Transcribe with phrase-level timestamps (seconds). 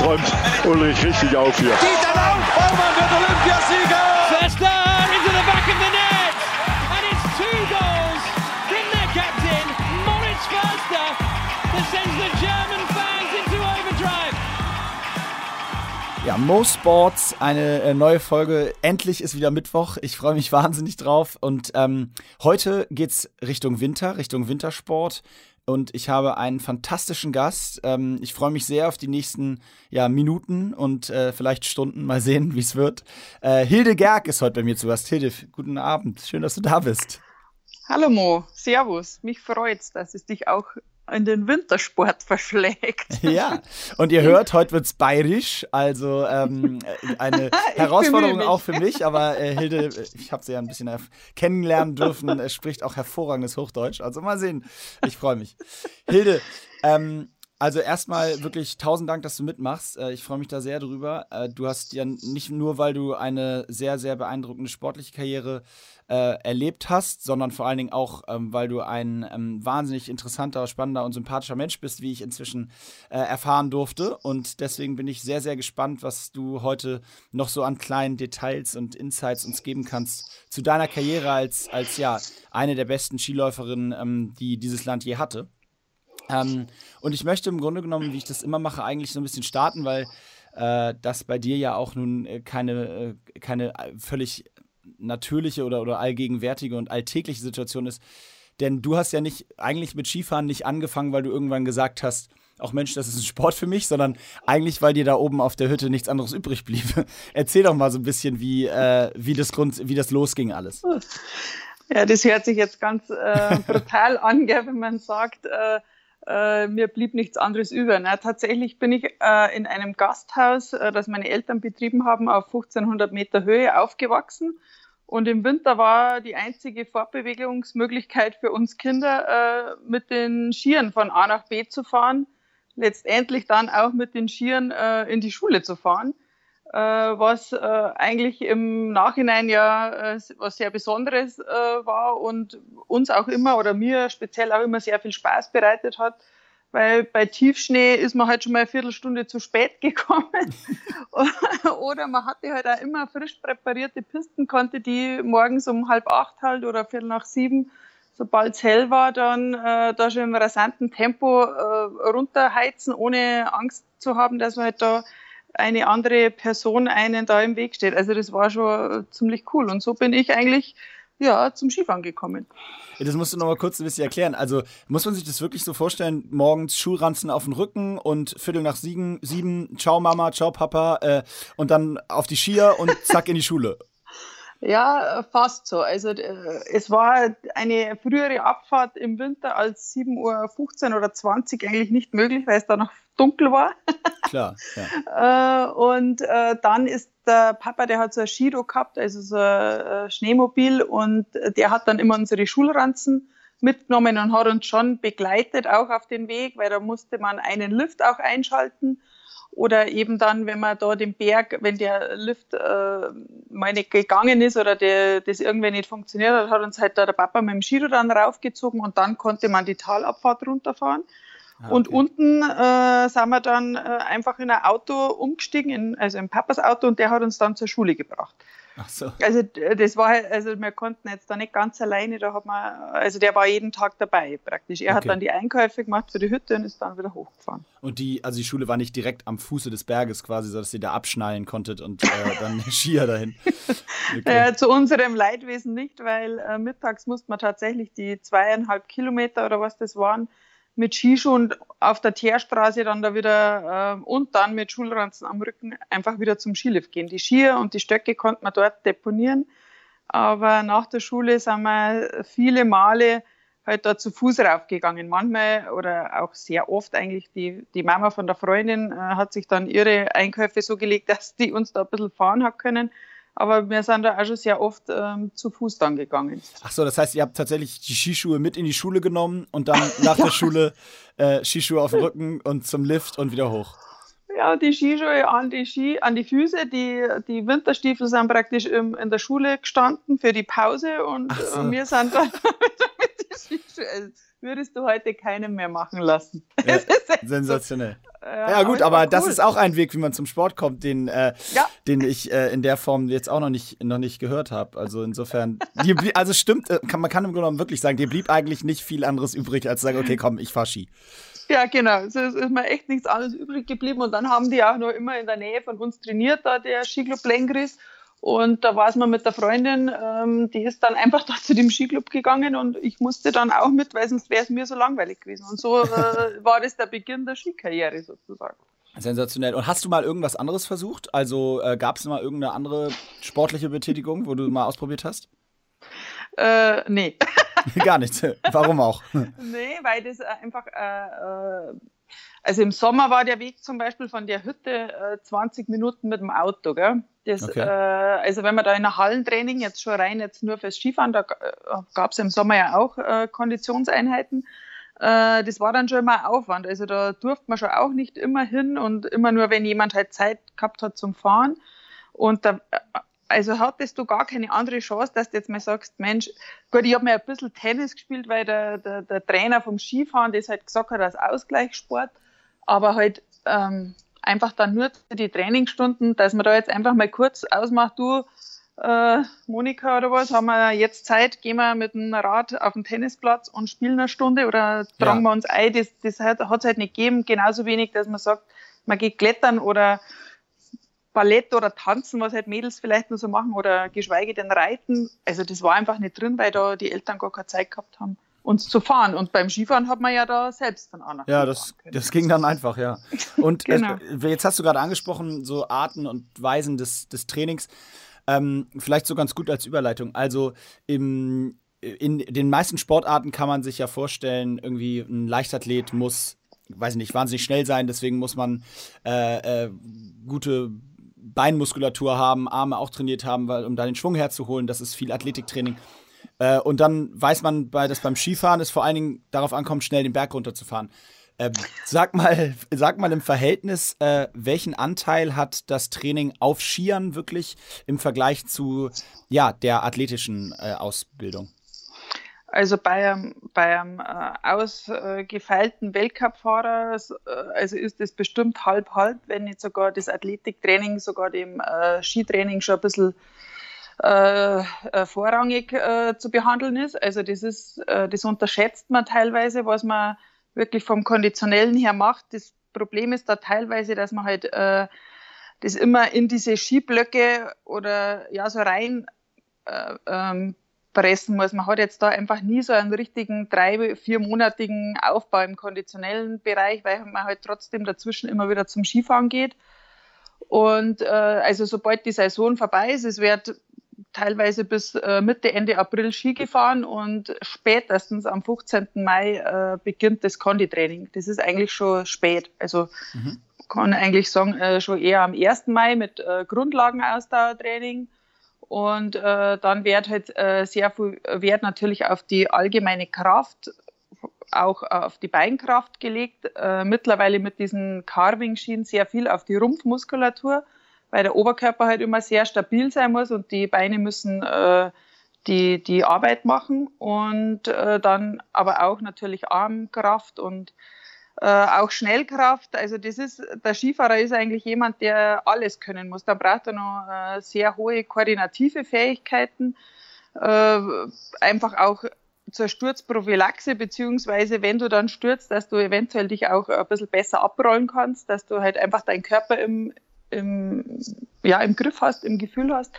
[0.00, 0.32] träumt
[0.64, 1.72] Ulrich richtig auf hier.
[1.76, 4.04] Dieter Lauf, Baumann wird Olympiasieger!
[4.32, 4.72] Förster
[5.14, 6.34] into the back of the net!
[6.94, 8.22] And it's two goals
[8.68, 9.66] from their captain,
[10.06, 11.06] Moritz Förster,
[11.72, 14.36] that sends the German fans into overdrive.
[16.26, 18.74] Ja, Mo Sports, eine äh, neue Folge.
[18.82, 19.98] Endlich ist wieder Mittwoch.
[20.00, 21.36] Ich freue mich wahnsinnig drauf.
[21.40, 22.12] Und ähm,
[22.42, 25.22] heute geht's Richtung Winter, Richtung Wintersport
[25.70, 27.80] und ich habe einen fantastischen Gast.
[27.84, 32.04] Ähm, ich freue mich sehr auf die nächsten ja, Minuten und äh, vielleicht Stunden.
[32.04, 33.04] Mal sehen, wie es wird.
[33.40, 35.08] Äh, Hilde Gerg ist heute bei mir zu Gast.
[35.08, 36.20] Hilde, guten Abend.
[36.20, 37.20] Schön, dass du da bist.
[37.88, 39.18] Hallo Mo, Servus.
[39.22, 40.66] Mich freut's, dass es dich auch
[41.12, 43.22] in den Wintersport verschlägt.
[43.22, 43.60] Ja,
[43.96, 46.78] und ihr hört, heute wird es bayerisch, also ähm,
[47.18, 50.90] eine Herausforderung auch für mich, aber äh, Hilde, ich habe sie ja ein bisschen
[51.36, 54.64] kennenlernen dürfen, spricht auch hervorragendes Hochdeutsch, also mal sehen,
[55.06, 55.56] ich freue mich.
[56.08, 56.40] Hilde,
[56.82, 57.28] ähm,
[57.60, 59.98] also erstmal wirklich tausend Dank, dass du mitmachst.
[59.98, 61.26] Äh, ich freue mich da sehr drüber.
[61.30, 65.62] Äh, du hast ja nicht nur, weil du eine sehr, sehr beeindruckende sportliche Karriere
[66.08, 70.66] äh, erlebt hast, sondern vor allen Dingen auch, ähm, weil du ein ähm, wahnsinnig interessanter,
[70.66, 72.70] spannender und sympathischer Mensch bist, wie ich inzwischen
[73.10, 74.16] äh, erfahren durfte.
[74.16, 78.74] Und deswegen bin ich sehr, sehr gespannt, was du heute noch so an kleinen Details
[78.74, 82.18] und Insights uns geben kannst zu deiner Karriere als, als ja,
[82.50, 85.46] eine der besten Skiläuferinnen, ähm, die dieses Land je hatte.
[86.32, 86.66] Ähm,
[87.00, 89.42] und ich möchte im Grunde genommen, wie ich das immer mache, eigentlich so ein bisschen
[89.42, 90.06] starten, weil
[90.54, 94.44] äh, das bei dir ja auch nun äh, keine, äh, keine völlig
[94.98, 98.02] natürliche oder, oder allgegenwärtige und alltägliche Situation ist.
[98.60, 102.30] Denn du hast ja nicht eigentlich mit Skifahren nicht angefangen, weil du irgendwann gesagt hast,
[102.58, 105.56] auch Mensch, das ist ein Sport für mich, sondern eigentlich, weil dir da oben auf
[105.56, 106.84] der Hütte nichts anderes übrig blieb.
[107.34, 110.82] Erzähl doch mal so ein bisschen, wie, äh, wie, das, Grund, wie das losging alles.
[111.88, 115.80] Ja, das hört sich jetzt ganz äh, brutal an, wenn man sagt, äh,
[116.26, 117.98] äh, mir blieb nichts anderes über.
[117.98, 122.46] Na, tatsächlich bin ich äh, in einem Gasthaus, äh, das meine Eltern betrieben haben, auf
[122.46, 124.58] 1500 Meter Höhe aufgewachsen.
[125.06, 131.10] Und im Winter war die einzige Fortbewegungsmöglichkeit für uns Kinder, äh, mit den Skiern von
[131.10, 132.26] A nach B zu fahren,
[132.76, 136.14] letztendlich dann auch mit den Skiern äh, in die Schule zu fahren.
[136.72, 143.10] Äh, was äh, eigentlich im Nachhinein ja äh, was sehr Besonderes äh, war und uns
[143.10, 146.14] auch immer oder mir speziell auch immer sehr viel Spaß bereitet hat,
[146.70, 150.54] weil bei Tiefschnee ist man halt schon mal eine Viertelstunde zu spät gekommen.
[151.80, 156.40] Oder man hatte halt auch immer frisch präparierte Pisten, konnte die morgens um halb acht
[156.40, 157.72] halt oder viertel nach sieben
[158.12, 163.86] sobald es hell war, dann äh, da schon im rasanten Tempo äh, runterheizen, ohne Angst
[163.98, 165.04] zu haben, dass man halt da
[165.54, 167.94] eine andere Person einen da im Weg steht.
[167.94, 169.70] Also das war schon ziemlich cool.
[169.70, 170.74] Und so bin ich eigentlich
[171.20, 172.46] ja, zum Skifahren gekommen.
[172.98, 174.34] Das musst du noch mal kurz ein bisschen erklären.
[174.34, 178.62] Also muss man sich das wirklich so vorstellen, morgens Schulranzen auf den Rücken und Viertel
[178.62, 181.22] nach sieben, sieben ciao Mama, ciao Papa äh,
[181.56, 183.78] und dann auf die Skier und zack in die Schule.
[184.62, 185.80] Ja, fast so.
[185.80, 191.90] Also äh, es war eine frühere Abfahrt im Winter als 7.15 Uhr oder 20 eigentlich
[191.90, 192.90] nicht möglich, weil es da noch
[193.20, 193.74] dunkel war.
[194.22, 194.56] Klar.
[194.74, 195.66] Ja.
[195.66, 199.36] äh, und äh, dann ist der Papa, der hat so ein Skido gehabt, also so
[199.36, 203.30] ein äh, Schneemobil und der hat dann immer unsere Schulranzen
[203.60, 207.70] mitgenommen und hat uns schon begleitet auch auf den Weg, weil da musste man einen
[207.70, 209.00] Lift auch einschalten
[209.52, 213.08] oder eben dann, wenn man da den Berg, wenn der Lift äh,
[213.50, 217.04] mal nicht gegangen ist oder der, das irgendwie nicht funktioniert hat, hat uns halt da
[217.04, 221.02] der Papa mit dem Skido dann raufgezogen und dann konnte man die Talabfahrt runterfahren.
[221.62, 221.74] Ah, okay.
[221.74, 226.28] Und unten äh, sind wir dann äh, einfach in ein Auto umgestiegen, in, also in
[226.28, 228.34] Papas Auto, und der hat uns dann zur Schule gebracht.
[228.76, 229.12] Ach so.
[229.22, 232.74] Also das war halt, also wir konnten jetzt da nicht ganz alleine, da hat man,
[232.94, 234.80] also der war jeden Tag dabei praktisch.
[234.80, 234.96] Er okay.
[234.96, 237.64] hat dann die Einkäufe gemacht für die Hütte und ist dann wieder hochgefahren.
[237.82, 240.80] Und die, also die Schule war nicht direkt am Fuße des Berges quasi, sodass ihr
[240.80, 242.06] da abschnallen konntet und äh,
[242.40, 243.34] dann Skier dahin.
[244.16, 244.48] Okay.
[244.48, 249.60] Äh, zu unserem Leidwesen nicht, weil äh, mittags musste man tatsächlich die zweieinhalb Kilometer oder
[249.60, 250.28] was das waren,
[250.76, 255.76] mit Skischuhen auf der Teerstraße dann da wieder äh, und dann mit Schulranzen am Rücken
[255.90, 257.06] einfach wieder zum Skilift gehen.
[257.06, 259.46] Die Skier und die Stöcke konnte man dort deponieren,
[260.08, 263.22] aber nach der Schule sind wir viele Male
[263.66, 265.08] halt da zu Fuß raufgegangen.
[265.08, 269.46] Manchmal oder auch sehr oft eigentlich die, die Mama von der Freundin äh, hat sich
[269.46, 272.90] dann ihre Einkäufe so gelegt, dass die uns da ein bisschen fahren hat können.
[273.34, 276.42] Aber wir sind da auch schon sehr oft ähm, zu Fuß dann gegangen.
[276.62, 279.68] Ach so, das heißt, ihr habt tatsächlich die Skischuhe mit in die Schule genommen und
[279.68, 280.24] dann nach ja.
[280.24, 280.74] der Schule
[281.16, 283.76] äh, Skischuhe auf den Rücken und zum Lift und wieder hoch.
[284.36, 288.94] Ja, die Skischuhe an die Ski, an die Füße, die, die Winterstiefel sind praktisch im,
[288.94, 291.70] in der Schule gestanden für die Pause und so.
[291.70, 292.30] wir sind dann
[293.50, 296.46] mit, mit würdest du heute keinen mehr machen lassen.
[296.66, 296.78] Ja,
[297.24, 297.96] sensationell.
[298.02, 298.26] So.
[298.26, 299.06] Ja, ja, gut, aber, cool.
[299.06, 301.66] das ist auch ein Weg, wie man zum Sport kommt, den, äh, ja.
[301.88, 304.78] den ich äh, in der Form jetzt auch noch nicht, noch nicht gehört habe.
[304.78, 308.08] Also insofern, die, also stimmt, äh, kann, man kann im Grunde genommen wirklich sagen, dir
[308.08, 310.88] blieb eigentlich nicht viel anderes übrig, als zu sagen, okay, komm, ich fahr Ski.
[311.48, 312.02] Ja, genau.
[312.04, 314.00] Es ist, ist mir echt nichts anderes übrig geblieben.
[314.00, 316.84] Und dann haben die auch noch immer in der Nähe von uns trainiert, da der
[316.84, 317.78] Skiclub Lengris.
[318.20, 321.54] Und da war es mal mit der Freundin, ähm, die ist dann einfach da zu
[321.54, 324.74] dem Skiclub gegangen und ich musste dann auch mit, weil sonst wäre es mir so
[324.74, 325.46] langweilig gewesen.
[325.50, 325.86] Und so äh,
[326.44, 328.56] war das der Beginn der Skikarriere sozusagen.
[328.98, 329.54] Sensationell.
[329.54, 331.14] Und hast du mal irgendwas anderes versucht?
[331.14, 332.90] Also äh, gab es mal irgendeine andere
[333.22, 335.28] sportliche Betätigung, wo du mal ausprobiert hast?
[336.36, 337.16] Äh, nee.
[337.84, 338.22] Gar nichts.
[338.50, 339.02] Warum auch?
[339.12, 341.74] nee, weil das einfach äh, äh
[342.42, 346.20] also im Sommer war der Weg zum Beispiel von der Hütte äh, 20 Minuten mit
[346.20, 346.74] dem Auto.
[346.74, 347.02] Gell?
[347.24, 347.60] Das, okay.
[347.60, 351.12] äh, also wenn man da in der Hallentraining jetzt schon rein jetzt nur fürs Skifahren,
[351.12, 354.46] da äh, gab es im Sommer ja auch äh, Konditionseinheiten.
[354.98, 356.66] Äh, das war dann schon immer Aufwand.
[356.66, 360.12] Also da durfte man schon auch nicht immer hin und immer nur, wenn jemand halt
[360.12, 361.56] Zeit gehabt hat zum Fahren.
[362.12, 362.60] Und da,
[363.28, 366.30] also hattest du gar keine andere Chance, dass du jetzt mal sagst, Mensch,
[366.70, 370.32] gut, ich habe mir ein bisschen Tennis gespielt, weil der, der, der Trainer vom Skifahren
[370.32, 372.10] das halt gesagt hat als Ausgleichssport
[372.70, 377.44] aber halt ähm, einfach dann nur die Trainingsstunden, dass man da jetzt einfach mal kurz
[377.44, 378.24] ausmacht, du,
[378.76, 382.84] äh, Monika oder was, haben wir jetzt Zeit, gehen wir mit dem Rad auf den
[382.84, 385.28] Tennisplatz und spielen eine Stunde oder tragen ja.
[385.28, 385.72] wir uns ein.
[385.72, 387.24] Das, das hat es halt nicht gegeben.
[387.24, 388.42] Genauso wenig, dass man sagt,
[388.86, 390.00] man geht klettern oder
[391.12, 395.10] Ballett oder Tanzen, was halt Mädels vielleicht nur so machen oder geschweige denn Reiten.
[395.26, 398.16] Also das war einfach nicht drin, weil da die Eltern gar keine Zeit gehabt haben
[398.42, 399.14] uns zu fahren.
[399.14, 401.28] Und beim Skifahren hat man ja da selbst dann auch noch.
[401.28, 402.98] Ja, das, das ging dann einfach, ja.
[403.36, 403.94] Und genau.
[403.94, 407.68] äh, jetzt hast du gerade angesprochen, so Arten und Weisen des, des Trainings.
[408.26, 410.14] Ähm, vielleicht so ganz gut als Überleitung.
[410.14, 410.52] Also
[410.86, 416.36] im, in den meisten Sportarten kann man sich ja vorstellen, irgendwie ein Leichtathlet muss,
[416.68, 418.62] weiß ich nicht, wahnsinnig schnell sein, deswegen muss man
[419.04, 419.70] äh, äh,
[420.26, 420.70] gute
[421.16, 424.66] Beinmuskulatur haben, Arme auch trainiert haben, weil, um da den Schwung herzuholen.
[424.66, 425.76] Das ist viel Athletiktraining.
[426.40, 429.84] Äh, und dann weiß man, bei, dass beim Skifahren es vor allen Dingen darauf ankommt,
[429.84, 430.90] schnell den Berg runterzufahren.
[431.38, 431.52] Ähm,
[431.84, 437.56] sag mal, sag mal im Verhältnis, äh, welchen Anteil hat das Training auf Skiern wirklich
[437.86, 438.90] im Vergleich zu
[439.28, 441.48] ja, der athletischen äh, Ausbildung?
[442.46, 449.44] Also bei einem, bei einem äh, ausgefeilten Weltcup-Fahrer äh, also ist das bestimmt halb-halb, wenn
[449.44, 453.14] nicht sogar das Athletiktraining, sogar dem äh, Skitraining schon ein bisschen
[454.02, 457.00] äh, äh, vorrangig äh, zu behandeln ist.
[457.00, 460.16] Also das ist, äh, das unterschätzt man teilweise, was man
[460.54, 462.26] wirklich vom Konditionellen her macht.
[462.32, 464.88] Das Problem ist da teilweise, dass man halt äh,
[465.60, 469.06] das immer in diese Skiblöcke oder ja so rein
[469.66, 470.54] äh, ähm,
[470.92, 471.52] pressen muss.
[471.52, 476.84] Man hat jetzt da einfach nie so einen richtigen drei, viermonatigen Aufbau im konditionellen Bereich,
[476.84, 479.54] weil man halt trotzdem dazwischen immer wieder zum Skifahren geht.
[480.48, 483.60] Und äh, also sobald die Saison vorbei ist, es wird
[484.12, 488.88] teilweise bis äh, Mitte, Ende April Ski gefahren und spätestens am 15.
[488.94, 491.08] Mai äh, beginnt das Konditraining.
[491.12, 492.50] Das ist eigentlich schon spät.
[492.58, 493.40] Also mhm.
[493.68, 495.68] kann eigentlich sagen, äh, schon eher am 1.
[495.68, 498.08] Mai mit äh, Grundlagenausdauertraining.
[498.60, 503.70] Und äh, dann wird halt äh, sehr viel Wert natürlich auf die allgemeine Kraft,
[504.52, 506.50] auch auf die Beinkraft gelegt.
[506.56, 510.64] Äh, mittlerweile mit diesen Carving-Schienen sehr viel auf die Rumpfmuskulatur
[511.10, 514.90] weil der Oberkörper halt immer sehr stabil sein muss und die Beine müssen äh,
[515.46, 520.74] die, die Arbeit machen und äh, dann aber auch natürlich Armkraft und
[521.40, 522.76] äh, auch Schnellkraft.
[522.76, 526.24] Also das ist, der Skifahrer ist eigentlich jemand, der alles können muss.
[526.24, 529.76] Da braucht er noch äh, sehr hohe koordinative Fähigkeiten,
[530.34, 530.80] äh,
[531.40, 532.04] einfach auch
[532.52, 537.42] zur Sturzprophylaxe, beziehungsweise wenn du dann stürzt, dass du eventuell dich auch ein bisschen besser
[537.42, 539.94] abrollen kannst, dass du halt einfach deinen Körper im,
[540.30, 540.98] im,
[541.42, 542.94] ja, im Griff hast, im Gefühl hast.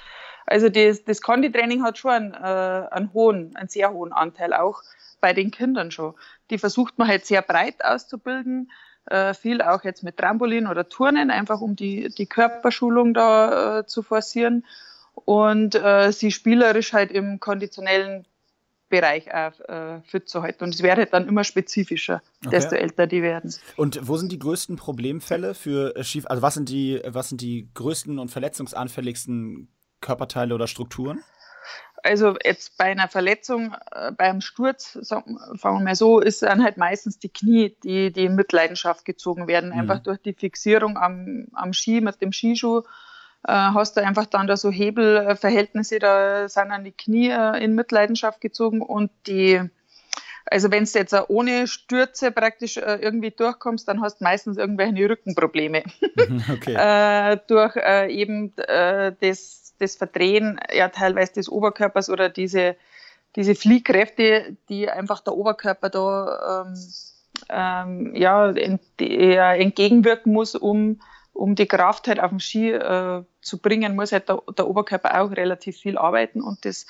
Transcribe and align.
Also 0.45 0.69
das, 0.69 1.03
das 1.03 1.21
Konditraining 1.21 1.83
hat 1.83 1.97
schon 1.97 2.11
einen, 2.11 2.33
äh, 2.33 2.88
einen 2.91 3.13
hohen, 3.13 3.55
einen 3.55 3.69
sehr 3.69 3.91
hohen 3.93 4.11
Anteil, 4.11 4.53
auch 4.53 4.81
bei 5.19 5.33
den 5.33 5.51
Kindern 5.51 5.91
schon. 5.91 6.15
Die 6.50 6.57
versucht 6.57 6.97
man 6.97 7.07
halt 7.07 7.25
sehr 7.25 7.41
breit 7.41 7.83
auszubilden, 7.85 8.71
äh, 9.05 9.33
viel 9.33 9.61
auch 9.61 9.83
jetzt 9.83 10.03
mit 10.03 10.17
Trampolin 10.17 10.67
oder 10.67 10.89
Turnen, 10.89 11.31
einfach 11.31 11.61
um 11.61 11.75
die, 11.75 12.09
die 12.09 12.25
Körperschulung 12.25 13.13
da 13.13 13.79
äh, 13.79 13.85
zu 13.85 14.03
forcieren 14.03 14.65
und 15.13 15.75
äh, 15.75 16.11
sie 16.11 16.31
spielerisch 16.31 16.93
halt 16.93 17.11
im 17.11 17.39
konditionellen 17.39 18.25
Bereich 18.91 19.33
auch 19.33 19.60
äh, 19.62 20.01
fit 20.03 20.29
zu 20.29 20.43
halten. 20.43 20.65
Und 20.65 20.75
es 20.75 20.83
wird 20.83 20.98
halt 20.98 21.13
dann 21.13 21.27
immer 21.27 21.43
spezifischer, 21.43 22.21
okay. 22.41 22.51
desto 22.51 22.75
älter 22.75 23.07
die 23.07 23.24
werden. 23.24 23.51
Und 23.75 24.07
wo 24.07 24.17
sind 24.17 24.31
die 24.31 24.38
größten 24.38 24.75
Problemfälle 24.75 25.55
für 25.55 25.95
äh, 25.95 26.03
Schief? 26.03 26.27
Also 26.27 26.43
was 26.43 26.53
sind 26.53 26.69
die, 26.69 27.01
was 27.07 27.29
sind 27.29 27.41
die 27.41 27.69
größten 27.74 28.19
und 28.19 28.29
verletzungsanfälligsten 28.29 29.69
Körperteile 30.01 30.53
oder 30.53 30.67
Strukturen? 30.67 31.24
Also 32.03 32.36
jetzt 32.43 32.77
bei 32.77 32.86
einer 32.86 33.07
Verletzung, 33.07 33.75
äh, 33.91 34.12
beim 34.12 34.41
Sturz, 34.41 34.93
sagen, 34.93 35.38
fangen 35.55 35.79
wir 35.79 35.86
mal 35.86 35.95
so, 35.95 36.19
ist 36.19 36.43
dann 36.43 36.63
halt 36.63 36.77
meistens 36.77 37.17
die 37.17 37.29
Knie, 37.29 37.75
die, 37.83 38.12
die 38.12 38.25
in 38.25 38.36
Mitleidenschaft 38.36 39.05
gezogen 39.05 39.48
werden, 39.48 39.71
mhm. 39.71 39.79
einfach 39.79 40.00
durch 40.00 40.19
die 40.21 40.33
Fixierung 40.33 40.98
am, 40.98 41.48
am 41.53 41.74
Ski 41.74 42.01
mit 42.01 42.21
dem 42.21 42.31
Skischuh 42.31 42.79
äh, 42.79 42.83
hast 43.48 43.98
du 43.98 44.03
einfach 44.03 44.27
dann 44.27 44.48
da 44.48 44.55
so 44.55 44.69
Hebelverhältnisse, 44.69 46.00
da 46.00 46.48
sind 46.48 46.69
dann 46.69 46.83
die 46.83 46.91
Knie 46.91 47.29
äh, 47.29 47.63
in 47.63 47.74
Mitleidenschaft 47.74 48.39
gezogen 48.41 48.81
und 48.81 49.10
die 49.27 49.62
Also 50.45 50.69
wenn 50.71 50.86
du 50.86 51.00
jetzt 51.00 51.15
ohne 51.29 51.67
Stürze 51.67 52.31
praktisch 52.31 52.77
äh, 52.77 52.95
irgendwie 53.01 53.31
durchkommst, 53.31 53.88
dann 53.88 54.01
hast 54.01 54.19
du 54.19 54.24
meistens 54.25 54.57
irgendwelche 54.57 55.10
Rückenprobleme. 55.10 55.83
Okay. 56.51 56.75
äh, 56.75 57.38
durch 57.48 57.75
äh, 57.75 58.12
eben 58.13 58.55
äh, 58.57 59.13
das, 59.21 59.74
das 59.79 59.95
Verdrehen 59.95 60.60
ja 60.74 60.89
teilweise 60.89 61.33
des 61.33 61.50
Oberkörpers 61.50 62.10
oder 62.10 62.29
diese, 62.29 62.75
diese 63.36 63.55
Fliehkräfte, 63.55 64.55
die 64.69 64.89
einfach 64.89 65.21
der 65.21 65.33
Oberkörper 65.33 65.89
da 65.89 66.63
ähm, 66.65 66.75
ähm, 67.50 68.15
ja, 68.15 68.50
ent, 68.51 68.81
entgegenwirken 69.00 70.31
muss, 70.31 70.55
um, 70.55 71.00
um 71.41 71.55
die 71.55 71.65
Kraft 71.65 72.07
halt 72.07 72.19
auf 72.19 72.29
dem 72.29 72.39
Ski 72.39 72.71
äh, 72.71 73.24
zu 73.41 73.57
bringen, 73.57 73.95
muss 73.95 74.12
halt 74.12 74.29
der, 74.29 74.41
der 74.55 74.67
Oberkörper 74.67 75.19
auch 75.19 75.31
relativ 75.31 75.77
viel 75.77 75.98
arbeiten 75.98 76.41
und 76.41 76.65
das 76.65 76.86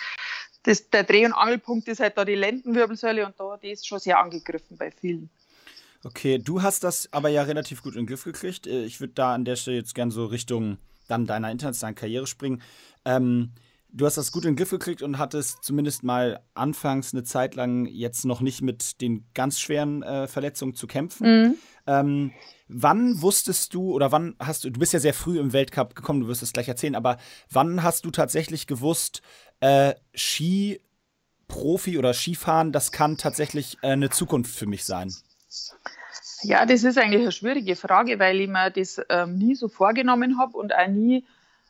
das, 0.64 0.92
der 0.92 1.04
Dreh- 1.04 1.26
und 1.26 1.34
Angelpunkt 1.34 1.88
ist 1.88 2.02
halt 2.02 2.18
da 2.18 2.26
die 2.26 2.36
Lendenwirbelsäule 2.36 3.26
und 3.26 3.34
da 3.40 3.58
die 3.58 3.72
ist 3.72 3.88
schon 3.88 3.98
sehr 3.98 4.20
angegriffen 4.20 4.78
bei 4.78 4.92
vielen. 4.92 5.30
Okay, 6.04 6.38
du 6.38 6.62
hast 6.62 6.84
das 6.84 7.12
aber 7.12 7.30
ja 7.30 7.44
relativ 7.44 7.82
gut 7.82 7.94
in 7.94 8.02
den 8.02 8.08
Griff 8.08 8.26
gekriegt. 8.26 8.68
Äh, 8.68 8.84
ich 8.84 9.00
würde 9.00 9.14
da 9.14 9.34
an 9.34 9.46
der 9.46 9.56
Stelle 9.56 9.78
jetzt 9.78 9.96
gerne 9.96 10.12
so 10.12 10.26
Richtung 10.26 10.78
dann 11.08 11.26
deiner 11.26 11.50
internationalen 11.50 11.96
Karriere 11.96 12.28
springen. 12.28 12.62
Ähm, 13.06 13.54
du 13.90 14.06
hast 14.06 14.18
das 14.18 14.32
gut 14.32 14.44
in 14.46 14.52
den 14.52 14.56
Griff 14.58 14.72
gekriegt 14.72 15.02
und 15.02 15.18
hattest 15.18 15.64
zumindest 15.64 16.04
mal 16.04 16.42
anfangs 16.54 17.14
eine 17.14 17.24
Zeit 17.24 17.56
lang 17.56 17.86
jetzt 17.86 18.26
noch 18.26 18.42
nicht 18.42 18.62
mit 18.62 19.02
den 19.02 19.26
ganz 19.34 19.60
schweren 19.60 20.04
äh, 20.04 20.28
Verletzungen 20.28 20.76
zu 20.76 20.88
kämpfen. 20.88 21.28
Mhm. 21.28 21.56
Ähm, 21.88 22.32
wann 22.68 23.22
wusstest 23.22 23.74
du 23.74 23.94
oder 23.94 24.12
wann 24.12 24.36
hast 24.40 24.64
du, 24.64 24.70
du 24.70 24.80
bist 24.80 24.94
ja 24.94 25.00
sehr 25.00 25.14
früh 25.14 25.40
im 25.40 25.54
Weltcup 25.54 25.96
gekommen, 25.96 26.22
du 26.22 26.28
wirst 26.28 26.44
es 26.44 26.54
gleich 26.54 26.68
erzählen, 26.68 26.96
aber 26.96 27.18
wann 27.50 27.84
hast 27.84 28.06
du 28.06 28.12
tatsächlich 28.12 28.68
gewusst, 28.68 29.22
äh, 29.60 29.96
Skiprofi 30.16 31.98
oder 31.98 32.14
Skifahren, 32.14 32.72
das 32.72 32.92
kann 32.92 33.18
tatsächlich 33.18 33.78
äh, 33.82 33.92
eine 33.92 34.10
Zukunft 34.10 34.56
für 34.56 34.68
mich 34.68 34.86
sein? 34.86 35.14
Ja, 36.44 36.66
das 36.66 36.84
ist 36.84 36.98
eigentlich 36.98 37.22
eine 37.22 37.32
schwierige 37.32 37.76
Frage, 37.76 38.18
weil 38.20 38.40
ich 38.42 38.48
mir 38.48 38.72
das 38.72 39.00
ähm, 39.10 39.38
nie 39.38 39.56
so 39.56 39.68
vorgenommen 39.68 40.40
habe 40.40 40.58
und 40.58 40.74
auch 40.74 40.88
nie 40.88 41.26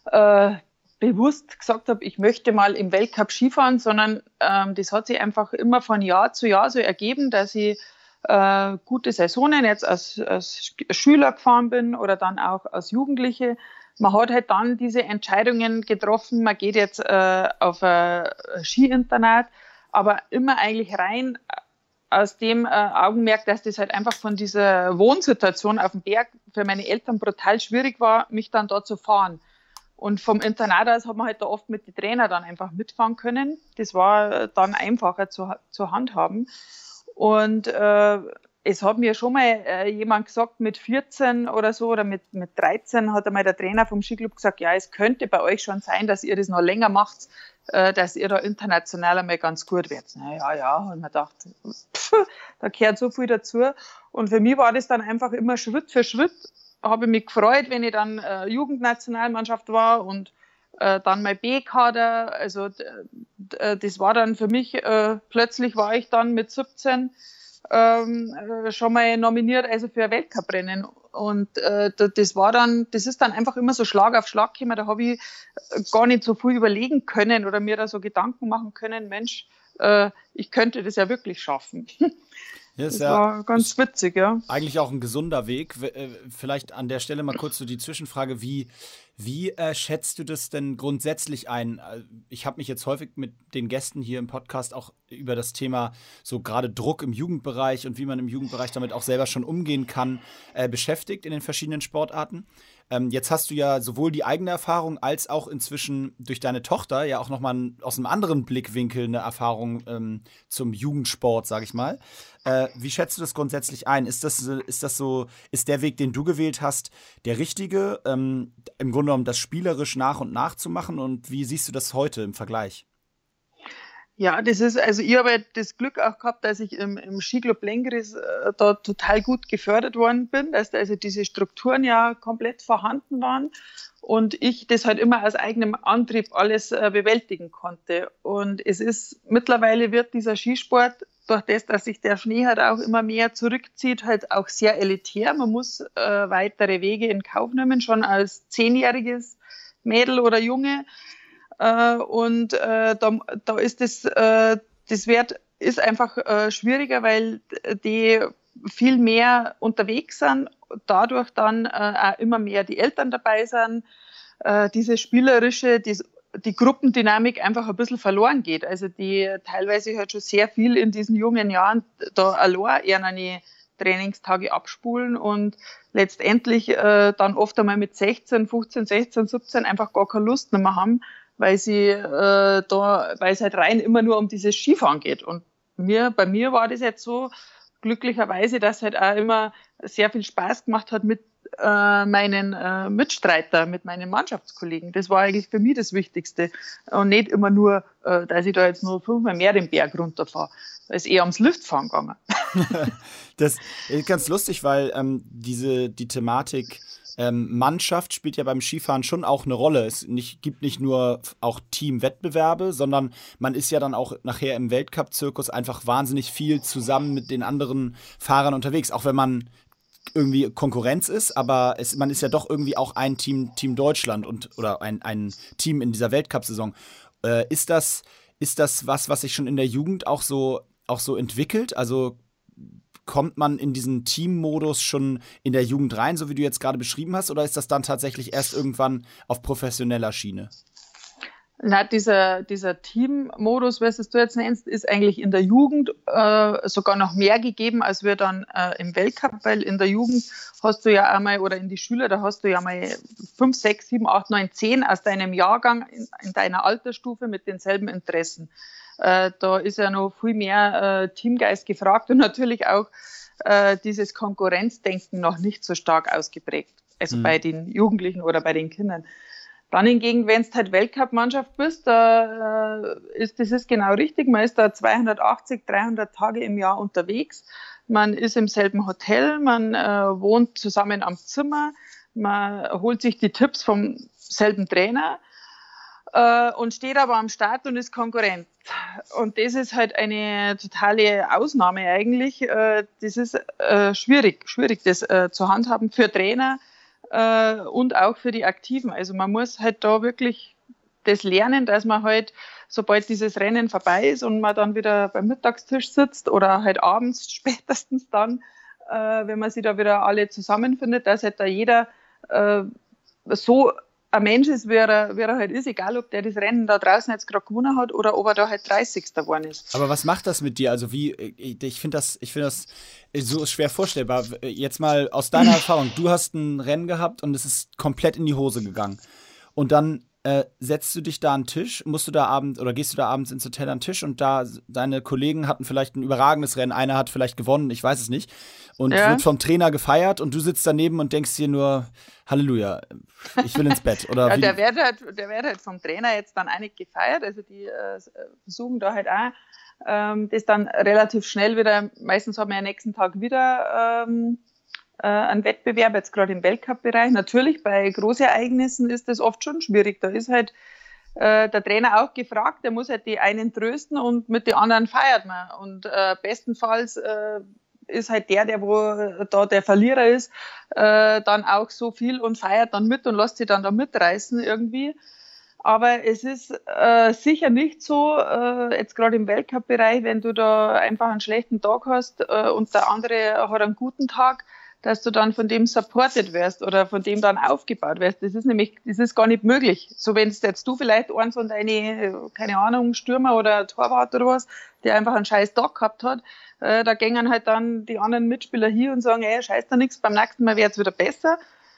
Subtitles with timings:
[0.05, 0.55] äh,
[0.99, 5.51] bewusst gesagt habe, ich möchte mal im Weltcup Skifahren, sondern ähm, das hat sich einfach
[5.51, 7.79] immer von Jahr zu Jahr so ergeben, dass ich
[8.23, 13.57] äh, gute Saisonen jetzt als, als Schüler gefahren bin oder dann auch als Jugendliche
[14.01, 18.27] man hat halt dann diese Entscheidungen getroffen, man geht jetzt äh, auf ein
[18.63, 19.47] Skiinternat,
[19.91, 21.37] aber immer eigentlich rein
[22.09, 26.65] aus dem äh, Augenmerk, dass das halt einfach von dieser Wohnsituation auf dem Berg für
[26.65, 29.39] meine Eltern brutal schwierig war, mich dann dort zu fahren.
[29.95, 33.15] Und vom Internat aus hat man halt da oft mit den Trainer dann einfach mitfahren
[33.15, 33.59] können.
[33.77, 36.47] Das war dann einfacher zu, zu handhaben.
[37.21, 38.19] Und äh,
[38.63, 42.49] es hat mir schon mal äh, jemand gesagt, mit 14 oder so oder mit, mit
[42.55, 46.07] 13 hat einmal der Trainer vom Skiclub gesagt, ja, es könnte bei euch schon sein,
[46.07, 47.27] dass ihr das noch länger macht,
[47.67, 50.13] äh, dass ihr da international einmal ganz gut werdet.
[50.15, 51.35] Na ja, ja, und man gedacht,
[51.95, 52.13] pff,
[52.57, 53.65] da gehört so viel dazu.
[54.11, 56.33] Und für mich war das dann einfach immer Schritt für Schritt,
[56.81, 60.33] habe ich mich gefreut, wenn ich dann äh, Jugendnationalmannschaft war und
[60.81, 62.33] äh, dann mein B-Kader.
[62.33, 62.69] Also
[63.59, 67.11] äh, das war dann für mich, äh, plötzlich war ich dann mit 17
[67.69, 68.35] ähm,
[68.65, 70.85] äh, schon mal nominiert, also für ein Weltcuprennen.
[71.11, 74.75] Und äh, das war dann, das ist dann einfach immer so Schlag auf Schlag gekommen.
[74.75, 75.21] Da habe ich
[75.69, 79.47] äh, gar nicht so viel überlegen können oder mir da so Gedanken machen können, Mensch,
[80.33, 81.87] ich könnte das ja wirklich schaffen.
[82.77, 84.41] Ja, das ja, war ganz witzig, ja.
[84.47, 85.75] Eigentlich auch ein gesunder Weg.
[85.81, 88.67] Äh, vielleicht an der Stelle mal kurz so die Zwischenfrage, wie,
[89.17, 91.79] wie äh, schätzt du das denn grundsätzlich ein?
[91.79, 95.51] Äh, ich habe mich jetzt häufig mit den Gästen hier im Podcast auch über das
[95.51, 95.91] Thema
[96.23, 99.85] so gerade Druck im Jugendbereich und wie man im Jugendbereich damit auch selber schon umgehen
[99.85, 100.21] kann,
[100.53, 102.47] äh, beschäftigt in den verschiedenen Sportarten.
[102.91, 107.05] Ähm, jetzt hast du ja sowohl die eigene Erfahrung als auch inzwischen durch deine Tochter
[107.05, 111.99] ja auch nochmal aus einem anderen Blickwinkel eine Erfahrung ähm, zum Jugendsport, sag ich mal.
[112.43, 114.05] Äh, wie schätzt du das grundsätzlich ein?
[114.05, 116.91] Ist das, ist das so, ist der Weg, den du gewählt hast,
[117.23, 120.99] der richtige, ähm, im Grunde genommen das spielerisch nach und nach zu machen?
[120.99, 122.85] Und wie siehst du das heute im Vergleich?
[124.17, 127.63] Ja, das ist, also ich habe das Glück auch gehabt, dass ich im, im Skiclub
[127.63, 132.61] Lengris äh, da total gut gefördert worden bin, dass da also diese Strukturen ja komplett
[132.61, 133.51] vorhanden waren
[134.01, 138.11] und ich das halt immer aus eigenem Antrieb alles äh, bewältigen konnte.
[138.21, 142.79] Und es ist, mittlerweile wird dieser Skisport durch das, dass sich der Schnee halt auch
[142.79, 145.33] immer mehr zurückzieht, halt auch sehr elitär.
[145.33, 149.37] Man muss äh, weitere Wege in Kauf nehmen, schon als zehnjähriges
[149.83, 150.85] Mädel oder Junge
[151.61, 154.57] äh, und äh, da, da ist das, äh,
[154.89, 157.41] das Wert ist einfach äh, schwieriger, weil
[157.83, 158.19] die
[158.67, 160.49] viel mehr unterwegs sind,
[160.87, 163.85] dadurch dann äh, auch immer mehr die Eltern dabei sind,
[164.39, 165.99] äh, diese spielerische, die,
[166.33, 168.65] die Gruppendynamik einfach ein bisschen verloren geht.
[168.65, 171.83] Also die teilweise halt schon sehr viel in diesen jungen Jahren
[172.15, 173.41] da allein eher eine
[173.77, 175.57] Trainingstage abspulen und
[175.93, 180.75] letztendlich äh, dann oft einmal mit 16, 15, 16, 17 einfach gar keine Lust mehr
[180.75, 181.01] haben,
[181.41, 185.23] weil sie äh, da, weil es halt rein immer nur um dieses Skifahren geht.
[185.23, 185.43] Und
[185.75, 187.31] mir, bei mir war das jetzt so,
[187.81, 191.21] glücklicherweise, dass halt auch immer sehr viel Spaß gemacht hat mit
[191.57, 194.91] äh, meinen äh, Mitstreiter, mit meinen Mannschaftskollegen.
[194.91, 196.51] Das war eigentlich für mich das Wichtigste.
[196.91, 200.51] Und nicht immer nur, äh, dass ich da jetzt nur fünfmal mehr den Berg runterfahre.
[200.87, 202.15] Da ist eher ums Liftfahren gegangen.
[203.37, 203.57] das
[203.89, 206.79] ist ganz lustig, weil ähm, diese, die Thematik
[207.17, 209.85] ähm, Mannschaft spielt ja beim Skifahren schon auch eine Rolle.
[209.85, 214.71] Es nicht, gibt nicht nur auch Teamwettbewerbe, sondern man ist ja dann auch nachher im
[214.71, 219.49] Weltcup-Zirkus einfach wahnsinnig viel zusammen mit den anderen Fahrern unterwegs, auch wenn man
[220.13, 224.25] irgendwie Konkurrenz ist, aber es, man ist ja doch irgendwie auch ein Team, Team Deutschland
[224.25, 226.73] und oder ein, ein Team in dieser Weltcup-Saison.
[227.23, 228.01] Äh, ist das,
[228.39, 231.77] ist das was, was sich schon in der Jugend auch so auch so entwickelt?
[231.77, 232.17] Also
[233.05, 236.77] kommt man in diesen Teammodus schon in der Jugend rein, so wie du jetzt gerade
[236.77, 240.49] beschrieben hast, oder ist das dann tatsächlich erst irgendwann auf professioneller Schiene?
[241.63, 246.95] Na, dieser, dieser Team-Modus, was du jetzt nennst, ist eigentlich in der Jugend äh, sogar
[246.95, 250.23] noch mehr gegeben, als wir dann äh, im Weltcup, weil in der Jugend
[250.63, 252.89] hast du ja einmal, oder in die Schüler, da hast du ja mal
[253.37, 257.89] fünf, sechs, sieben, acht, neun, zehn aus deinem Jahrgang in, in deiner Altersstufe mit denselben
[257.89, 258.49] Interessen.
[259.01, 262.87] Äh, da ist ja noch viel mehr äh, Teamgeist gefragt und natürlich auch
[263.45, 266.73] äh, dieses Konkurrenzdenken noch nicht so stark ausgeprägt.
[266.99, 267.23] Also mhm.
[267.23, 269.05] bei den Jugendlichen oder bei den Kindern.
[269.71, 274.27] Dann hingegen, wenn du halt Weltcup-Mannschaft bist, da äh, ist das ist genau richtig.
[274.27, 277.45] Man ist da 280, 300 Tage im Jahr unterwegs.
[277.87, 279.79] Man ist im selben Hotel, man äh,
[280.19, 281.73] wohnt zusammen am Zimmer,
[282.13, 285.19] man holt sich die Tipps vom selben Trainer
[286.13, 288.47] äh, und steht aber am Start und ist Konkurrent.
[289.17, 292.41] Und das ist halt eine totale Ausnahme eigentlich.
[292.41, 294.99] Äh, das ist äh, schwierig, schwierig das
[295.31, 296.59] zu handhaben für Trainer
[297.71, 298.89] und auch für die Aktiven.
[298.89, 300.55] Also man muss halt da wirklich
[301.03, 302.31] das lernen, dass man halt,
[302.69, 307.29] sobald dieses Rennen vorbei ist und man dann wieder beim Mittagstisch sitzt oder halt abends
[307.33, 308.41] spätestens dann,
[308.87, 311.89] wenn man sich da wieder alle zusammenfindet, dass halt da jeder
[313.25, 313.73] so
[314.11, 316.77] ein Mensch ist, wie er, wie er halt ist, egal ob der das Rennen da
[316.77, 319.13] draußen jetzt gerade gewonnen hat oder ob er da halt 30.
[319.13, 319.73] geworden ist.
[319.73, 320.71] Aber was macht das mit dir?
[320.71, 322.67] Also wie, ich finde das, ich finde das
[323.15, 324.25] so schwer vorstellbar.
[324.43, 328.25] Jetzt mal aus deiner Erfahrung, du hast ein Rennen gehabt und es ist komplett in
[328.25, 328.99] die Hose gegangen.
[329.53, 332.73] Und dann äh, setzt du dich da an den Tisch, musst du da abends oder
[332.73, 335.95] gehst du da abends ins Hotel an den Tisch und da deine Kollegen hatten vielleicht
[335.95, 338.31] ein überragendes Rennen, einer hat vielleicht gewonnen, ich weiß es nicht,
[338.77, 339.09] und ja.
[339.09, 341.87] wird vom Trainer gefeiert und du sitzt daneben und denkst dir nur,
[342.27, 342.81] Halleluja,
[343.43, 344.07] ich will ins Bett.
[344.09, 347.41] Oder ja, der wird, halt, der wird halt vom Trainer jetzt dann einig gefeiert, also
[347.41, 347.99] die äh,
[348.43, 349.31] versuchen da halt auch
[349.87, 354.39] ähm, das dann relativ schnell wieder, meistens haben wir am nächsten Tag wieder ähm,
[355.01, 357.11] äh, einen Wettbewerb, jetzt gerade im Weltcup-Bereich.
[357.11, 360.01] Natürlich, bei Großereignissen ist das oft schon schwierig.
[360.01, 360.53] Da ist halt
[361.15, 364.87] äh, der Trainer auch gefragt, der muss halt die einen trösten und mit den anderen
[364.87, 365.49] feiert man.
[365.59, 367.41] Und äh, bestenfalls äh,
[367.87, 370.31] ist halt der, der wo da der Verlierer ist,
[370.71, 374.41] äh, dann auch so viel und feiert dann mit und lässt sich dann da mitreißen
[374.41, 374.95] irgendwie.
[375.63, 380.71] Aber es ist äh, sicher nicht so, äh, jetzt gerade im Weltcup-Bereich, wenn du da
[380.71, 384.43] einfach einen schlechten Tag hast äh, und der andere hat einen guten Tag,
[384.81, 388.23] dass du dann von dem supported wirst oder von dem dann aufgebaut wirst.
[388.23, 389.89] Das ist nämlich, das ist gar nicht möglich.
[389.95, 394.25] So wenn es jetzt du vielleicht einen von deine, keine Ahnung, Stürmer oder Torwart oder
[394.25, 394.47] was,
[394.83, 396.23] der einfach einen scheiß Tag gehabt hat,
[396.59, 399.99] äh, da gängen halt dann die anderen Mitspieler hier und sagen, ey, scheiß da nichts,
[399.99, 401.37] beim nächsten Mal wird's wieder besser.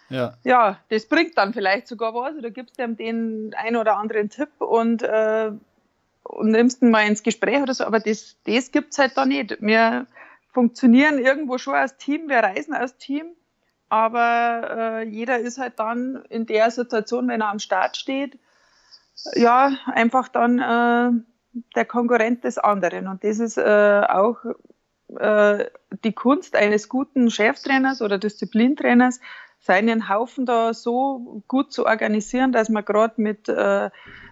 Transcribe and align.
Ja. 0.09 0.35
ja, 0.43 0.79
das 0.89 1.05
bringt 1.05 1.37
dann 1.37 1.53
vielleicht 1.53 1.87
sogar 1.87 2.13
was 2.13 2.35
oder 2.35 2.51
gibst 2.51 2.77
dem 2.77 2.95
den 2.95 3.55
einen 3.57 3.77
oder 3.77 3.97
anderen 3.97 4.29
Tipp 4.29 4.49
und, 4.59 5.01
äh, 5.01 5.51
und 6.23 6.51
nimmst 6.51 6.81
ihn 6.81 6.91
mal 6.91 7.07
ins 7.07 7.23
Gespräch 7.23 7.61
oder 7.61 7.73
so, 7.73 7.83
aber 7.83 7.99
das, 7.99 8.37
das 8.45 8.71
gibt's 8.71 8.99
halt 8.99 9.17
da 9.17 9.25
nicht. 9.25 9.57
Wir 9.61 10.05
funktionieren 10.53 11.17
irgendwo 11.17 11.57
schon 11.57 11.75
als 11.75 11.97
Team, 11.97 12.29
wir 12.29 12.39
reisen 12.39 12.73
als 12.73 12.97
Team, 12.97 13.25
aber 13.89 15.01
äh, 15.01 15.03
jeder 15.03 15.39
ist 15.39 15.57
halt 15.57 15.79
dann 15.79 16.23
in 16.29 16.45
der 16.45 16.71
Situation, 16.71 17.27
wenn 17.27 17.41
er 17.41 17.49
am 17.49 17.59
Start 17.59 17.97
steht, 17.97 18.39
ja, 19.33 19.71
einfach 19.85 20.27
dann 20.27 20.59
äh, 20.59 21.11
der 21.75 21.85
Konkurrent 21.85 22.43
des 22.43 22.57
anderen. 22.57 23.07
Und 23.07 23.23
das 23.23 23.39
ist 23.39 23.57
äh, 23.57 24.03
auch 24.07 24.37
äh, 25.19 25.65
die 26.03 26.13
Kunst 26.13 26.55
eines 26.55 26.89
guten 26.89 27.29
Cheftrainers 27.29 28.01
oder 28.01 28.17
Disziplintrainers, 28.17 29.19
seinen 29.59 30.09
Haufen 30.09 30.45
da 30.45 30.73
so 30.73 31.43
gut 31.47 31.71
zu 31.71 31.85
organisieren, 31.85 32.51
dass 32.51 32.69
man 32.69 32.83
gerade 32.83 33.21
mit, 33.21 33.47
äh, 33.47 33.89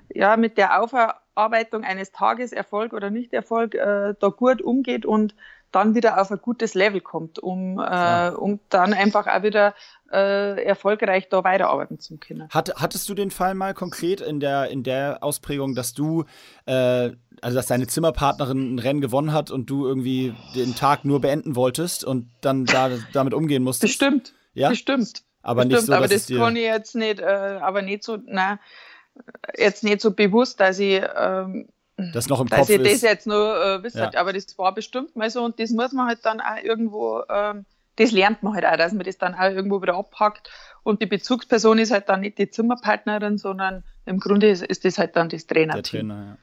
ja, 0.09 0.37
mit 0.37 0.57
der 0.57 0.81
Aufarbeitung 0.81 1.83
eines 1.83 2.11
Tages 2.11 2.51
Erfolg 2.51 2.93
oder 2.93 3.09
Nicht-Erfolg 3.09 3.75
äh, 3.75 4.13
da 4.19 4.27
gut 4.27 4.61
umgeht 4.61 5.05
und 5.05 5.35
dann 5.71 5.95
wieder 5.95 6.19
auf 6.19 6.31
ein 6.31 6.39
gutes 6.41 6.73
Level 6.73 7.01
kommt, 7.01 7.39
um, 7.39 7.79
äh, 7.79 8.29
um 8.29 8.59
dann 8.69 8.93
einfach 8.93 9.27
auch 9.27 9.43
wieder 9.43 9.73
äh, 10.11 10.63
erfolgreich 10.63 11.29
da 11.29 11.43
weiterarbeiten 11.43 11.99
zu 11.99 12.17
können. 12.17 12.49
Hat, 12.49 12.73
hattest 12.75 13.07
du 13.09 13.13
den 13.13 13.31
Fall 13.31 13.55
mal 13.55 13.73
konkret 13.73 14.21
in 14.21 14.39
der, 14.39 14.69
in 14.69 14.83
der 14.83 15.19
Ausprägung, 15.21 15.75
dass 15.75 15.93
du, 15.93 16.25
äh, 16.65 17.11
also 17.41 17.55
dass 17.55 17.67
deine 17.67 17.87
Zimmerpartnerin 17.87 18.75
ein 18.75 18.79
Rennen 18.79 19.01
gewonnen 19.01 19.33
hat 19.33 19.51
und 19.51 19.69
du 19.69 19.87
irgendwie 19.87 20.35
den 20.55 20.75
Tag 20.75 21.05
nur 21.05 21.21
beenden 21.21 21.55
wolltest 21.55 22.03
und 22.03 22.29
dann 22.41 22.65
da, 22.65 22.89
damit 23.13 23.33
umgehen 23.33 23.63
musstest? 23.63 23.93
Bestimmt. 23.93 24.33
Ja? 24.53 24.69
Bestimmt. 24.69 25.23
Aber 25.43 25.65
Bestimmt, 25.65 25.79
nicht 25.79 25.87
so, 25.87 25.93
aber 25.93 26.07
das 26.07 26.27
kann 26.27 26.55
ich 26.55 26.63
jetzt 26.63 26.95
nicht, 26.95 27.19
äh, 27.19 27.59
aber 27.61 27.81
nicht 27.81 28.03
so, 28.03 28.17
na, 28.25 28.59
jetzt 29.57 29.83
nicht 29.83 30.01
so 30.01 30.11
bewusst, 30.11 30.59
dass 30.59 30.79
ich, 30.79 31.01
ähm, 31.17 31.67
das 31.97 32.29
noch 32.29 32.41
im 32.41 32.47
dass 32.47 32.59
Kopf 32.59 32.69
ich 32.69 32.79
ist. 32.79 32.93
das 32.93 33.01
jetzt 33.01 33.27
nur 33.27 33.63
äh, 33.63 33.83
wisst, 33.83 33.95
ja. 33.95 34.11
aber 34.15 34.33
das 34.33 34.57
war 34.57 34.73
bestimmt 34.73 35.15
mal 35.15 35.29
so 35.29 35.43
und 35.43 35.59
das 35.59 35.71
muss 35.71 35.91
man 35.91 36.07
halt 36.07 36.19
dann 36.23 36.41
auch 36.41 36.57
irgendwo, 36.61 37.23
ähm, 37.29 37.65
das 37.97 38.11
lernt 38.11 38.41
man 38.43 38.53
halt 38.53 38.65
auch, 38.65 38.77
dass 38.77 38.93
man 38.93 39.05
das 39.05 39.17
dann 39.17 39.35
auch 39.35 39.51
irgendwo 39.51 39.81
wieder 39.81 39.95
abpackt 39.95 40.49
und 40.83 41.01
die 41.01 41.05
Bezugsperson 41.05 41.77
ist 41.79 41.91
halt 41.91 42.09
dann 42.09 42.21
nicht 42.21 42.37
die 42.37 42.49
Zimmerpartnerin, 42.49 43.37
sondern 43.37 43.83
im 44.05 44.19
Grunde 44.19 44.49
ist, 44.49 44.63
ist 44.63 44.85
das 44.85 44.97
halt 44.97 45.15
dann 45.15 45.29
das 45.29 45.45
Trainerteam. 45.45 46.07
Der 46.07 46.15
Trainer, 46.15 46.37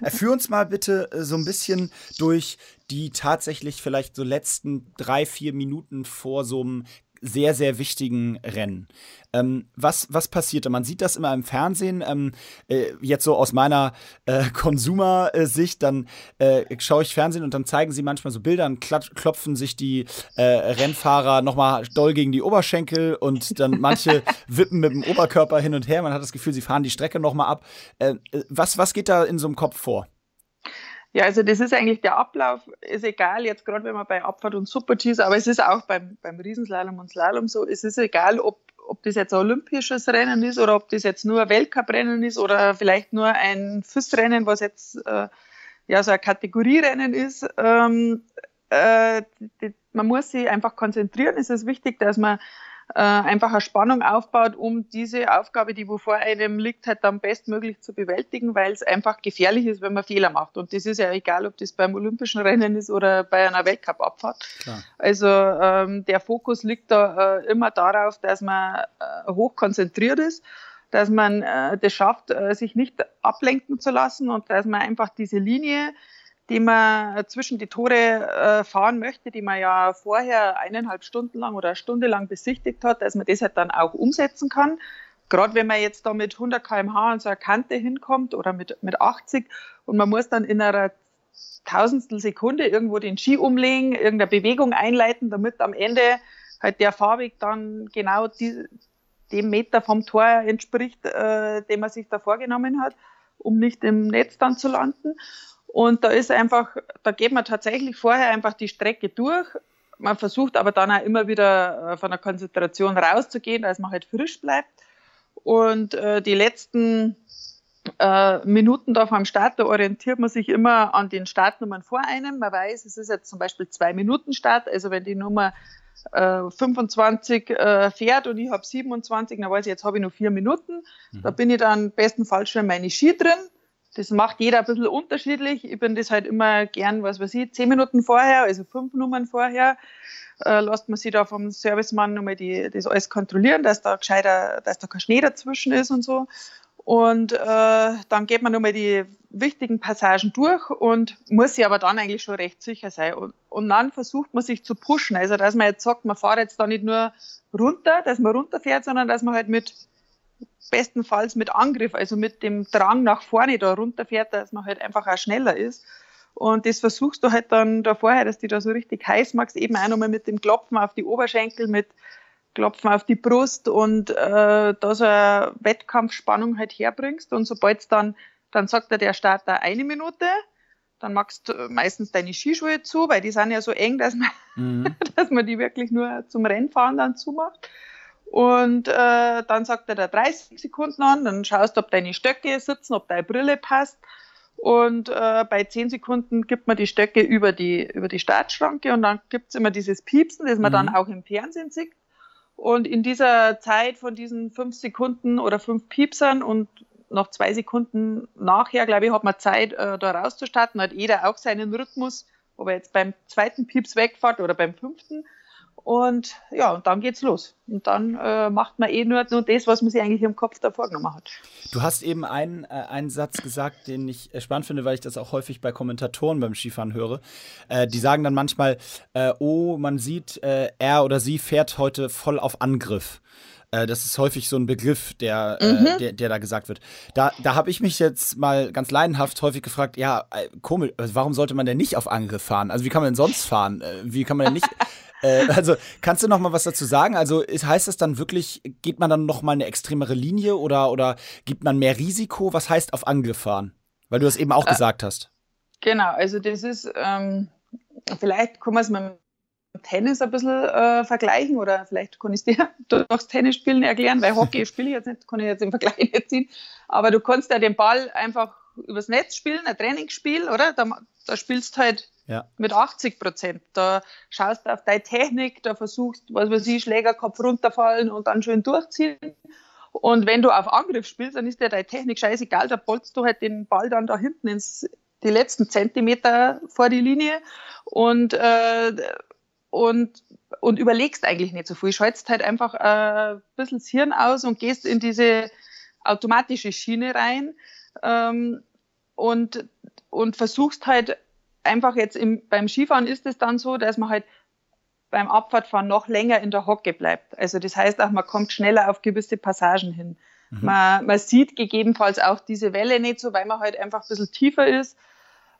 ja. 0.00 0.06
Äh, 0.06 0.10
führ 0.10 0.32
uns 0.32 0.48
mal 0.48 0.66
bitte 0.66 1.10
äh, 1.12 1.22
so 1.22 1.36
ein 1.36 1.44
bisschen 1.44 1.90
durch 2.18 2.58
die 2.90 3.10
tatsächlich 3.10 3.82
vielleicht 3.82 4.16
so 4.16 4.24
letzten 4.24 4.92
drei, 4.96 5.26
vier 5.26 5.52
Minuten 5.52 6.04
vor 6.04 6.44
so 6.44 6.60
einem 6.60 6.84
sehr, 7.24 7.54
sehr 7.54 7.78
wichtigen 7.78 8.38
Rennen. 8.44 8.86
Ähm, 9.32 9.66
was, 9.74 10.06
was 10.10 10.28
passierte? 10.28 10.70
Man 10.70 10.84
sieht 10.84 11.00
das 11.00 11.16
immer 11.16 11.32
im 11.32 11.42
Fernsehen. 11.42 12.04
Ähm, 12.06 12.32
äh, 12.68 12.92
jetzt 13.00 13.24
so 13.24 13.34
aus 13.34 13.52
meiner 13.52 13.92
äh, 14.26 14.44
Konsumersicht, 14.52 15.82
dann 15.82 16.06
äh, 16.38 16.64
schaue 16.78 17.02
ich 17.02 17.14
Fernsehen 17.14 17.42
und 17.42 17.54
dann 17.54 17.64
zeigen 17.64 17.92
sie 17.92 18.02
manchmal 18.02 18.30
so 18.30 18.40
Bilder 18.40 18.66
und 18.66 18.80
klopfen 18.80 19.56
sich 19.56 19.74
die 19.74 20.04
äh, 20.36 20.42
Rennfahrer 20.42 21.42
nochmal 21.42 21.84
doll 21.94 22.14
gegen 22.14 22.30
die 22.30 22.42
Oberschenkel 22.42 23.14
und 23.16 23.58
dann 23.58 23.80
manche 23.80 24.22
wippen 24.46 24.78
mit 24.78 24.92
dem 24.92 25.02
Oberkörper 25.02 25.58
hin 25.58 25.74
und 25.74 25.88
her. 25.88 26.02
Man 26.02 26.12
hat 26.12 26.22
das 26.22 26.32
Gefühl, 26.32 26.52
sie 26.52 26.60
fahren 26.60 26.82
die 26.82 26.90
Strecke 26.90 27.18
nochmal 27.18 27.48
ab. 27.48 27.64
Äh, 27.98 28.14
was, 28.50 28.78
was 28.78 28.92
geht 28.92 29.08
da 29.08 29.24
in 29.24 29.38
so 29.38 29.48
einem 29.48 29.56
Kopf 29.56 29.78
vor? 29.78 30.06
Ja, 31.14 31.26
also 31.26 31.44
das 31.44 31.60
ist 31.60 31.72
eigentlich 31.72 32.00
der 32.00 32.16
Ablauf, 32.16 32.68
ist 32.80 33.04
egal, 33.04 33.44
jetzt 33.44 33.64
gerade 33.64 33.84
wenn 33.84 33.94
man 33.94 34.04
bei 34.04 34.24
Abfahrt 34.24 34.56
und 34.56 34.68
Super-Gs, 34.68 35.20
aber 35.20 35.36
es 35.36 35.46
ist 35.46 35.62
auch 35.62 35.82
beim, 35.82 36.18
beim 36.22 36.40
Riesenslalom 36.40 36.98
und 36.98 37.08
Slalom 37.08 37.46
so, 37.46 37.64
es 37.64 37.84
ist 37.84 37.98
egal, 37.98 38.40
ob, 38.40 38.58
ob 38.88 39.00
das 39.04 39.14
jetzt 39.14 39.32
ein 39.32 39.38
olympisches 39.38 40.08
Rennen 40.08 40.42
ist 40.42 40.58
oder 40.58 40.74
ob 40.74 40.88
das 40.88 41.04
jetzt 41.04 41.24
nur 41.24 41.42
ein 41.42 41.48
Weltcuprennen 41.48 42.24
ist 42.24 42.36
oder 42.36 42.74
vielleicht 42.74 43.12
nur 43.12 43.28
ein 43.28 43.84
FIS-Rennen, 43.84 44.44
was 44.44 44.58
jetzt 44.58 45.06
äh, 45.06 45.28
ja 45.86 46.02
so 46.02 46.10
ein 46.10 46.20
Kategorierennen 46.20 47.14
ist. 47.14 47.46
Ähm, 47.58 48.24
äh, 48.70 49.22
die, 49.60 49.72
man 49.92 50.08
muss 50.08 50.32
sich 50.32 50.50
einfach 50.50 50.74
konzentrieren. 50.74 51.36
Es 51.38 51.48
ist 51.48 51.64
wichtig, 51.64 52.00
dass 52.00 52.16
man 52.16 52.40
äh, 52.94 53.00
einfach 53.00 53.50
eine 53.50 53.60
Spannung 53.60 54.02
aufbaut, 54.02 54.56
um 54.56 54.88
diese 54.88 55.32
Aufgabe, 55.32 55.74
die 55.74 55.88
wo 55.88 55.98
vor 55.98 56.16
einem 56.16 56.58
liegt, 56.58 56.86
halt 56.86 57.02
dann 57.02 57.20
bestmöglich 57.20 57.80
zu 57.80 57.94
bewältigen, 57.94 58.54
weil 58.54 58.72
es 58.72 58.82
einfach 58.82 59.22
gefährlich 59.22 59.66
ist, 59.66 59.80
wenn 59.80 59.94
man 59.94 60.04
Fehler 60.04 60.30
macht. 60.30 60.56
Und 60.56 60.72
das 60.72 60.86
ist 60.86 60.98
ja 60.98 61.10
egal, 61.12 61.46
ob 61.46 61.56
das 61.56 61.72
beim 61.72 61.94
Olympischen 61.94 62.40
Rennen 62.42 62.76
ist 62.76 62.90
oder 62.90 63.24
bei 63.24 63.46
einer 63.46 63.64
Weltcup-Abfahrt. 63.64 64.44
Also 64.98 65.26
ähm, 65.26 66.04
der 66.04 66.20
Fokus 66.20 66.62
liegt 66.62 66.90
da 66.90 67.38
äh, 67.38 67.46
immer 67.46 67.70
darauf, 67.70 68.18
dass 68.18 68.40
man 68.40 68.84
äh, 69.00 69.32
hoch 69.32 69.56
konzentriert 69.56 70.18
ist 70.18 70.44
dass 70.90 71.10
man 71.10 71.42
äh, 71.42 71.76
das 71.76 71.92
schafft, 71.92 72.30
äh, 72.30 72.54
sich 72.54 72.76
nicht 72.76 73.04
ablenken 73.20 73.80
zu 73.80 73.90
lassen 73.90 74.30
und 74.30 74.48
dass 74.48 74.64
man 74.64 74.80
einfach 74.80 75.08
diese 75.08 75.38
Linie 75.38 75.92
die 76.50 76.60
man 76.60 77.26
zwischen 77.28 77.58
die 77.58 77.66
Tore 77.66 77.94
äh, 77.94 78.64
fahren 78.64 78.98
möchte, 78.98 79.30
die 79.30 79.42
man 79.42 79.58
ja 79.58 79.94
vorher 79.94 80.58
eineinhalb 80.58 81.04
Stunden 81.04 81.38
lang 81.38 81.54
oder 81.54 81.68
eine 81.68 81.76
Stunde 81.76 82.06
lang 82.06 82.28
besichtigt 82.28 82.84
hat, 82.84 83.00
dass 83.00 83.14
man 83.14 83.26
das 83.26 83.40
halt 83.40 83.56
dann 83.56 83.70
auch 83.70 83.94
umsetzen 83.94 84.48
kann. 84.48 84.78
Gerade 85.30 85.54
wenn 85.54 85.66
man 85.66 85.80
jetzt 85.80 86.04
da 86.04 86.12
mit 86.12 86.34
100 86.34 86.62
km/h 86.62 87.12
an 87.12 87.20
so 87.20 87.30
eine 87.30 87.36
Kante 87.36 87.76
hinkommt 87.76 88.34
oder 88.34 88.52
mit, 88.52 88.76
mit 88.82 89.00
80 89.00 89.48
und 89.86 89.96
man 89.96 90.10
muss 90.10 90.28
dann 90.28 90.44
in 90.44 90.60
einer 90.60 90.92
tausendstel 91.64 92.20
Sekunde 92.20 92.66
irgendwo 92.66 92.98
den 92.98 93.16
Ski 93.16 93.38
umlegen, 93.38 93.92
irgendeine 93.92 94.26
Bewegung 94.26 94.74
einleiten, 94.74 95.30
damit 95.30 95.62
am 95.62 95.72
Ende 95.72 96.02
halt 96.62 96.78
der 96.78 96.92
Fahrweg 96.92 97.38
dann 97.38 97.88
genau 97.92 98.28
die, 98.28 98.66
dem 99.32 99.48
Meter 99.48 99.80
vom 99.80 100.04
Tor 100.04 100.26
entspricht, 100.26 101.04
äh, 101.06 101.62
den 101.62 101.80
man 101.80 101.90
sich 101.90 102.08
da 102.08 102.18
vorgenommen 102.18 102.82
hat, 102.82 102.94
um 103.38 103.58
nicht 103.58 103.82
im 103.82 104.08
Netz 104.08 104.36
dann 104.36 104.58
zu 104.58 104.68
landen. 104.68 105.14
Und 105.74 106.04
da 106.04 106.10
ist 106.10 106.30
einfach, 106.30 106.76
da 107.02 107.10
geht 107.10 107.32
man 107.32 107.44
tatsächlich 107.44 107.96
vorher 107.96 108.30
einfach 108.30 108.52
die 108.52 108.68
Strecke 108.68 109.08
durch. 109.08 109.48
Man 109.98 110.16
versucht 110.16 110.56
aber 110.56 110.70
dann 110.70 110.92
auch 110.92 111.02
immer 111.02 111.26
wieder 111.26 111.94
äh, 111.94 111.96
von 111.96 112.12
der 112.12 112.18
Konzentration 112.20 112.96
rauszugehen, 112.96 113.62
dass 113.62 113.80
man 113.80 113.90
halt 113.90 114.04
frisch 114.04 114.40
bleibt. 114.40 114.68
Und 115.34 115.94
äh, 115.94 116.22
die 116.22 116.36
letzten 116.36 117.16
äh, 117.98 118.38
Minuten 118.46 118.94
da 118.94 119.08
vom 119.08 119.24
Start, 119.24 119.58
da 119.58 119.64
orientiert 119.64 120.20
man 120.20 120.30
sich 120.30 120.48
immer 120.48 120.94
an 120.94 121.08
den 121.08 121.26
Startnummern 121.26 121.82
vor 121.82 122.02
einem. 122.06 122.38
Man 122.38 122.52
weiß, 122.52 122.84
es 122.84 122.96
ist 122.96 123.10
jetzt 123.10 123.28
zum 123.28 123.40
Beispiel 123.40 123.68
zwei 123.68 123.92
Minuten 123.94 124.32
Start. 124.32 124.68
Also 124.68 124.92
wenn 124.92 125.02
die 125.02 125.16
Nummer 125.16 125.54
äh, 126.12 126.50
25 126.56 127.50
äh, 127.50 127.90
fährt 127.90 128.28
und 128.28 128.38
ich 128.38 128.48
habe 128.48 128.64
27, 128.64 129.40
dann 129.40 129.50
weiß 129.50 129.66
ich, 129.66 129.70
jetzt 129.70 129.82
habe 129.82 129.96
ich 129.96 130.02
nur 130.02 130.12
vier 130.12 130.30
Minuten. 130.30 130.84
Mhm. 131.10 131.22
Da 131.22 131.32
bin 131.32 131.50
ich 131.50 131.58
dann 131.58 131.90
bestenfalls 131.90 132.50
schon 132.50 132.60
in 132.60 132.68
meine 132.68 132.90
Ski 132.90 133.16
drin 133.16 133.32
das 133.94 134.10
macht 134.10 134.40
jeder 134.40 134.58
ein 134.58 134.64
bisschen 134.64 134.86
unterschiedlich. 134.86 135.64
Ich 135.64 135.78
bin 135.78 135.94
das 135.94 136.10
halt 136.10 136.26
immer 136.26 136.66
gern, 136.66 137.02
was 137.02 137.20
weiß 137.20 137.34
ich, 137.34 137.52
zehn 137.52 137.68
Minuten 137.68 138.02
vorher, 138.02 138.42
also 138.42 138.64
fünf 138.64 138.92
Nummern 138.94 139.26
vorher, 139.26 139.76
äh, 140.44 140.60
lässt 140.60 140.88
man 140.88 140.96
sich 140.96 141.12
da 141.12 141.24
vom 141.24 141.50
Servicemann 141.50 142.14
nochmal 142.14 142.36
die, 142.36 142.68
das 142.70 142.86
alles 142.86 143.08
kontrollieren, 143.08 143.62
dass 143.62 143.82
da 143.82 143.96
gescheiter, 143.96 144.60
dass 144.64 144.78
da 144.78 144.86
kein 144.86 145.00
Schnee 145.00 145.20
dazwischen 145.20 145.72
ist 145.72 145.90
und 145.90 146.02
so. 146.02 146.26
Und 146.76 147.32
äh, 147.32 147.36
dann 148.08 148.26
geht 148.26 148.42
man 148.42 148.52
nochmal 148.52 148.74
die 148.74 149.04
wichtigen 149.30 149.80
Passagen 149.80 150.32
durch 150.34 150.68
und 150.70 151.16
muss 151.30 151.54
sich 151.54 151.64
aber 151.64 151.78
dann 151.78 151.98
eigentlich 151.98 152.22
schon 152.22 152.34
recht 152.34 152.62
sicher 152.62 152.90
sein. 152.90 153.14
Und, 153.14 153.34
und 153.48 153.68
dann 153.68 153.90
versucht 153.90 154.34
man 154.34 154.42
sich 154.42 154.64
zu 154.64 154.74
pushen. 154.74 155.16
Also, 155.16 155.36
dass 155.36 155.54
man 155.54 155.68
jetzt 155.68 155.82
sagt, 155.82 156.04
man 156.04 156.16
fährt 156.16 156.38
jetzt 156.38 156.60
da 156.60 156.66
nicht 156.66 156.84
nur 156.84 157.12
runter, 157.58 158.02
dass 158.04 158.18
man 158.18 158.32
runterfährt, 158.36 158.84
sondern 158.84 159.08
dass 159.08 159.22
man 159.22 159.34
halt 159.34 159.48
mit 159.48 159.74
bestenfalls 160.70 161.36
mit 161.36 161.54
Angriff, 161.54 161.94
also 161.94 162.16
mit 162.16 162.42
dem 162.42 162.64
Drang 162.64 163.02
nach 163.02 163.22
vorne 163.22 163.58
da 163.58 163.74
runterfährt, 163.74 164.32
dass 164.32 164.52
man 164.52 164.64
halt 164.64 164.80
einfach 164.80 165.06
auch 165.06 165.18
schneller 165.18 165.56
ist. 165.56 165.84
Und 166.34 166.66
das 166.66 166.80
versuchst 166.80 167.22
du 167.22 167.30
halt 167.30 167.52
dann 167.52 167.82
da 167.82 167.94
vorher, 167.94 168.24
dass 168.24 168.38
du 168.38 168.48
da 168.48 168.60
so 168.60 168.70
richtig 168.70 169.06
heiß 169.06 169.34
machst, 169.34 169.56
eben 169.56 169.76
auch 169.76 169.88
nochmal 169.88 170.08
mit 170.08 170.26
dem 170.26 170.40
Klopfen 170.40 170.76
auf 170.76 170.94
die 170.94 171.04
Oberschenkel, 171.04 171.68
mit 171.68 171.86
Klopfen 172.54 172.90
auf 172.90 173.04
die 173.04 173.14
Brust 173.14 173.68
und 173.68 174.10
äh, 174.10 174.74
da 174.74 174.94
so 174.94 175.04
eine 175.04 175.52
Wettkampfspannung 175.60 176.58
halt 176.58 176.72
herbringst. 176.72 177.32
Und 177.32 177.44
sobald 177.44 177.80
es 177.80 177.88
dann, 177.88 178.16
dann 178.50 178.66
sagt 178.68 178.90
er 178.90 178.98
der 178.98 179.12
Starter 179.12 179.62
eine 179.62 179.84
Minute, 179.84 180.26
dann 180.98 181.12
machst 181.12 181.48
du 181.48 181.68
meistens 181.68 182.12
deine 182.12 182.32
Skischuhe 182.32 182.82
zu, 182.82 183.08
weil 183.08 183.20
die 183.20 183.32
sind 183.32 183.50
ja 183.50 183.60
so 183.60 183.72
eng, 183.72 183.98
dass 183.98 184.14
man, 184.14 184.30
mhm. 184.56 184.96
dass 185.16 185.30
man 185.30 185.46
die 185.46 185.58
wirklich 185.58 185.90
nur 185.90 186.24
zum 186.28 186.46
Rennfahren 186.46 186.96
dann 186.96 187.16
zumacht. 187.16 187.68
Und 188.26 188.88
äh, 188.88 189.42
dann 189.46 189.64
sagt 189.64 189.88
er 189.88 189.94
da 189.94 190.08
30 190.08 190.60
Sekunden 190.60 191.02
an, 191.02 191.24
dann 191.24 191.44
schaust 191.44 191.76
du, 191.76 191.80
ob 191.80 191.90
deine 191.90 192.14
Stöcke 192.14 192.58
sitzen, 192.58 192.94
ob 192.94 193.08
deine 193.08 193.22
Brille 193.22 193.56
passt. 193.56 193.98
Und 194.56 195.08
äh, 195.08 195.44
bei 195.48 195.64
10 195.64 195.90
Sekunden 195.90 196.46
gibt 196.46 196.66
man 196.66 196.76
die 196.76 196.86
Stöcke 196.86 197.20
über 197.20 197.52
die, 197.52 197.86
über 197.86 198.08
die 198.08 198.18
Startschranke 198.18 198.92
und 198.92 199.02
dann 199.02 199.20
gibt's 199.28 199.54
immer 199.54 199.70
dieses 199.70 200.02
Piepsen, 200.02 200.46
das 200.46 200.58
man 200.58 200.72
mhm. 200.72 200.74
dann 200.74 200.88
auch 200.88 201.08
im 201.08 201.22
Fernsehen 201.22 201.70
sieht. 201.70 201.92
Und 202.56 202.86
in 202.86 203.02
dieser 203.02 203.60
Zeit 203.60 203.98
von 203.98 204.14
diesen 204.14 204.50
fünf 204.50 204.76
Sekunden 204.76 205.38
oder 205.38 205.58
fünf 205.58 205.88
Piepsern 205.88 206.42
und 206.42 206.68
noch 207.10 207.30
zwei 207.30 207.52
Sekunden 207.52 208.28
nachher, 208.34 208.86
glaube 208.86 209.06
ich, 209.06 209.12
hat 209.12 209.24
man 209.24 209.38
Zeit, 209.38 209.72
äh, 209.72 209.98
da 209.98 210.10
rauszustarten, 210.12 210.80
hat 210.80 210.92
jeder 210.92 211.28
auch 211.28 211.36
seinen 211.36 211.74
Rhythmus, 211.74 212.26
ob 212.56 212.68
er 212.68 212.74
jetzt 212.74 212.92
beim 212.92 213.12
zweiten 213.26 213.66
Pieps 213.66 213.96
wegfährt 213.96 214.40
oder 214.40 214.54
beim 214.54 214.74
fünften. 214.74 215.24
Und 215.84 216.36
ja, 216.50 216.72
und 216.72 216.86
dann 216.86 217.02
geht's 217.02 217.20
los. 217.20 217.54
Und 217.66 217.86
dann 217.86 218.14
äh, 218.14 218.48
macht 218.48 218.78
man 218.78 218.88
eh 218.88 219.04
nur, 219.04 219.24
nur 219.30 219.42
das, 219.42 219.66
was 219.66 219.82
man 219.82 219.90
sich 219.90 220.00
eigentlich 220.00 220.22
im 220.22 220.34
Kopf 220.34 220.58
da 220.58 220.70
vorgenommen 220.70 221.14
hat. 221.14 221.30
Du 221.72 221.82
hast 221.82 222.02
eben 222.02 222.24
einen, 222.24 222.64
äh, 222.64 222.68
einen 222.68 223.10
Satz 223.10 223.42
gesagt, 223.42 223.86
den 223.86 224.08
ich 224.08 224.34
äh, 224.34 224.40
spannend 224.40 224.64
finde, 224.64 224.86
weil 224.86 224.94
ich 224.94 225.00
das 225.00 225.18
auch 225.18 225.32
häufig 225.32 225.60
bei 225.60 225.72
Kommentatoren 225.72 226.40
beim 226.40 226.54
Skifahren 226.54 226.94
höre. 226.94 227.20
Äh, 227.68 227.86
die 227.86 227.98
sagen 227.98 228.24
dann 228.24 228.32
manchmal, 228.32 228.78
äh, 229.12 229.34
oh, 229.38 229.76
man 229.76 229.98
sieht, 229.98 230.42
äh, 230.42 230.70
er 230.78 231.04
oder 231.04 231.20
sie 231.20 231.38
fährt 231.38 231.76
heute 231.76 232.08
voll 232.08 232.38
auf 232.38 232.62
Angriff. 232.62 233.20
Das 233.86 234.04
ist 234.04 234.18
häufig 234.18 234.48
so 234.48 234.56
ein 234.56 234.66
Begriff, 234.66 235.14
der, 235.14 235.58
mhm. 235.60 235.98
der, 235.98 236.12
der, 236.12 236.28
da 236.28 236.38
gesagt 236.38 236.68
wird. 236.68 236.80
Da, 237.14 237.32
da 237.42 237.54
habe 237.54 237.70
ich 237.70 237.80
mich 237.80 237.98
jetzt 237.98 238.36
mal 238.36 238.72
ganz 238.72 238.90
leidenhaft 238.90 239.40
häufig 239.42 239.62
gefragt, 239.62 239.96
ja, 239.96 240.24
komisch, 240.62 240.92
warum 240.96 241.34
sollte 241.34 241.54
man 241.54 241.66
denn 241.66 241.76
nicht 241.76 241.96
auf 241.96 242.10
Angriff 242.10 242.42
fahren? 242.42 242.70
Also 242.70 242.84
wie 242.84 242.88
kann 242.88 243.02
man 243.02 243.08
denn 243.08 243.16
sonst 243.16 243.44
fahren? 243.44 243.82
Wie 244.02 244.24
kann 244.24 244.36
man 244.36 244.46
denn 244.46 244.54
nicht 244.54 244.68
äh, 245.22 245.48
also 245.48 245.76
kannst 246.00 246.22
du 246.22 246.28
noch 246.28 246.38
mal 246.38 246.52
was 246.52 246.64
dazu 246.64 246.84
sagen? 246.84 247.16
Also 247.16 247.40
ist, 247.40 247.66
heißt 247.66 247.88
das 247.88 247.96
dann 247.96 248.18
wirklich, 248.18 248.62
geht 248.82 249.00
man 249.00 249.10
dann 249.10 249.26
noch 249.26 249.42
mal 249.42 249.52
eine 249.52 249.66
extremere 249.66 250.14
Linie 250.14 250.56
oder, 250.56 250.90
oder 250.90 251.16
gibt 251.44 251.64
man 251.64 251.78
mehr 251.78 251.98
Risiko? 251.98 252.52
Was 252.52 252.68
heißt 252.68 252.92
auf 252.92 253.06
Angriff 253.06 253.38
fahren? 253.38 253.74
Weil 254.08 254.20
du 254.20 254.26
das 254.26 254.36
eben 254.36 254.52
auch 254.52 254.66
äh, 254.66 254.70
gesagt 254.70 255.02
hast. 255.02 255.30
Genau, 255.80 256.10
also 256.12 256.38
das 256.38 256.62
ist, 256.62 256.90
ähm, 256.94 257.48
vielleicht 258.20 258.60
kann 258.60 258.74
man 258.74 258.82
es 258.82 258.90
mit 258.90 259.02
Tennis 259.84 260.20
ein 260.20 260.30
bisschen 260.30 260.64
äh, 260.64 261.04
vergleichen 261.04 261.56
oder 261.56 261.86
vielleicht 261.86 262.18
kann 262.18 262.32
ich 262.32 262.40
es 262.40 262.44
dir 262.44 262.68
durchs 262.88 263.28
Tennisspielen 263.28 263.82
erklären, 263.82 264.20
weil 264.20 264.34
Hockey 264.34 264.66
spiele 264.66 264.88
ich 264.88 264.94
jetzt 264.94 265.06
nicht, 265.06 265.28
kann 265.28 265.40
ich 265.40 265.46
jetzt 265.46 265.62
im 265.62 265.70
Vergleich 265.70 265.98
nicht 265.98 266.30
ziehen. 266.30 266.48
Aber 266.88 267.10
du 267.10 267.20
kannst 267.20 267.50
ja 267.50 267.58
den 267.58 267.76
Ball 267.76 268.10
einfach 268.12 268.56
übers 268.76 269.08
Netz 269.08 269.36
spielen, 269.36 269.66
ein 269.66 269.76
Trainingsspiel, 269.76 270.48
oder? 270.48 270.72
Da, 270.72 270.84
da 271.26 271.36
spielst 271.36 271.76
halt 271.76 272.10
ja. 272.26 272.48
Mit 272.56 272.72
80 272.72 273.20
Prozent. 273.20 273.62
Da 273.74 274.02
schaust 274.30 274.64
du 274.64 274.72
auf 274.72 274.84
deine 274.84 275.02
Technik, 275.02 275.62
da 275.62 275.74
versuchst, 275.74 276.24
was 276.30 276.50
weiß 276.50 276.66
ich, 276.68 276.82
Schlägerkopf 276.82 277.38
runterfallen 277.40 278.10
und 278.10 278.26
dann 278.26 278.42
schön 278.42 278.62
durchziehen. 278.62 279.18
Und 279.92 280.26
wenn 280.26 280.42
du 280.42 280.50
auf 280.50 280.72
Angriff 280.72 281.06
spielst, 281.06 281.36
dann 281.36 281.46
ist 281.46 281.60
dir 281.60 281.68
deine 281.68 281.84
Technik 281.84 282.18
scheißegal, 282.18 282.68
da 282.68 282.76
bolzt 282.76 283.16
du 283.16 283.24
halt 283.24 283.42
den 283.42 283.66
Ball 283.66 283.90
dann 283.90 284.06
da 284.06 284.18
hinten 284.18 284.48
ins, 284.48 284.88
die 285.22 285.30
letzten 285.30 285.68
Zentimeter 285.70 286.60
vor 286.66 286.88
die 286.88 287.00
Linie 287.00 287.40
und, 287.84 288.34
äh, 288.34 288.92
und, 289.74 290.22
und 290.60 290.78
überlegst 290.78 291.24
eigentlich 291.24 291.52
nicht 291.52 291.66
so 291.66 291.74
viel. 291.74 291.92
Schaltest 291.92 292.28
halt 292.28 292.42
einfach 292.42 292.74
äh, 292.74 293.34
ein 293.34 293.42
bisschen 293.56 293.78
das 293.78 293.88
Hirn 293.88 294.12
aus 294.12 294.44
und 294.44 294.60
gehst 294.60 294.86
in 294.86 295.00
diese 295.00 295.50
automatische 296.04 296.70
Schiene 296.70 297.12
rein 297.12 297.54
ähm, 298.04 298.62
und, 299.16 299.64
und 300.10 300.36
versuchst 300.36 300.86
halt 300.86 301.16
einfach 301.64 301.96
jetzt 301.96 302.14
im, 302.14 302.46
beim 302.48 302.68
Skifahren 302.68 303.08
ist 303.08 303.26
es 303.26 303.36
dann 303.36 303.58
so, 303.58 303.76
dass 303.76 303.98
man 303.98 304.10
halt 304.10 304.24
beim 305.10 305.28
Abfahrtfahren 305.28 305.88
noch 305.88 306.06
länger 306.06 306.40
in 306.40 306.52
der 306.52 306.66
Hocke 306.66 306.92
bleibt. 306.92 307.36
Also 307.36 307.58
das 307.58 307.74
heißt 307.74 308.00
auch, 308.00 308.10
man 308.10 308.24
kommt 308.24 308.52
schneller 308.52 308.88
auf 308.88 309.02
gewisse 309.02 309.36
Passagen 309.36 309.92
hin. 309.92 310.16
Mhm. 310.50 310.58
Man, 310.62 311.06
man 311.06 311.18
sieht 311.18 311.56
gegebenenfalls 311.56 312.20
auch 312.20 312.38
diese 312.38 312.72
Welle 312.72 313.00
nicht 313.00 313.18
so, 313.18 313.32
weil 313.32 313.46
man 313.46 313.58
halt 313.58 313.76
einfach 313.76 314.02
ein 314.02 314.08
bisschen 314.08 314.30
tiefer 314.30 314.68
ist. 314.68 314.96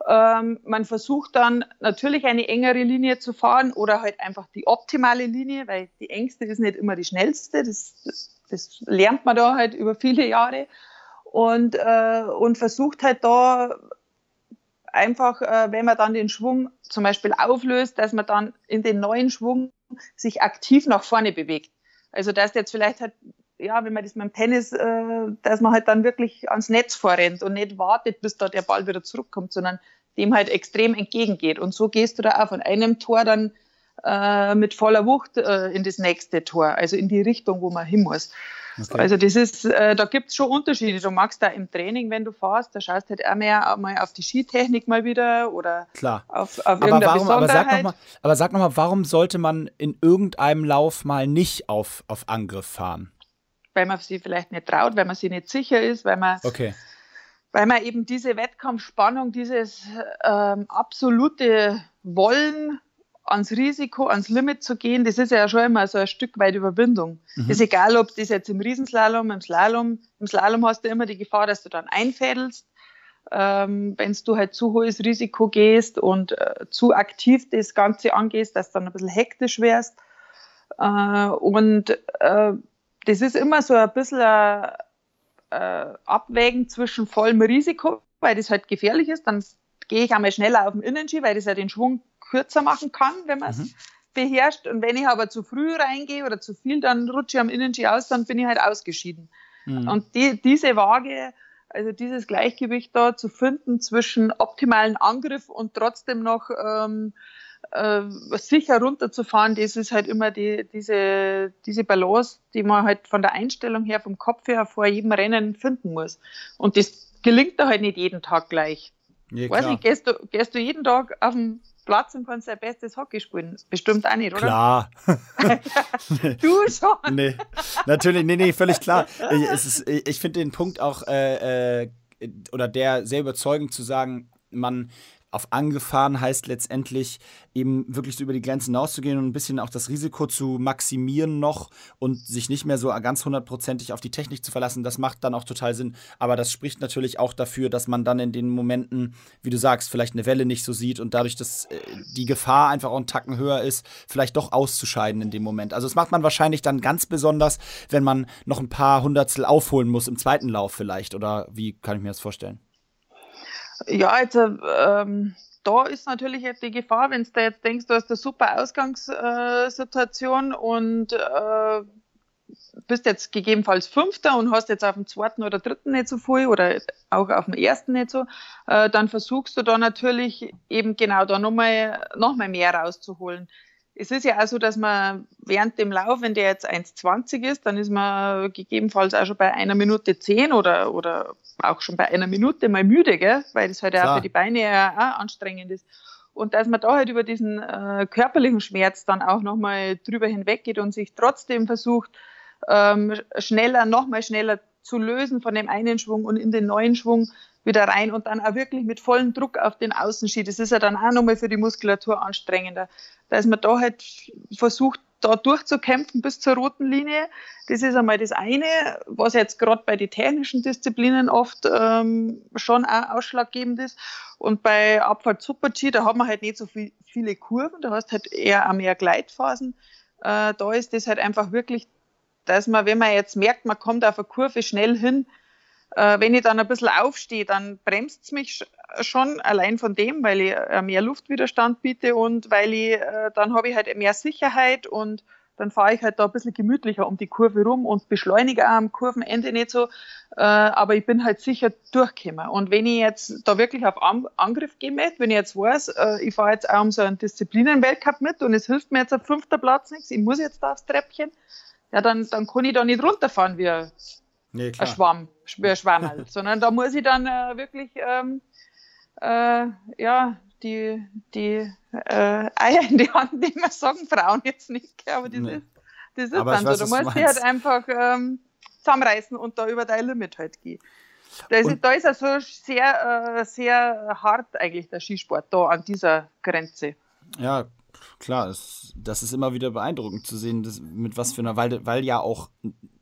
Ähm, 0.07 0.61
man 0.65 0.85
versucht 0.85 1.37
dann 1.37 1.65
natürlich 1.81 2.25
eine 2.25 2.49
engere 2.49 2.83
Linie 2.83 3.19
zu 3.19 3.33
fahren 3.33 3.73
oder 3.73 4.03
halt 4.03 4.21
einfach 4.21 4.47
die 4.55 4.67
optimale 4.67 5.27
Linie, 5.27 5.67
weil 5.67 5.89
die 6.01 6.11
engste 6.11 6.45
ist 6.45 6.59
nicht 6.59 6.77
immer 6.77 6.97
die 6.97 7.05
schnellste. 7.05 7.63
Das, 7.63 8.03
das, 8.05 8.41
das 8.51 8.81
lernt 8.87 9.25
man 9.25 9.37
da 9.37 9.55
halt 9.55 9.75
über 9.75 9.95
viele 9.95 10.27
Jahre 10.27 10.67
und, 11.25 11.75
äh, 11.75 12.25
und 12.39 12.59
versucht 12.59 13.03
halt 13.03 13.25
da 13.25 13.77
einfach, 14.95 15.43
äh, 15.43 15.73
wenn 15.73 15.85
man 15.85 15.97
dann 15.97 16.15
den 16.15 16.29
Schwung 16.29 16.71
zum 16.83 17.03
Beispiel 17.03 17.33
auflöst, 17.37 17.99
dass 17.99 18.13
man 18.13 18.27
dann 18.27 18.55
in 18.69 18.83
den 18.83 19.01
neuen 19.01 19.31
Schwung 19.31 19.73
sich 20.17 20.43
aktiv 20.43 20.87
nach 20.87 21.03
vorne 21.03 21.33
bewegt. 21.33 21.73
Also 22.13 22.33
dass 22.33 22.55
jetzt 22.55 22.71
vielleicht 22.71 23.01
halt, 23.01 23.13
ja, 23.65 23.85
wenn 23.85 23.93
man 23.93 24.05
das 24.05 24.15
mit 24.15 24.25
dem 24.25 24.33
Tennis, 24.33 24.73
äh, 24.73 25.27
dass 25.43 25.61
man 25.61 25.73
halt 25.73 25.89
dann 25.89 26.05
wirklich 26.05 26.51
ans 26.51 26.69
Netz 26.69 26.95
vorrennt 26.95 27.43
und 27.43 27.55
nicht 27.55 27.79
wartet, 27.79 28.21
bis 28.21 28.37
da 28.37 28.49
der 28.49 28.63
Ball 28.63 28.87
wieder 28.87 29.03
zurückkommt, 29.03 29.53
sondern 29.53 29.79
dem 30.17 30.35
halt 30.35 30.49
extrem 30.49 30.95
entgegengeht. 30.95 31.59
Und 31.59 31.75
so 31.75 31.89
gehst 31.89 32.19
du 32.19 32.23
da 32.23 32.43
auch 32.43 32.49
von 32.49 32.63
einem 32.63 32.99
Tor 32.99 33.25
dann 33.25 33.53
äh, 34.05 34.55
mit 34.55 34.75
voller 34.75 35.07
Wucht 35.07 35.37
äh, 35.37 35.71
in 35.71 35.83
das 35.83 35.99
nächste 35.99 36.45
Tor, 36.45 36.77
also 36.77 36.97
in 36.97 37.09
die 37.09 37.23
Richtung, 37.23 37.61
wo 37.61 37.71
man 37.71 37.87
hin 37.87 38.03
muss. 38.03 38.31
Okay. 38.81 38.99
Also 38.99 39.17
das 39.17 39.37
ist, 39.37 39.65
äh, 39.65 39.95
da 39.95 40.05
gibt 40.05 40.31
es 40.31 40.35
schon 40.35 40.51
Unterschiede. 40.51 40.99
Du 40.99 41.11
magst 41.11 41.41
da 41.43 41.47
im 41.47 41.71
Training, 41.71 42.11
wenn 42.11 42.25
du 42.25 42.33
fährst, 42.33 42.75
da 42.75 42.81
schaust 42.81 43.09
halt 43.09 43.25
auch 43.25 43.37
mehr 43.37 43.77
mal 43.79 43.99
auf 43.99 44.13
die 44.13 44.23
Skitechnik 44.23 44.89
mal 44.89 45.05
wieder 45.05 45.53
oder 45.53 45.87
Klar. 45.95 46.25
auf, 46.27 46.59
auf 46.59 46.67
aber 46.67 47.01
warum, 47.01 47.31
aber 47.31 47.47
sag, 47.47 47.71
noch 47.71 47.83
mal, 47.83 47.95
aber 48.23 48.37
sag 48.37 48.53
nochmal, 48.53 48.77
warum 48.77 49.05
sollte 49.05 49.39
man 49.39 49.71
in 49.79 49.97
irgendeinem 50.01 50.65
Lauf 50.65 51.05
mal 51.05 51.29
nicht 51.29 51.69
auf, 51.69 52.03
auf 52.09 52.29
Angriff 52.29 52.67
fahren? 52.67 53.13
Weil 53.75 53.87
man 53.87 53.99
sich 53.99 54.23
vielleicht 54.23 54.53
nicht 54.53 54.67
traut, 54.67 54.97
weil 54.97 55.05
man 55.05 55.17
sich 55.17 55.31
nicht 55.31 55.49
sicher 55.49 55.83
ist, 55.83 56.05
weil 56.05 56.17
man, 56.17 56.39
okay. 56.45 56.75
weil 57.53 57.67
man 57.67 57.83
eben 57.83 58.07
diese 58.07 58.37
Wettkampfspannung, 58.37 59.33
dieses 59.33 59.83
ähm, 60.25 60.67
absolute 60.69 61.81
Wollen 62.03 62.81
ans 63.25 63.53
Risiko, 63.53 64.07
ans 64.07 64.29
Limit 64.29 64.63
zu 64.63 64.77
gehen, 64.77 65.05
das 65.05 65.19
ist 65.19 65.33
ja 65.33 65.49
schon 65.49 65.65
immer 65.65 65.87
so 65.87 65.99
ein 65.99 66.07
Stück 66.07 66.39
weit 66.39 66.55
Überwindung. 66.55 67.21
Mhm. 67.37 67.51
Ist 67.51 67.61
egal, 67.61 67.97
ob 67.97 68.15
das 68.15 68.29
jetzt 68.29 68.49
im 68.49 68.61
Riesenslalom, 68.61 69.31
im 69.31 69.41
Slalom, 69.41 69.99
im 70.21 70.27
Slalom 70.27 70.67
hast 70.67 70.85
du 70.85 70.89
immer 70.89 71.07
die 71.07 71.17
Gefahr, 71.17 71.47
dass 71.47 71.63
du 71.63 71.69
dann 71.69 71.87
einfädelst, 71.89 72.69
ähm, 73.33 73.95
wenn 73.97 74.17
du 74.25 74.37
halt 74.37 74.55
zu 74.55 74.73
hohes 74.75 75.01
Risiko 75.01 75.49
gehst 75.49 75.99
und 75.99 76.33
äh, 76.33 76.67
zu 76.71 76.95
aktiv 76.95 77.49
das 77.51 77.75
Ganze 77.75 78.13
angehst, 78.13 78.55
dass 78.57 78.71
du 78.71 78.79
dann 78.79 78.89
ein 78.89 78.93
bisschen 78.93 79.09
hektisch 79.09 79.61
wärst. 79.61 79.97
Äh, 80.79 81.27
und 81.29 81.99
äh, 82.21 82.53
das 83.05 83.21
ist 83.21 83.37
immer 83.37 83.63
so 83.63 83.75
ein 83.75 83.93
bisschen 83.93 84.21
ein 84.21 84.71
äh, 85.51 85.87
Abwägen 86.05 86.69
zwischen 86.69 87.07
vollem 87.07 87.41
Risiko, 87.43 88.03
weil 88.21 88.35
das 88.35 88.51
halt 88.51 88.69
gefährlich 88.69 89.09
ist, 89.09 89.27
dann 89.27 89.45
gehe 89.89 90.05
ich 90.05 90.13
einmal 90.13 90.33
schneller 90.33 90.67
auf 90.67 90.73
den 90.73 90.83
Innenski, 90.83 91.23
weil 91.23 91.35
das 91.35 91.45
ja 91.45 91.55
den 91.55 91.69
Schwung 91.69 92.03
kürzer 92.21 92.63
machen 92.63 92.91
kann, 92.93 93.15
wenn 93.27 93.39
man 93.39 93.51
es 93.51 93.59
mhm. 93.59 93.75
beherrscht. 94.15 94.67
Und 94.67 94.83
wenn 94.83 94.97
ich 94.97 95.07
aber 95.07 95.29
zu 95.29 95.43
früh 95.43 95.75
reingehe 95.75 96.25
oder 96.25 96.41
zu 96.41 96.55
viel, 96.55 96.81
dann 96.81 97.09
rutsche 97.09 97.37
ich 97.37 97.41
am 97.41 97.49
Innenski 97.49 97.87
aus, 97.87 98.09
dann 98.09 98.25
bin 98.25 98.39
ich 98.39 98.47
halt 98.47 98.61
ausgeschieden. 98.61 99.29
Mhm. 99.67 99.89
Und 99.89 100.15
die, 100.15 100.41
diese 100.41 100.77
Waage, 100.77 101.33
also 101.69 101.93
dieses 101.93 102.27
Gleichgewicht 102.27 102.95
da 102.95 103.17
zu 103.17 103.29
finden 103.29 103.81
zwischen 103.81 104.33
optimalen 104.33 104.97
Angriff 104.97 105.49
und 105.49 105.75
trotzdem 105.75 106.23
noch 106.23 106.51
ähm, 106.51 107.13
äh, 107.75 108.03
sicher 108.39 108.81
runterzufahren, 108.81 109.55
das 109.55 109.77
ist 109.77 109.93
halt 109.93 110.07
immer 110.07 110.31
die, 110.31 110.67
diese, 110.73 111.53
diese 111.67 111.85
Balance, 111.85 112.39
die 112.55 112.63
man 112.63 112.85
halt 112.85 113.09
von 113.09 113.21
der 113.21 113.33
Einstellung 113.33 113.85
her, 113.85 114.01
vom 114.01 114.17
Kopf 114.17 114.47
her 114.47 114.65
vor 114.65 114.87
jedem 114.87 115.13
Rennen 115.13 115.57
finden 115.57 115.93
muss. 115.93 116.21
Und 116.57 116.77
das 116.77 117.13
gelingt 117.23 117.59
da 117.59 117.67
halt 117.69 117.81
nicht 117.81 117.97
jeden 117.97 118.23
Tag 118.23 118.49
gleich. 118.49 118.93
Ja, 119.33 119.51
Weiß 119.51 119.67
nicht, 119.67 119.83
gehst 119.83 120.07
du, 120.07 120.15
gehst 120.31 120.55
du 120.55 120.61
jeden 120.61 120.85
Tag 120.85 121.17
auf 121.21 121.35
den 121.35 121.61
Platz 121.85 122.15
und 122.15 122.27
kannst 122.27 122.47
dein 122.47 122.59
bestes 122.59 122.97
Hockey 122.97 123.19
spielen? 123.19 123.57
Bestimmt 123.71 124.07
auch 124.07 124.17
nicht, 124.17 124.33
oder? 124.33 124.47
Klar. 124.47 124.91
du 126.41 126.69
schon. 126.69 126.97
Nee, 127.11 127.37
natürlich, 127.87 128.25
nee, 128.25 128.37
nee, 128.37 128.53
völlig 128.53 128.79
klar. 128.81 129.07
Ich, 129.33 129.43
ist, 129.51 129.89
ich 129.89 130.21
finde 130.21 130.41
den 130.41 130.53
Punkt 130.53 130.79
auch, 130.79 131.03
äh, 131.09 131.83
äh, 131.83 131.91
oder 132.53 132.69
der 132.69 133.07
sehr 133.07 133.21
überzeugend 133.21 133.75
zu 133.75 133.83
sagen, 133.83 134.31
man 134.51 134.91
auf 135.35 135.49
angefahren 135.51 136.21
heißt 136.21 136.47
letztendlich 136.47 137.19
eben 137.55 137.85
wirklich 137.89 138.17
so 138.17 138.25
über 138.25 138.33
die 138.33 138.43
Grenzen 138.43 138.67
hinauszugehen 138.67 139.19
und 139.19 139.27
ein 139.27 139.33
bisschen 139.33 139.59
auch 139.59 139.69
das 139.69 139.89
Risiko 139.89 140.27
zu 140.27 140.59
maximieren 140.59 141.41
noch 141.41 141.71
und 141.99 142.19
sich 142.19 142.49
nicht 142.49 142.65
mehr 142.65 142.79
so 142.79 142.89
ganz 142.89 143.25
hundertprozentig 143.25 143.93
auf 143.93 144.01
die 144.01 144.11
Technik 144.11 144.45
zu 144.45 144.53
verlassen. 144.53 144.83
Das 144.83 144.99
macht 144.99 145.25
dann 145.25 145.35
auch 145.35 145.45
total 145.45 145.75
Sinn. 145.75 145.95
Aber 146.19 146.37
das 146.37 146.53
spricht 146.53 146.81
natürlich 146.81 147.19
auch 147.19 147.33
dafür, 147.33 147.69
dass 147.69 147.89
man 147.89 148.05
dann 148.05 148.19
in 148.19 148.33
den 148.33 148.49
Momenten, 148.49 149.15
wie 149.43 149.51
du 149.51 149.59
sagst, 149.59 149.91
vielleicht 149.91 150.15
eine 150.15 150.27
Welle 150.27 150.47
nicht 150.47 150.65
so 150.65 150.73
sieht 150.73 151.01
und 151.01 151.15
dadurch, 151.15 151.37
dass 151.37 151.67
äh, 151.67 151.79
die 152.17 152.27
Gefahr 152.27 152.69
einfach 152.69 152.91
auch 152.91 152.97
einen 152.97 153.07
Tacken 153.07 153.37
höher 153.37 153.63
ist, 153.63 153.87
vielleicht 154.09 154.37
doch 154.37 154.53
auszuscheiden 154.53 155.23
in 155.23 155.31
dem 155.31 155.43
Moment. 155.43 155.75
Also 155.75 155.87
das 155.87 155.95
macht 155.95 156.13
man 156.13 156.23
wahrscheinlich 156.23 156.63
dann 156.63 156.81
ganz 156.81 157.07
besonders, 157.07 157.59
wenn 157.89 158.05
man 158.05 158.27
noch 158.45 158.61
ein 158.61 158.69
paar 158.69 159.03
Hundertstel 159.03 159.45
aufholen 159.45 159.89
muss 159.89 160.09
im 160.09 160.19
zweiten 160.19 160.49
Lauf 160.49 160.73
vielleicht. 160.73 161.15
Oder 161.15 161.49
wie 161.53 161.73
kann 161.73 161.97
ich 161.97 162.03
mir 162.03 162.11
das 162.11 162.21
vorstellen? 162.21 162.61
Ja, 163.87 164.19
jetzt, 164.21 164.37
ähm, 164.37 165.35
da 165.63 165.85
ist 165.85 166.07
natürlich 166.07 166.43
jetzt 166.43 166.63
die 166.63 166.71
Gefahr, 166.71 167.11
wenn 167.11 167.25
du 167.25 167.41
jetzt 167.41 167.65
denkst, 167.65 167.87
du 167.87 167.95
hast 167.95 168.11
eine 168.11 168.17
super 168.17 168.61
Ausgangssituation 168.61 170.53
und 170.55 171.13
äh, 171.13 171.83
bist 172.87 173.07
jetzt 173.07 173.33
gegebenenfalls 173.33 173.87
Fünfter 173.87 174.37
und 174.39 174.51
hast 174.51 174.69
jetzt 174.69 174.85
auf 174.85 174.95
dem 174.95 175.07
zweiten 175.07 175.43
oder 175.43 175.59
dritten 175.59 175.93
nicht 175.93 176.09
so 176.09 176.19
viel 176.19 176.47
oder 176.47 176.81
auch 177.11 177.31
auf 177.31 177.47
dem 177.47 177.55
ersten 177.55 177.93
nicht 177.93 178.11
so, 178.11 178.25
äh, 178.67 178.91
dann 178.91 179.09
versuchst 179.09 179.57
du 179.57 179.63
da 179.63 179.79
natürlich 179.79 180.53
eben 180.69 180.97
genau 180.97 181.25
da 181.25 181.39
nochmal 181.39 182.07
noch 182.17 182.37
mal 182.37 182.49
mehr 182.49 182.75
rauszuholen 182.75 183.49
es 183.97 184.11
ist 184.11 184.25
ja 184.25 184.43
auch 184.43 184.47
so, 184.47 184.59
dass 184.59 184.77
man 184.77 185.27
während 185.39 185.79
dem 185.79 185.93
Lauf, 185.93 186.21
wenn 186.21 186.35
der 186.35 186.45
jetzt 186.45 186.69
1,20 186.69 187.49
ist, 187.49 187.65
dann 187.65 187.77
ist 187.77 187.91
man 187.91 188.53
gegebenenfalls 188.53 189.15
auch 189.15 189.25
schon 189.25 189.37
bei 189.37 189.53
einer 189.55 189.75
Minute 189.75 190.19
10 190.19 190.53
oder, 190.53 190.93
oder 190.93 191.35
auch 191.63 191.81
schon 191.81 191.97
bei 191.97 192.09
einer 192.09 192.27
Minute 192.27 192.69
mal 192.69 192.83
müde, 192.83 193.19
gell? 193.19 193.45
weil 193.53 193.69
das 193.69 193.83
halt 193.83 193.95
Klar. 193.95 194.11
auch 194.11 194.17
für 194.17 194.23
die 194.23 194.29
Beine 194.29 194.63
ja 194.63 194.93
auch 194.93 195.21
anstrengend 195.21 195.71
ist. 195.71 195.87
Und 196.33 196.55
dass 196.55 196.67
man 196.67 196.81
da 196.81 196.97
halt 196.97 197.09
über 197.09 197.23
diesen 197.23 197.63
äh, 197.63 198.07
körperlichen 198.11 198.61
Schmerz 198.61 199.05
dann 199.05 199.23
auch 199.23 199.43
nochmal 199.43 199.97
drüber 199.97 200.27
hinweggeht 200.27 200.79
und 200.79 200.93
sich 200.93 201.15
trotzdem 201.15 201.69
versucht, 201.69 202.11
ähm, 202.69 203.15
schneller, 203.39 203.85
nochmal 203.85 204.25
schneller 204.25 204.59
zu 204.83 204.99
lösen 204.99 205.41
von 205.41 205.55
dem 205.55 205.69
einen 205.69 206.01
Schwung 206.01 206.25
und 206.25 206.37
in 206.37 206.51
den 206.51 206.67
neuen 206.67 206.97
Schwung 206.97 207.31
wieder 207.65 207.85
rein 207.85 208.13
und 208.13 208.27
dann 208.27 208.41
auch 208.41 208.55
wirklich 208.55 208.85
mit 208.85 209.01
vollem 209.01 209.33
Druck 209.33 209.59
auf 209.59 209.79
den 209.79 209.93
Außenski. 209.93 210.45
Das 210.45 210.59
ist 210.59 210.71
ja 210.71 210.79
dann 210.79 210.97
auch 210.97 211.13
nochmal 211.13 211.37
für 211.37 211.49
die 211.49 211.57
Muskulatur 211.57 212.23
anstrengender. 212.23 212.89
Dass 213.31 213.47
man 213.47 213.61
da 213.61 213.81
halt 213.81 214.05
versucht, 214.57 215.01
da 215.25 215.37
durchzukämpfen 215.37 216.21
bis 216.21 216.39
zur 216.39 216.55
roten 216.55 216.91
Linie. 216.91 217.29
Das 217.69 217.83
ist 217.83 217.95
einmal 217.97 218.19
das 218.19 218.33
eine, 218.33 218.67
was 219.07 219.33
jetzt 219.33 219.59
gerade 219.59 219.83
bei 219.87 219.97
den 219.97 220.11
technischen 220.11 220.63
Disziplinen 220.63 221.31
oft 221.31 221.65
ähm, 221.65 222.43
schon 222.57 222.85
auch 222.85 223.11
ausschlaggebend 223.11 223.79
ist. 223.79 223.99
Und 224.39 224.63
bei 224.63 225.03
Abfahrt 225.03 225.41
Super-G, 225.41 225.91
da 225.91 226.05
hat 226.05 226.17
man 226.17 226.29
halt 226.29 226.43
nicht 226.43 226.59
so 226.59 226.67
viel, 226.67 226.93
viele 227.07 227.35
Kurven, 227.37 227.81
da 227.81 227.91
hast 227.91 228.13
halt 228.13 228.31
eher 228.31 228.69
auch 228.69 228.75
mehr 228.75 228.95
Gleitphasen. 228.95 229.75
Äh, 230.21 230.53
da 230.53 230.73
ist 230.73 230.93
das 230.93 231.07
halt 231.07 231.19
einfach 231.19 231.53
wirklich, 231.53 231.89
dass 232.45 232.67
man, 232.67 232.85
wenn 232.85 232.99
man 232.99 233.13
jetzt 233.13 233.37
merkt, 233.37 233.65
man 233.65 233.79
kommt 233.79 234.05
auf 234.05 234.19
eine 234.19 234.27
Kurve 234.27 234.63
schnell 234.63 234.97
hin, 234.97 235.27
äh, 235.97 236.19
wenn 236.21 236.35
ich 236.35 236.43
dann 236.43 236.59
ein 236.59 236.69
bisschen 236.69 236.89
aufstehe, 236.89 237.45
dann 237.45 237.79
bremst 237.85 238.25
es 238.25 238.33
mich 238.33 238.65
schon 239.01 239.41
allein 239.41 239.79
von 239.79 239.95
dem, 239.95 240.23
weil 240.23 240.41
ich 240.41 240.53
äh, 240.53 240.83
mehr 240.83 241.03
Luftwiderstand 241.03 241.83
biete 241.83 242.15
und 242.17 242.51
weil 242.51 242.73
ich, 242.73 242.93
äh, 242.93 243.31
dann 243.35 243.55
habe 243.55 243.69
ich 243.69 243.77
halt 243.77 243.97
mehr 243.97 244.15
Sicherheit 244.15 244.87
und 244.87 245.25
dann 245.57 245.71
fahre 245.71 245.95
ich 245.95 246.03
halt 246.03 246.19
da 246.19 246.25
ein 246.25 246.33
bisschen 246.33 246.53
gemütlicher 246.53 247.07
um 247.07 247.17
die 247.17 247.27
Kurve 247.27 247.63
rum 247.63 247.87
und 247.87 248.09
beschleunige 248.09 248.65
auch 248.65 248.73
am 248.75 248.93
Kurvenende 248.93 249.53
nicht 249.53 249.71
so, 249.71 249.85
äh, 250.37 250.43
aber 250.43 250.97
ich 250.97 251.07
bin 251.07 251.25
halt 251.25 251.41
sicher 251.41 251.71
durchgekommen. 251.93 252.49
Und 252.49 252.71
wenn 252.71 252.87
ich 252.87 252.99
jetzt 252.99 253.47
da 253.47 253.57
wirklich 253.57 253.87
auf 253.87 254.03
An 254.03 254.27
Angriff 254.37 254.79
gehen 254.79 254.97
möchte, 254.97 255.21
wenn 255.21 255.31
ich 255.31 255.37
jetzt 255.37 255.57
weiß, 255.57 255.89
äh, 255.89 256.25
ich 256.25 256.35
fahre 256.35 256.53
jetzt 256.53 256.69
auch 256.69 256.83
um 256.83 256.91
so 256.91 257.03
einen 257.03 257.19
Disziplinenweltcup 257.19 258.21
mit 258.21 258.43
und 258.43 258.55
es 258.55 258.67
hilft 258.67 258.91
mir 258.91 259.01
jetzt 259.01 259.15
auf 259.15 259.25
fünfter 259.25 259.59
Platz 259.59 259.91
nichts, 259.93 260.11
ich 260.11 260.19
muss 260.19 260.41
jetzt 260.41 260.63
da 260.63 260.73
aufs 260.73 260.87
Treppchen, 260.87 261.31
ja, 261.93 262.01
dann, 262.01 262.29
dann 262.29 262.47
kann 262.47 262.65
ich 262.65 262.75
da 262.75 262.85
nicht 262.85 263.03
runterfahren 263.03 263.57
wie 263.57 263.69
ein 263.69 263.93
nee, 264.55 264.73
ein 264.79 264.87
Schwamm, 264.87 265.29
ein 265.63 265.77
Schwammerl, 265.77 266.25
sondern 266.29 266.61
da 266.61 266.71
muss 266.71 266.95
ich 266.95 267.03
dann 267.03 267.27
äh, 267.27 267.57
wirklich 267.57 267.91
ähm, 267.97 268.41
äh, 269.21 269.67
ja, 269.99 270.37
die, 270.63 271.07
die 271.35 271.71
äh, 271.93 272.51
Eier 272.57 272.83
in 272.89 272.99
die 272.99 273.11
Hand 273.11 273.35
nehmen, 273.35 273.71
sagen 273.71 274.07
Frauen 274.09 274.41
jetzt 274.45 274.71
nicht, 274.71 275.09
aber 275.11 275.29
das 275.29 275.41
nee. 275.41 275.57
ist, 275.57 275.67
das 276.17 276.25
ist 276.27 276.35
aber 276.35 276.53
dann 276.53 276.65
weiß, 276.65 276.79
so. 276.79 276.85
Du 276.87 276.91
musst 276.91 277.17
dich 277.17 277.25
halt 277.25 277.43
einfach 277.43 277.85
ähm, 277.89 278.39
zusammenreißen 278.79 279.37
und 279.37 279.59
da 279.59 279.69
über 279.69 279.85
dein 279.85 280.07
Limit 280.07 280.39
halt 280.39 280.61
gehen. 280.63 280.81
Da 281.51 281.57
ist, 281.57 281.79
da 281.81 281.93
ist 281.93 282.07
also 282.07 282.39
sehr, 282.39 283.39
äh, 283.39 283.45
sehr 283.45 284.17
hart 284.23 284.57
eigentlich 284.59 284.89
der 284.89 285.01
Skisport 285.01 285.47
da 285.51 285.67
an 285.67 285.85
dieser 285.85 286.31
Grenze. 286.43 286.95
Ja, 287.39 287.67
klar, 288.19 288.47
das, 288.47 288.93
das 288.97 289.23
ist 289.23 289.33
immer 289.33 289.53
wieder 289.53 289.71
beeindruckend 289.71 290.27
zu 290.27 290.37
sehen, 290.37 290.63
dass, 290.63 290.81
mit 290.81 291.17
was 291.17 291.33
für 291.33 291.41
einer, 291.41 291.57
weil, 291.57 291.85
weil 291.85 292.05
ja 292.05 292.21
auch 292.21 292.51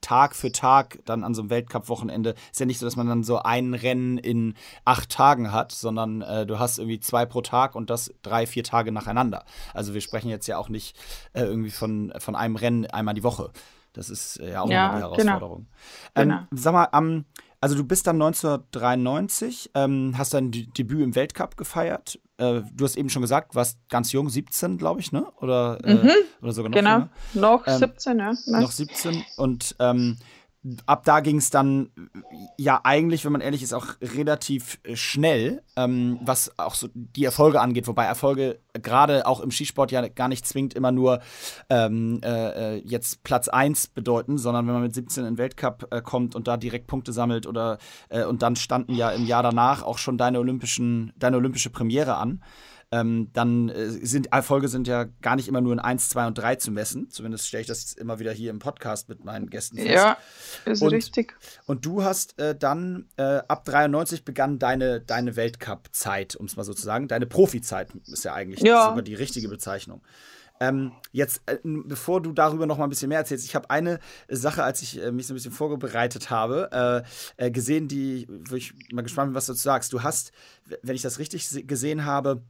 Tag 0.00 0.34
für 0.34 0.52
Tag 0.52 0.98
dann 1.04 1.24
an 1.24 1.34
so 1.34 1.42
einem 1.42 1.50
Weltcup-Wochenende 1.50 2.34
ist 2.50 2.60
ja 2.60 2.66
nicht 2.66 2.78
so, 2.78 2.86
dass 2.86 2.96
man 2.96 3.06
dann 3.06 3.22
so 3.22 3.38
ein 3.38 3.74
Rennen 3.74 4.18
in 4.18 4.54
acht 4.84 5.10
Tagen 5.10 5.52
hat, 5.52 5.72
sondern 5.72 6.22
äh, 6.22 6.46
du 6.46 6.58
hast 6.58 6.78
irgendwie 6.78 7.00
zwei 7.00 7.24
pro 7.24 7.40
Tag 7.40 7.74
und 7.74 7.90
das 7.90 8.12
drei, 8.22 8.46
vier 8.46 8.64
Tage 8.64 8.92
nacheinander. 8.92 9.44
Also 9.74 9.94
wir 9.94 10.00
sprechen 10.00 10.28
jetzt 10.28 10.46
ja 10.46 10.58
auch 10.58 10.68
nicht 10.68 10.96
äh, 11.32 11.42
irgendwie 11.42 11.70
von, 11.70 12.12
von 12.18 12.34
einem 12.34 12.56
Rennen 12.56 12.86
einmal 12.86 13.14
die 13.14 13.22
Woche. 13.22 13.50
Das 13.92 14.08
ist 14.10 14.38
äh, 14.38 14.52
ja 14.52 14.62
auch 14.62 14.70
ja, 14.70 14.90
eine 14.90 15.00
genau. 15.00 15.10
Herausforderung. 15.10 15.66
Genau. 16.14 16.22
Ähm, 16.22 16.28
genau. 16.28 16.62
Sag 16.62 16.72
mal, 16.72 16.88
am, 16.92 17.24
also 17.62 17.76
du 17.76 17.84
bist 17.84 18.08
dann 18.08 18.20
1993, 18.20 19.70
ähm, 19.74 20.14
hast 20.18 20.34
dein 20.34 20.50
Debüt 20.50 21.00
im 21.00 21.14
Weltcup 21.14 21.56
gefeiert. 21.56 22.18
Äh, 22.36 22.62
du 22.74 22.84
hast 22.84 22.96
eben 22.96 23.08
schon 23.08 23.22
gesagt, 23.22 23.54
warst 23.54 23.78
ganz 23.88 24.10
jung, 24.10 24.28
17, 24.28 24.78
glaube 24.78 25.00
ich, 25.00 25.12
ne? 25.12 25.26
Oder, 25.40 25.78
äh, 25.84 25.94
mhm. 25.94 26.10
oder 26.42 26.52
sogar 26.52 26.70
noch 26.70 26.76
Genau, 26.76 26.94
jünger. 26.94 27.10
noch 27.34 27.66
ähm, 27.68 27.78
17, 27.78 28.18
ja. 28.18 28.32
Noch 28.46 28.72
17 28.72 29.24
und 29.36 29.76
ähm, 29.78 30.18
ab 30.86 31.04
da 31.04 31.20
ging 31.20 31.38
es 31.38 31.50
dann 31.50 31.90
ja 32.56 32.80
eigentlich, 32.84 33.24
wenn 33.24 33.32
man 33.32 33.40
ehrlich 33.40 33.62
ist, 33.62 33.72
auch 33.72 33.86
relativ 34.00 34.78
äh, 34.84 34.94
schnell, 34.94 35.62
ähm, 35.76 36.20
was 36.22 36.56
auch 36.58 36.74
so 36.74 36.88
die 36.94 37.24
Erfolge 37.24 37.60
angeht. 37.60 37.88
Wobei 37.88 38.04
Erfolge 38.04 38.60
gerade 38.74 39.26
auch 39.26 39.40
im 39.40 39.50
Skisport 39.50 39.90
ja 39.90 40.06
gar 40.06 40.28
nicht 40.28 40.46
zwingend 40.46 40.74
immer 40.74 40.92
nur 40.92 41.20
ähm, 41.68 42.20
äh, 42.22 42.76
äh 42.76 42.82
jetzt 42.84 43.24
Platz 43.24 43.48
1 43.48 43.88
bedeuten, 43.88 44.38
sondern 44.38 44.66
wenn 44.66 44.74
man 44.74 44.82
mit 44.82 44.94
17 44.94 45.24
in 45.24 45.32
den 45.32 45.38
Weltcup 45.38 45.88
äh, 45.90 46.00
kommt 46.00 46.34
und 46.36 46.46
da 46.46 46.56
direkt 46.56 46.86
Punkte 46.86 47.12
sammelt 47.12 47.46
oder 47.46 47.78
äh, 48.08 48.24
und 48.24 48.42
dann 48.42 48.54
standen 48.54 48.94
ja 48.94 49.10
im 49.10 49.26
Jahr 49.26 49.42
danach 49.42 49.82
auch 49.82 49.98
schon 49.98 50.16
deine 50.16 50.38
olympischen, 50.38 51.12
deine 51.16 51.38
olympische 51.38 51.70
Premiere 51.70 52.16
an 52.16 52.40
ähm, 52.92 53.30
dann 53.32 53.70
äh, 53.70 53.88
sind 53.88 54.32
Erfolge 54.32 54.68
sind 54.68 54.86
ja 54.86 55.04
gar 55.22 55.34
nicht 55.34 55.48
immer 55.48 55.62
nur 55.62 55.72
in 55.72 55.80
1, 55.80 56.10
2 56.10 56.26
und 56.26 56.36
3 56.36 56.56
zu 56.56 56.70
messen. 56.70 57.08
Zumindest 57.08 57.48
stelle 57.48 57.62
ich 57.62 57.66
das 57.66 57.94
immer 57.94 58.18
wieder 58.18 58.32
hier 58.32 58.50
im 58.50 58.58
Podcast 58.58 59.08
mit 59.08 59.24
meinen 59.24 59.48
Gästen 59.48 59.78
fest. 59.78 59.88
Ja, 59.88 60.18
ist 60.66 60.82
und, 60.82 60.90
richtig. 60.90 61.34
Und 61.64 61.86
du 61.86 62.04
hast 62.04 62.38
äh, 62.38 62.54
dann 62.54 63.08
äh, 63.16 63.40
ab 63.48 63.64
93 63.64 64.26
begann 64.26 64.58
deine, 64.58 65.00
deine 65.00 65.36
Weltcup-Zeit, 65.36 66.36
um 66.36 66.44
es 66.44 66.56
mal 66.56 66.64
so 66.64 66.74
zu 66.74 66.82
sagen. 66.82 67.08
Deine 67.08 67.26
Profizeit 67.26 67.88
ist 68.06 68.24
ja 68.24 68.34
eigentlich 68.34 68.60
ja. 68.60 68.90
sogar 68.90 69.02
die 69.02 69.14
richtige 69.14 69.48
Bezeichnung. 69.48 70.02
Ähm, 70.60 70.92
jetzt, 71.12 71.40
äh, 71.46 71.56
bevor 71.64 72.20
du 72.20 72.32
darüber 72.32 72.66
noch 72.66 72.76
mal 72.76 72.84
ein 72.84 72.90
bisschen 72.90 73.08
mehr 73.08 73.18
erzählst, 73.18 73.46
ich 73.46 73.54
habe 73.54 73.70
eine 73.70 74.00
Sache, 74.28 74.62
als 74.62 74.82
ich 74.82 75.02
äh, 75.02 75.10
mich 75.10 75.26
so 75.26 75.32
ein 75.32 75.36
bisschen 75.36 75.50
vorbereitet 75.50 76.28
habe, 76.28 77.04
äh, 77.38 77.46
äh 77.46 77.50
gesehen, 77.50 77.88
die, 77.88 78.28
wo 78.28 78.54
ich 78.54 78.74
mal 78.92 79.00
gespannt 79.00 79.30
bin, 79.30 79.34
was 79.34 79.46
du 79.46 79.52
dazu 79.52 79.62
sagst. 79.62 79.94
Du 79.94 80.02
hast, 80.02 80.30
wenn 80.82 80.94
ich 80.94 81.02
das 81.02 81.18
richtig 81.18 81.66
gesehen 81.66 82.04
habe, 82.04 82.42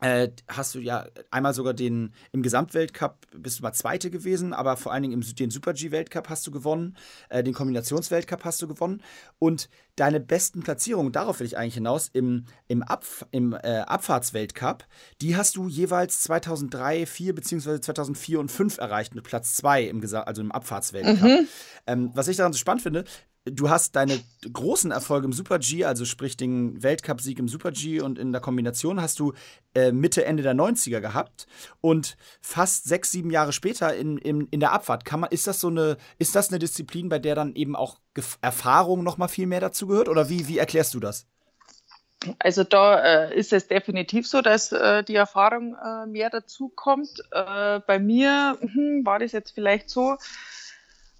äh, 0.00 0.28
hast 0.46 0.74
du 0.74 0.80
ja 0.80 1.06
einmal 1.30 1.54
sogar 1.54 1.74
den 1.74 2.12
im 2.32 2.42
Gesamtweltcup 2.42 3.26
bist 3.34 3.58
du 3.58 3.62
mal 3.62 3.72
Zweite 3.72 4.10
gewesen, 4.10 4.52
aber 4.52 4.76
vor 4.76 4.92
allen 4.92 5.02
Dingen 5.02 5.14
im 5.14 5.36
den 5.36 5.50
Super 5.50 5.72
G 5.72 5.90
Weltcup 5.90 6.28
hast 6.28 6.46
du 6.46 6.50
gewonnen, 6.50 6.96
äh, 7.28 7.42
den 7.42 7.54
Kombinationsweltcup 7.54 8.44
hast 8.44 8.62
du 8.62 8.68
gewonnen 8.68 9.02
und 9.38 9.68
deine 9.96 10.20
besten 10.20 10.62
Platzierungen, 10.62 11.12
darauf 11.12 11.40
will 11.40 11.46
ich 11.46 11.58
eigentlich 11.58 11.74
hinaus, 11.74 12.08
im, 12.12 12.44
im, 12.68 12.82
Abf 12.82 13.26
im 13.32 13.52
äh, 13.52 13.80
Abfahrtsweltcup, 13.80 14.84
die 15.20 15.36
hast 15.36 15.56
du 15.56 15.68
jeweils 15.68 16.22
2003, 16.22 17.06
4 17.06 17.34
bzw. 17.34 17.80
2004 17.80 18.38
und 18.38 18.50
5 18.50 18.78
erreicht 18.78 19.14
mit 19.14 19.24
Platz 19.24 19.56
2 19.56 19.84
im, 19.84 20.00
also 20.00 20.42
im 20.42 20.52
Abfahrtsweltcup. 20.52 21.22
Mhm. 21.22 21.48
Ähm, 21.86 22.10
was 22.14 22.28
ich 22.28 22.36
daran 22.36 22.52
so 22.52 22.58
spannend 22.58 22.82
finde, 22.82 23.04
du 23.50 23.70
hast 23.70 23.96
deine 23.96 24.20
großen 24.52 24.90
Erfolge 24.90 25.26
im 25.26 25.32
Super 25.32 25.58
G, 25.58 25.84
also 25.84 26.04
sprich 26.04 26.36
den 26.36 26.82
Weltcupsieg 26.82 27.38
im 27.38 27.48
Super 27.48 27.72
G 27.72 28.00
und 28.00 28.18
in 28.18 28.32
der 28.32 28.40
Kombination 28.40 29.00
hast 29.00 29.18
du 29.20 29.32
äh, 29.74 29.92
Mitte, 29.92 30.24
Ende 30.24 30.42
der 30.42 30.54
90er 30.54 31.00
gehabt 31.00 31.46
und 31.80 32.16
fast 32.40 32.84
sechs, 32.84 33.10
sieben 33.10 33.30
Jahre 33.30 33.52
später 33.52 33.94
in, 33.94 34.18
in, 34.18 34.46
in 34.50 34.60
der 34.60 34.72
Abfahrt. 34.72 35.04
Kann 35.04 35.20
man, 35.20 35.30
ist 35.30 35.46
das 35.46 35.60
so 35.60 35.68
eine, 35.68 35.96
ist 36.18 36.34
das 36.34 36.48
eine 36.48 36.58
Disziplin, 36.58 37.08
bei 37.08 37.18
der 37.18 37.34
dann 37.34 37.54
eben 37.54 37.76
auch 37.76 37.98
Gef 38.14 38.38
Erfahrung 38.40 39.04
noch 39.04 39.18
mal 39.18 39.28
viel 39.28 39.46
mehr 39.46 39.60
dazu 39.60 39.86
gehört? 39.86 40.08
Oder 40.08 40.28
wie, 40.28 40.48
wie 40.48 40.58
erklärst 40.58 40.94
du 40.94 41.00
das? 41.00 41.26
Also 42.40 42.64
da 42.64 42.98
äh, 43.28 43.38
ist 43.38 43.52
es 43.52 43.68
definitiv 43.68 44.26
so, 44.26 44.42
dass 44.42 44.72
äh, 44.72 45.04
die 45.04 45.14
Erfahrung 45.14 45.76
äh, 45.76 46.06
mehr 46.06 46.30
dazu 46.30 46.68
kommt. 46.68 47.22
Äh, 47.30 47.80
bei 47.86 47.98
mir 47.98 48.58
hm, 48.60 49.02
war 49.04 49.20
das 49.20 49.32
jetzt 49.32 49.52
vielleicht 49.52 49.88
so, 49.88 50.16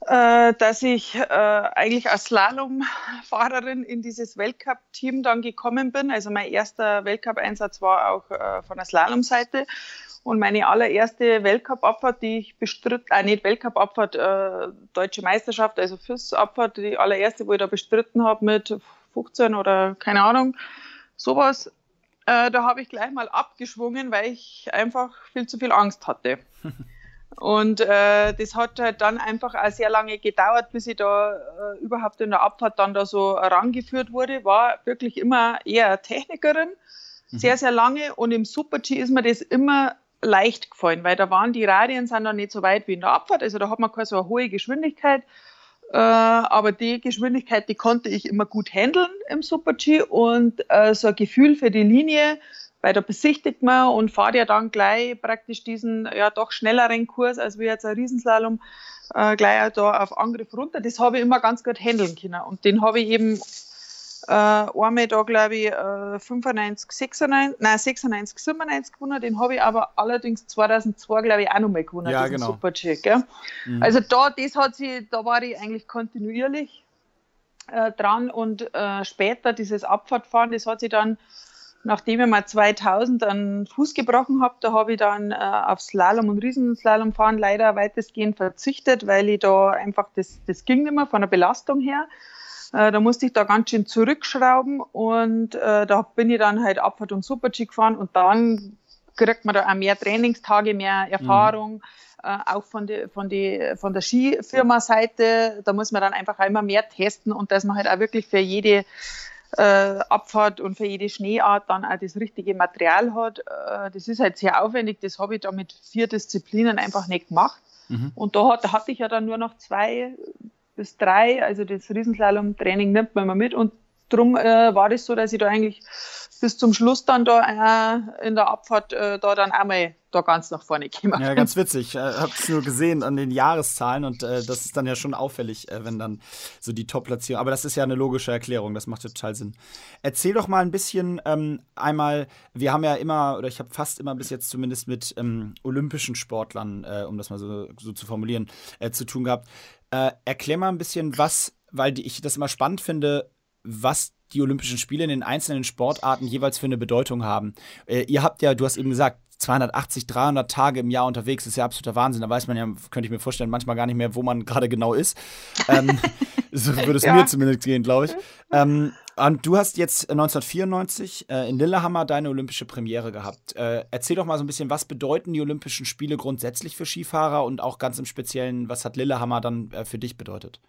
äh, 0.06 0.54
dass 0.54 0.82
ich 0.82 1.16
äh, 1.16 1.24
eigentlich 1.28 2.10
als 2.10 2.24
Slalomfahrerin 2.24 3.82
in 3.82 4.02
dieses 4.02 4.36
Weltcup-Team 4.36 5.22
dann 5.22 5.42
gekommen 5.42 5.92
bin. 5.92 6.10
Also 6.10 6.30
mein 6.30 6.50
erster 6.50 7.04
Weltcup-Einsatz 7.04 7.82
war 7.82 8.10
auch 8.10 8.30
äh, 8.30 8.62
von 8.62 8.76
der 8.76 8.86
Slalomseite. 8.86 9.66
Und 10.22 10.38
meine 10.38 10.66
allererste 10.66 11.42
Weltcup-Abfahrt, 11.42 12.22
die 12.22 12.38
ich 12.38 12.58
bestritten, 12.58 13.06
äh, 13.10 13.22
nicht 13.22 13.44
Weltcup-Abfahrt, 13.44 14.14
äh, 14.14 14.68
Deutsche 14.92 15.22
Meisterschaft, 15.22 15.78
also 15.78 15.96
FIS-Abfahrt, 15.96 16.76
die 16.76 16.98
allererste, 16.98 17.46
wo 17.46 17.52
ich 17.52 17.58
da 17.58 17.66
bestritten 17.66 18.24
habe 18.24 18.44
mit 18.44 18.78
15 19.14 19.54
oder 19.54 19.96
keine 19.98 20.22
Ahnung, 20.22 20.56
sowas, 21.16 21.72
äh, 22.26 22.50
da 22.50 22.62
habe 22.62 22.82
ich 22.82 22.88
gleich 22.88 23.10
mal 23.10 23.28
abgeschwungen, 23.28 24.12
weil 24.12 24.32
ich 24.32 24.68
einfach 24.72 25.10
viel 25.32 25.46
zu 25.46 25.58
viel 25.58 25.72
Angst 25.72 26.06
hatte. 26.06 26.38
Und 27.40 27.80
äh, 27.80 28.34
das 28.34 28.56
hat 28.56 28.80
halt 28.80 29.00
dann 29.00 29.18
einfach 29.18 29.54
auch 29.54 29.70
sehr 29.70 29.90
lange 29.90 30.18
gedauert, 30.18 30.72
bis 30.72 30.88
ich 30.88 30.96
da 30.96 31.36
äh, 31.36 31.78
überhaupt 31.78 32.20
in 32.20 32.30
der 32.30 32.42
Abfahrt 32.42 32.80
dann 32.80 32.94
da 32.94 33.06
so 33.06 33.30
rangeführt 33.30 34.12
wurde. 34.12 34.44
War 34.44 34.80
wirklich 34.84 35.16
immer 35.16 35.60
eher 35.64 36.02
Technikerin, 36.02 36.70
mhm. 37.30 37.38
sehr, 37.38 37.56
sehr 37.56 37.70
lange. 37.70 38.14
Und 38.16 38.32
im 38.32 38.44
Super-G 38.44 38.96
ist 38.96 39.10
mir 39.10 39.22
das 39.22 39.40
immer 39.40 39.94
leicht 40.20 40.72
gefallen, 40.72 41.04
weil 41.04 41.14
da 41.14 41.30
waren 41.30 41.52
die 41.52 41.64
Radien 41.64 42.08
sind 42.08 42.24
dann 42.24 42.34
nicht 42.34 42.50
so 42.50 42.62
weit 42.62 42.88
wie 42.88 42.94
in 42.94 43.00
der 43.02 43.12
Abfahrt. 43.12 43.44
Also 43.44 43.58
da 43.58 43.70
hat 43.70 43.78
man 43.78 43.92
keine 43.92 44.06
so 44.06 44.16
eine 44.18 44.28
hohe 44.28 44.48
Geschwindigkeit. 44.48 45.22
Äh, 45.92 45.96
aber 45.96 46.72
die 46.72 47.00
Geschwindigkeit, 47.00 47.68
die 47.68 47.76
konnte 47.76 48.08
ich 48.08 48.26
immer 48.26 48.46
gut 48.46 48.74
handeln 48.74 49.10
im 49.28 49.42
Super-G 49.42 50.02
und 50.02 50.64
äh, 50.68 50.92
so 50.92 51.08
ein 51.08 51.14
Gefühl 51.14 51.54
für 51.54 51.70
die 51.70 51.84
Linie, 51.84 52.40
weil 52.80 52.92
da 52.92 53.00
besichtigt 53.00 53.62
man 53.62 53.88
und 53.88 54.10
fahrt 54.10 54.34
ja 54.34 54.44
dann 54.44 54.70
gleich 54.70 55.20
praktisch 55.20 55.64
diesen 55.64 56.08
ja 56.14 56.30
doch 56.30 56.52
schnelleren 56.52 57.06
Kurs 57.06 57.38
als 57.38 57.58
wie 57.58 57.64
jetzt 57.64 57.84
ein 57.84 57.94
Riesenslalom 57.94 58.60
äh, 59.14 59.36
gleich 59.36 59.72
da 59.72 59.98
auf 59.98 60.16
Angriff 60.16 60.52
runter. 60.54 60.80
Das 60.80 60.98
habe 60.98 61.16
ich 61.16 61.22
immer 61.22 61.40
ganz 61.40 61.64
gut 61.64 61.80
handeln 61.80 62.14
können 62.14 62.40
und 62.42 62.64
den 62.64 62.82
habe 62.82 63.00
ich 63.00 63.08
eben 63.08 63.40
äh, 64.28 64.32
einmal 64.32 65.08
da 65.08 65.22
glaube 65.22 65.56
ich 65.56 65.66
äh, 65.66 66.18
95, 66.18 66.92
96, 66.92 67.60
nein 67.60 67.78
96, 67.78 68.38
97 68.38 68.92
gewonnen. 68.92 69.20
Den 69.20 69.40
habe 69.40 69.54
ich 69.54 69.62
aber 69.62 69.90
allerdings 69.96 70.46
2002 70.46 71.22
glaube 71.22 71.42
ich 71.42 71.50
auch 71.50 71.58
nochmal 71.58 71.84
gewonnen. 71.84 72.12
Ja, 72.12 72.28
genau. 72.28 72.46
Super 72.46 72.72
Check, 72.72 73.04
mhm. 73.64 73.82
Also 73.82 74.00
da, 74.00 74.30
das 74.30 74.54
hat 74.54 74.76
sie, 74.76 75.08
da 75.10 75.24
war 75.24 75.42
ich 75.42 75.58
eigentlich 75.58 75.88
kontinuierlich 75.88 76.84
äh, 77.72 77.92
dran 77.92 78.30
und 78.30 78.72
äh, 78.74 79.04
später 79.04 79.52
dieses 79.52 79.84
Abfahrtfahren, 79.84 80.52
das 80.52 80.66
hat 80.66 80.80
sie 80.80 80.88
dann 80.88 81.18
nachdem 81.84 82.20
ich 82.20 82.26
mal 82.26 82.46
2000 82.46 83.22
einen 83.24 83.66
Fuß 83.66 83.94
gebrochen 83.94 84.42
habe, 84.42 84.56
da 84.60 84.72
habe 84.72 84.92
ich 84.92 84.98
dann 84.98 85.30
äh, 85.30 85.34
auf 85.34 85.80
Slalom 85.80 86.28
und 86.28 86.38
Riesenslalom 86.38 87.12
fahren 87.12 87.38
leider 87.38 87.76
weitestgehend 87.76 88.36
verzichtet, 88.36 89.06
weil 89.06 89.28
ich 89.28 89.40
da 89.40 89.70
einfach, 89.70 90.08
das, 90.14 90.40
das 90.46 90.64
ging 90.64 90.82
nicht 90.82 90.94
mehr 90.94 91.06
von 91.06 91.22
der 91.22 91.28
Belastung 91.28 91.80
her. 91.80 92.06
Äh, 92.72 92.92
da 92.92 93.00
musste 93.00 93.26
ich 93.26 93.32
da 93.32 93.44
ganz 93.44 93.70
schön 93.70 93.86
zurückschrauben 93.86 94.80
und 94.80 95.54
äh, 95.54 95.86
da 95.86 96.02
bin 96.02 96.30
ich 96.30 96.38
dann 96.38 96.62
halt 96.62 96.78
Abfahrt 96.78 97.12
und 97.12 97.24
Super-G 97.24 97.66
gefahren 97.66 97.96
und 97.96 98.14
dann 98.14 98.76
kriegt 99.16 99.44
man 99.44 99.54
da 99.54 99.66
auch 99.66 99.74
mehr 99.74 99.98
Trainingstage, 99.98 100.74
mehr 100.74 101.06
Erfahrung. 101.10 101.74
Mhm. 101.74 101.82
Äh, 102.22 102.38
auch 102.46 102.64
von, 102.64 102.86
die, 102.86 103.06
von, 103.12 103.28
die, 103.28 103.74
von 103.76 103.92
der 103.92 104.02
Skifirma-Seite, 104.02 105.62
da 105.64 105.72
muss 105.72 105.92
man 105.92 106.02
dann 106.02 106.12
einfach 106.12 106.38
immer 106.40 106.62
mehr 106.62 106.88
testen 106.88 107.32
und 107.32 107.52
dass 107.52 107.64
man 107.64 107.76
halt 107.76 107.88
auch 107.88 108.00
wirklich 108.00 108.26
für 108.26 108.38
jede 108.38 108.84
äh, 109.56 109.98
Abfahrt 110.08 110.60
und 110.60 110.76
für 110.76 110.86
jede 110.86 111.08
Schneeart 111.08 111.68
dann 111.68 111.84
auch 111.84 111.98
das 111.98 112.16
richtige 112.16 112.54
Material 112.54 113.14
hat. 113.14 113.38
Äh, 113.38 113.90
das 113.90 114.08
ist 114.08 114.20
halt 114.20 114.36
sehr 114.36 114.62
aufwendig. 114.62 115.00
Das 115.00 115.18
habe 115.18 115.36
ich 115.36 115.40
da 115.40 115.52
mit 115.52 115.72
vier 115.72 116.06
Disziplinen 116.06 116.78
einfach 116.78 117.08
nicht 117.08 117.28
gemacht. 117.28 117.60
Mhm. 117.88 118.12
Und 118.14 118.36
da, 118.36 118.48
hat, 118.48 118.64
da 118.64 118.72
hatte 118.72 118.92
ich 118.92 118.98
ja 118.98 119.08
dann 119.08 119.26
nur 119.26 119.38
noch 119.38 119.56
zwei 119.56 120.14
bis 120.76 120.96
drei. 120.96 121.42
Also 121.42 121.64
das 121.64 121.88
Riesenslalom-Training 121.90 122.92
nimmt 122.92 123.14
man 123.14 123.24
immer 123.24 123.34
mit. 123.34 123.54
Und 123.54 123.72
darum 124.08 124.36
äh, 124.36 124.74
war 124.74 124.88
das 124.88 125.06
so, 125.06 125.14
dass 125.14 125.32
ich 125.32 125.38
da 125.38 125.48
eigentlich 125.48 125.82
bis 126.40 126.56
zum 126.56 126.72
Schluss 126.72 127.04
dann 127.04 127.24
da 127.24 127.40
äh, 128.20 128.26
in 128.26 128.34
der 128.34 128.48
Abfahrt 128.48 128.92
äh, 128.92 129.18
da 129.18 129.34
dann 129.34 129.50
einmal 129.50 129.94
da 130.10 130.22
ganz 130.22 130.50
nach 130.50 130.62
vorne 130.62 130.88
gekommen 130.88 131.20
Ja, 131.20 131.34
ganz 131.34 131.56
witzig. 131.56 131.88
Ich 131.88 131.94
äh, 131.94 131.98
habe 131.98 132.32
es 132.38 132.48
nur 132.48 132.62
gesehen 132.62 133.02
an 133.02 133.16
den 133.16 133.30
Jahreszahlen 133.30 134.04
und 134.04 134.22
äh, 134.22 134.44
das 134.44 134.64
ist 134.64 134.76
dann 134.76 134.86
ja 134.86 134.96
schon 134.96 135.14
auffällig, 135.14 135.70
äh, 135.70 135.84
wenn 135.84 135.98
dann 135.98 136.20
so 136.60 136.72
die 136.72 136.86
Top-Platzierung. 136.86 137.40
Aber 137.40 137.50
das 137.50 137.64
ist 137.64 137.74
ja 137.74 137.82
eine 137.82 137.94
logische 137.94 138.32
Erklärung, 138.32 138.74
das 138.74 138.86
macht 138.86 139.02
total 139.02 139.34
Sinn. 139.34 139.54
Erzähl 140.02 140.32
doch 140.32 140.48
mal 140.48 140.60
ein 140.60 140.70
bisschen 140.70 141.20
ähm, 141.24 141.60
einmal, 141.74 142.28
wir 142.54 142.72
haben 142.72 142.84
ja 142.84 142.94
immer, 142.94 143.36
oder 143.36 143.48
ich 143.48 143.58
habe 143.58 143.70
fast 143.70 144.00
immer 144.00 144.14
bis 144.14 144.30
jetzt 144.30 144.48
zumindest 144.48 144.88
mit 144.88 145.14
ähm, 145.18 145.54
olympischen 145.62 146.14
Sportlern, 146.14 146.84
äh, 146.84 147.04
um 147.06 147.18
das 147.18 147.30
mal 147.30 147.38
so, 147.38 147.68
so 147.78 147.92
zu 147.92 148.06
formulieren, 148.06 148.48
zu 148.92 149.04
tun 149.04 149.24
gehabt. 149.24 149.48
Erklär 149.90 150.58
mal 150.58 150.68
ein 150.68 150.78
bisschen, 150.78 151.16
was, 151.16 151.54
weil 151.70 151.98
ich 151.98 152.20
das 152.20 152.36
immer 152.36 152.48
spannend 152.48 152.80
finde, 152.80 153.30
was 153.62 154.12
die 154.32 154.42
Olympischen 154.42 154.78
Spiele 154.78 155.04
in 155.04 155.10
den 155.10 155.22
einzelnen 155.22 155.64
Sportarten 155.64 156.26
jeweils 156.26 156.58
für 156.58 156.66
eine 156.66 156.78
Bedeutung 156.78 157.24
haben. 157.24 157.54
Äh, 157.86 158.02
ihr 158.02 158.22
habt 158.22 158.42
ja, 158.42 158.54
du 158.54 158.64
hast 158.64 158.76
eben 158.76 158.90
gesagt, 158.90 159.20
280, 159.38 160.06
300 160.06 160.50
Tage 160.50 160.80
im 160.80 160.90
Jahr 160.90 161.06
unterwegs, 161.06 161.44
das 161.44 161.52
ist 161.52 161.56
ja 161.56 161.64
absoluter 161.64 161.94
Wahnsinn. 161.94 162.22
Da 162.22 162.28
weiß 162.28 162.48
man 162.48 162.56
ja, 162.56 162.66
könnte 162.90 163.06
ich 163.06 163.10
mir 163.10 163.20
vorstellen, 163.20 163.50
manchmal 163.50 163.76
gar 163.76 163.86
nicht 163.86 163.96
mehr, 163.96 164.14
wo 164.14 164.22
man 164.22 164.44
gerade 164.44 164.68
genau 164.68 164.94
ist. 164.94 165.16
Ähm, 165.68 165.98
so 166.52 166.76
würde 166.76 166.96
es 166.96 167.04
ja. 167.04 167.14
mir 167.14 167.26
zumindest 167.26 167.62
gehen, 167.62 167.82
glaube 167.82 168.06
ich. 168.06 168.16
Ähm, 168.52 168.92
und 169.16 169.46
du 169.46 169.56
hast 169.56 169.78
jetzt 169.78 170.10
1994 170.10 171.28
äh, 171.28 171.48
in 171.48 171.58
Lillehammer 171.58 172.04
deine 172.04 172.30
olympische 172.30 172.64
Premiere 172.64 173.12
gehabt. 173.12 173.54
Äh, 173.56 173.84
erzähl 173.90 174.16
doch 174.16 174.24
mal 174.24 174.38
so 174.38 174.44
ein 174.44 174.46
bisschen, 174.46 174.70
was 174.70 174.84
bedeuten 174.84 175.32
die 175.32 175.40
Olympischen 175.40 175.86
Spiele 175.86 176.16
grundsätzlich 176.16 176.76
für 176.76 176.86
Skifahrer 176.86 177.44
und 177.44 177.60
auch 177.60 177.78
ganz 177.78 177.98
im 177.98 178.06
Speziellen, 178.06 178.68
was 178.68 178.84
hat 178.84 178.96
Lillehammer 178.96 179.40
dann 179.40 179.70
äh, 179.72 179.84
für 179.84 179.98
dich 179.98 180.16
bedeutet? 180.16 180.60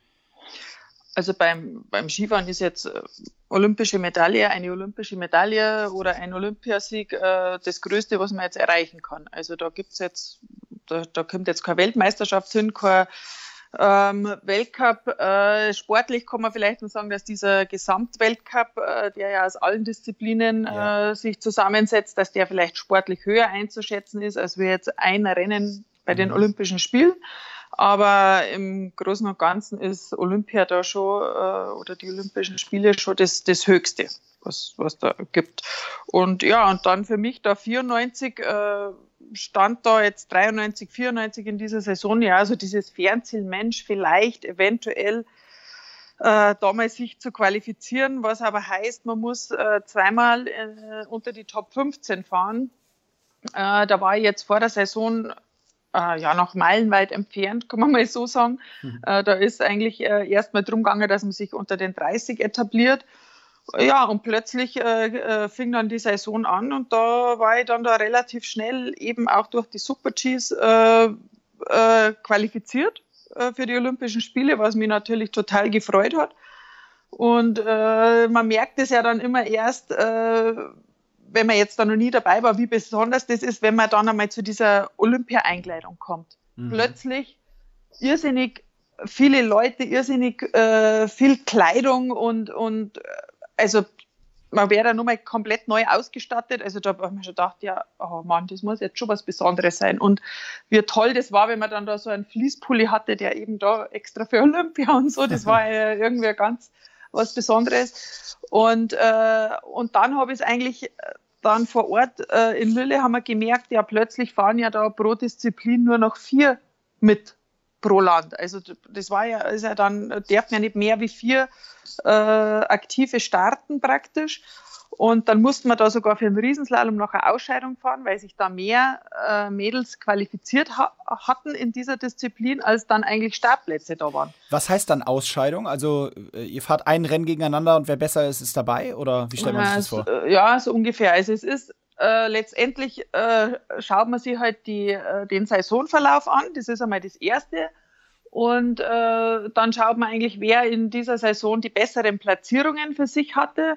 Also 1.19 1.33
beim, 1.33 1.83
beim 1.89 2.07
Skifahren 2.07 2.47
ist 2.47 2.61
jetzt 2.61 2.85
äh, 2.85 3.01
olympische 3.49 3.99
Medaille, 3.99 4.49
eine 4.51 4.71
olympische 4.71 5.17
Medaille 5.17 5.91
oder 5.91 6.15
ein 6.15 6.33
Olympiasieg 6.33 7.11
äh, 7.11 7.59
das 7.61 7.81
Größte, 7.81 8.21
was 8.21 8.31
man 8.31 8.45
jetzt 8.45 8.55
erreichen 8.55 9.01
kann. 9.01 9.27
Also 9.29 9.57
da 9.57 9.67
gibt 9.67 9.91
es 9.91 9.99
jetzt, 9.99 10.39
da, 10.87 11.03
da 11.11 11.23
kommt 11.23 11.49
jetzt 11.49 11.61
keine 11.61 11.75
Weltmeisterschaft 11.75 12.49
hin, 12.53 12.73
kein 12.73 13.07
Ähm, 13.77 14.33
Weltcup, 14.43 15.07
äh, 15.19 15.73
sportlich 15.73 16.25
kann 16.25 16.39
man 16.39 16.53
vielleicht 16.53 16.81
noch 16.81 16.89
sagen, 16.89 17.09
dass 17.09 17.25
dieser 17.25 17.65
Gesamtweltcup, 17.65 18.77
äh, 18.77 19.11
der 19.11 19.29
ja 19.29 19.45
aus 19.45 19.57
allen 19.57 19.83
Disziplinen 19.83 20.63
ja. 20.63 21.11
äh, 21.11 21.15
sich 21.15 21.41
zusammensetzt, 21.41 22.17
dass 22.17 22.31
der 22.31 22.47
vielleicht 22.47 22.77
sportlich 22.77 23.25
höher 23.25 23.49
einzuschätzen 23.49 24.21
ist, 24.21 24.37
als 24.37 24.57
wir 24.57 24.69
jetzt 24.69 24.97
ein 24.97 25.27
Rennen 25.27 25.83
bei 26.05 26.15
den 26.15 26.29
mhm. 26.29 26.35
Olympischen 26.35 26.79
Spielen. 26.79 27.13
Aber 27.79 28.45
im 28.49 28.91
Großen 28.93 29.25
und 29.25 29.39
Ganzen 29.39 29.79
ist 29.79 30.11
Olympia 30.11 30.65
da 30.65 30.83
schon 30.83 31.23
äh, 31.23 31.71
oder 31.71 31.95
die 31.95 32.09
Olympischen 32.09 32.57
Spiele 32.57 32.99
schon 32.99 33.15
das, 33.15 33.45
das 33.45 33.67
Höchste, 33.67 34.09
was, 34.41 34.73
was 34.75 34.97
da 34.97 35.15
gibt. 35.31 35.61
Und 36.05 36.43
ja, 36.43 36.69
und 36.69 36.85
dann 36.85 37.05
für 37.05 37.15
mich 37.15 37.41
da 37.41 37.55
94 37.55 38.39
äh, 38.39 38.89
stand 39.31 39.85
da 39.85 40.03
jetzt 40.03 40.29
93, 40.33 40.91
94 40.91 41.47
in 41.47 41.57
dieser 41.57 41.79
Saison, 41.79 42.21
ja, 42.21 42.35
also 42.35 42.57
dieses 42.57 42.89
Fernziel 42.89 43.43
Mensch 43.43 43.85
vielleicht 43.85 44.43
eventuell 44.43 45.25
äh, 46.19 46.55
damals 46.59 46.97
sich 46.97 47.21
zu 47.21 47.31
qualifizieren, 47.31 48.23
was 48.23 48.41
aber 48.41 48.67
heißt, 48.67 49.05
man 49.05 49.21
muss 49.21 49.51
äh, 49.51 49.79
zweimal 49.85 50.49
äh, 50.49 51.05
unter 51.07 51.31
die 51.31 51.45
Top 51.45 51.71
15 51.71 52.25
fahren. 52.25 52.71
Äh, 53.53 53.87
da 53.87 54.01
war 54.01 54.17
ich 54.17 54.23
jetzt 54.23 54.43
vor 54.43 54.59
der 54.59 54.67
Saison 54.67 55.31
äh, 55.95 56.19
ja 56.19 56.33
noch 56.33 56.55
meilenweit 56.55 57.11
entfernt, 57.11 57.69
kann 57.69 57.79
man 57.79 57.91
mal 57.91 58.05
so 58.05 58.27
sagen. 58.27 58.59
Mhm. 58.81 59.01
Äh, 59.05 59.23
da 59.23 59.33
ist 59.33 59.61
eigentlich 59.61 60.01
äh, 60.01 60.29
erstmal 60.29 60.63
drum 60.63 60.83
gegangen, 60.83 61.07
dass 61.07 61.23
man 61.23 61.31
sich 61.31 61.53
unter 61.53 61.77
den 61.77 61.93
30 61.93 62.39
etabliert. 62.39 63.05
Ja, 63.77 64.05
und 64.05 64.23
plötzlich 64.23 64.77
äh, 64.77 65.07
äh, 65.07 65.49
fing 65.49 65.71
dann 65.71 65.89
die 65.89 65.99
Saison 65.99 66.45
an 66.45 66.73
und 66.73 66.91
da 66.91 67.37
war 67.37 67.59
ich 67.59 67.65
dann 67.65 67.83
da 67.83 67.97
relativ 67.97 68.43
schnell 68.43 68.95
eben 68.97 69.27
auch 69.27 69.45
durch 69.45 69.67
die 69.67 69.77
Super 69.77 70.09
Gs 70.11 70.51
äh, 70.51 71.09
qualifiziert 72.23 73.03
für 73.53 73.65
die 73.67 73.75
Olympischen 73.75 74.21
Spiele, 74.21 74.57
was 74.57 74.73
mich 74.73 74.87
natürlich 74.87 75.29
total 75.29 75.69
gefreut 75.69 76.15
hat. 76.15 76.33
Und 77.11 77.63
man 77.63 78.47
merkt 78.47 78.79
es 78.79 78.89
ja 78.89 79.03
dann 79.03 79.19
immer 79.19 79.45
erst, 79.45 79.93
wenn 81.31 81.47
man 81.47 81.57
jetzt 81.57 81.79
da 81.79 81.85
noch 81.85 81.95
nie 81.95 82.11
dabei 82.11 82.43
war, 82.43 82.57
wie 82.57 82.67
besonders 82.67 83.27
das 83.27 83.43
ist, 83.43 83.61
wenn 83.61 83.75
man 83.75 83.89
dann 83.89 84.09
einmal 84.09 84.29
zu 84.29 84.41
dieser 84.41 84.91
Olympia-Einkleidung 84.97 85.97
kommt. 85.99 86.37
Mhm. 86.55 86.69
Plötzlich 86.69 87.37
irrsinnig 87.99 88.63
viele 89.05 89.41
Leute, 89.41 89.83
irrsinnig 89.83 90.41
viel 90.41 91.37
Kleidung 91.45 92.11
und, 92.11 92.49
und 92.49 92.99
also 93.55 93.85
man 94.51 94.69
wäre 94.69 94.85
da 94.85 94.93
nochmal 94.93 95.17
komplett 95.17 95.67
neu 95.67 95.85
ausgestattet. 95.85 96.61
Also 96.63 96.79
da 96.79 96.89
habe 96.89 97.05
ich 97.05 97.11
mir 97.11 97.23
schon 97.23 97.33
gedacht, 97.33 97.57
ja, 97.61 97.83
oh 97.99 98.23
Mann, 98.23 98.47
das 98.47 98.63
muss 98.63 98.79
jetzt 98.79 98.97
schon 98.97 99.07
was 99.07 99.23
Besonderes 99.23 99.77
sein. 99.77 99.99
Und 99.99 100.21
wie 100.69 100.81
toll 100.81 101.13
das 101.13 101.31
war, 101.31 101.47
wenn 101.47 101.59
man 101.59 101.69
dann 101.69 101.85
da 101.85 101.97
so 101.97 102.09
einen 102.09 102.25
Fließpulli 102.25 102.87
hatte, 102.87 103.15
der 103.15 103.37
eben 103.37 103.59
da 103.59 103.85
extra 103.87 104.25
für 104.25 104.41
Olympia 104.41 104.91
und 104.95 105.11
so, 105.11 105.27
das 105.27 105.45
war 105.45 105.69
ja 105.69 105.93
irgendwie 105.93 106.33
ganz 106.33 106.71
was 107.11 107.33
Besonderes. 107.33 108.37
Und, 108.49 108.93
äh, 108.93 109.49
und 109.63 109.95
dann 109.95 110.17
habe 110.17 110.31
ich 110.31 110.39
es 110.39 110.45
eigentlich 110.45 110.83
äh, 110.83 110.89
dann 111.41 111.67
vor 111.67 111.89
Ort 111.89 112.29
äh, 112.31 112.59
in 112.61 112.73
Lille 112.73 113.01
haben 113.01 113.11
wir 113.11 113.21
gemerkt, 113.21 113.71
ja 113.71 113.81
plötzlich 113.81 114.33
fahren 114.33 114.59
ja 114.59 114.69
da 114.69 114.89
pro 114.89 115.15
Disziplin 115.15 115.83
nur 115.83 115.97
noch 115.97 116.17
vier 116.17 116.59
mit 116.99 117.35
pro 117.81 118.01
Land. 118.01 118.37
Also 118.37 118.59
das 118.89 119.09
war 119.09 119.25
ja, 119.25 119.39
ist 119.41 119.63
ja 119.63 119.75
dann, 119.75 120.09
darf 120.09 120.51
ja 120.51 120.59
nicht 120.59 120.75
mehr 120.75 120.99
wie 120.99 121.07
vier 121.07 121.47
äh, 122.03 122.09
aktive 122.09 123.19
starten 123.19 123.79
praktisch. 123.79 124.41
Und 124.89 125.29
dann 125.29 125.41
mussten 125.41 125.69
wir 125.69 125.75
da 125.75 125.89
sogar 125.89 126.17
für 126.17 126.25
den 126.25 126.37
Riesenslalom 126.37 126.95
noch 126.95 127.13
eine 127.13 127.31
Ausscheidung 127.31 127.77
fahren, 127.77 128.03
weil 128.03 128.19
sich 128.19 128.35
da 128.35 128.49
mehr 128.49 128.99
äh, 129.27 129.49
Mädels 129.49 129.99
qualifiziert 129.99 130.77
ha 130.77 130.91
hatten 131.05 131.55
in 131.55 131.71
dieser 131.71 131.95
Disziplin, 131.95 132.61
als 132.61 132.85
dann 132.85 133.03
eigentlich 133.03 133.35
Startplätze 133.35 133.95
da 133.95 134.13
waren. 134.13 134.33
Was 134.49 134.69
heißt 134.69 134.89
dann 134.89 135.01
Ausscheidung? 135.01 135.67
Also 135.67 136.11
äh, 136.33 136.43
ihr 136.43 136.61
fahrt 136.61 136.85
ein 136.87 137.05
Rennen 137.05 137.25
gegeneinander 137.25 137.75
und 137.77 137.87
wer 137.87 137.95
besser 137.95 138.27
ist, 138.27 138.41
ist 138.41 138.57
dabei? 138.57 138.95
Oder 138.95 139.27
wie 139.31 139.37
stellt 139.37 139.55
man 139.55 139.65
sich 139.67 139.75
das 139.75 139.87
vor? 139.87 140.07
Äh, 140.07 140.31
ja, 140.33 140.59
so 140.59 140.73
ungefähr. 140.73 141.13
Also 141.13 141.33
es 141.33 141.43
ist 141.43 141.73
äh, 141.99 142.27
letztendlich 142.27 143.05
äh, 143.13 143.59
schaut 143.79 144.07
man 144.07 144.19
sich 144.19 144.39
halt 144.39 144.65
die, 144.67 144.89
äh, 144.89 145.27
den 145.27 145.45
Saisonverlauf 145.45 146.27
an. 146.27 146.43
Das 146.55 146.67
ist 146.67 146.81
einmal 146.81 147.01
das 147.01 147.15
Erste. 147.15 147.69
Und 148.31 148.79
dann 148.79 149.73
schaut 149.73 149.97
man 149.97 150.09
eigentlich, 150.09 150.39
wer 150.39 150.61
in 150.61 150.91
dieser 150.91 151.17
Saison 151.17 151.61
die 151.61 151.69
besseren 151.69 152.19
Platzierungen 152.19 152.93
für 152.93 153.07
sich 153.07 153.35
hatte. 153.35 153.75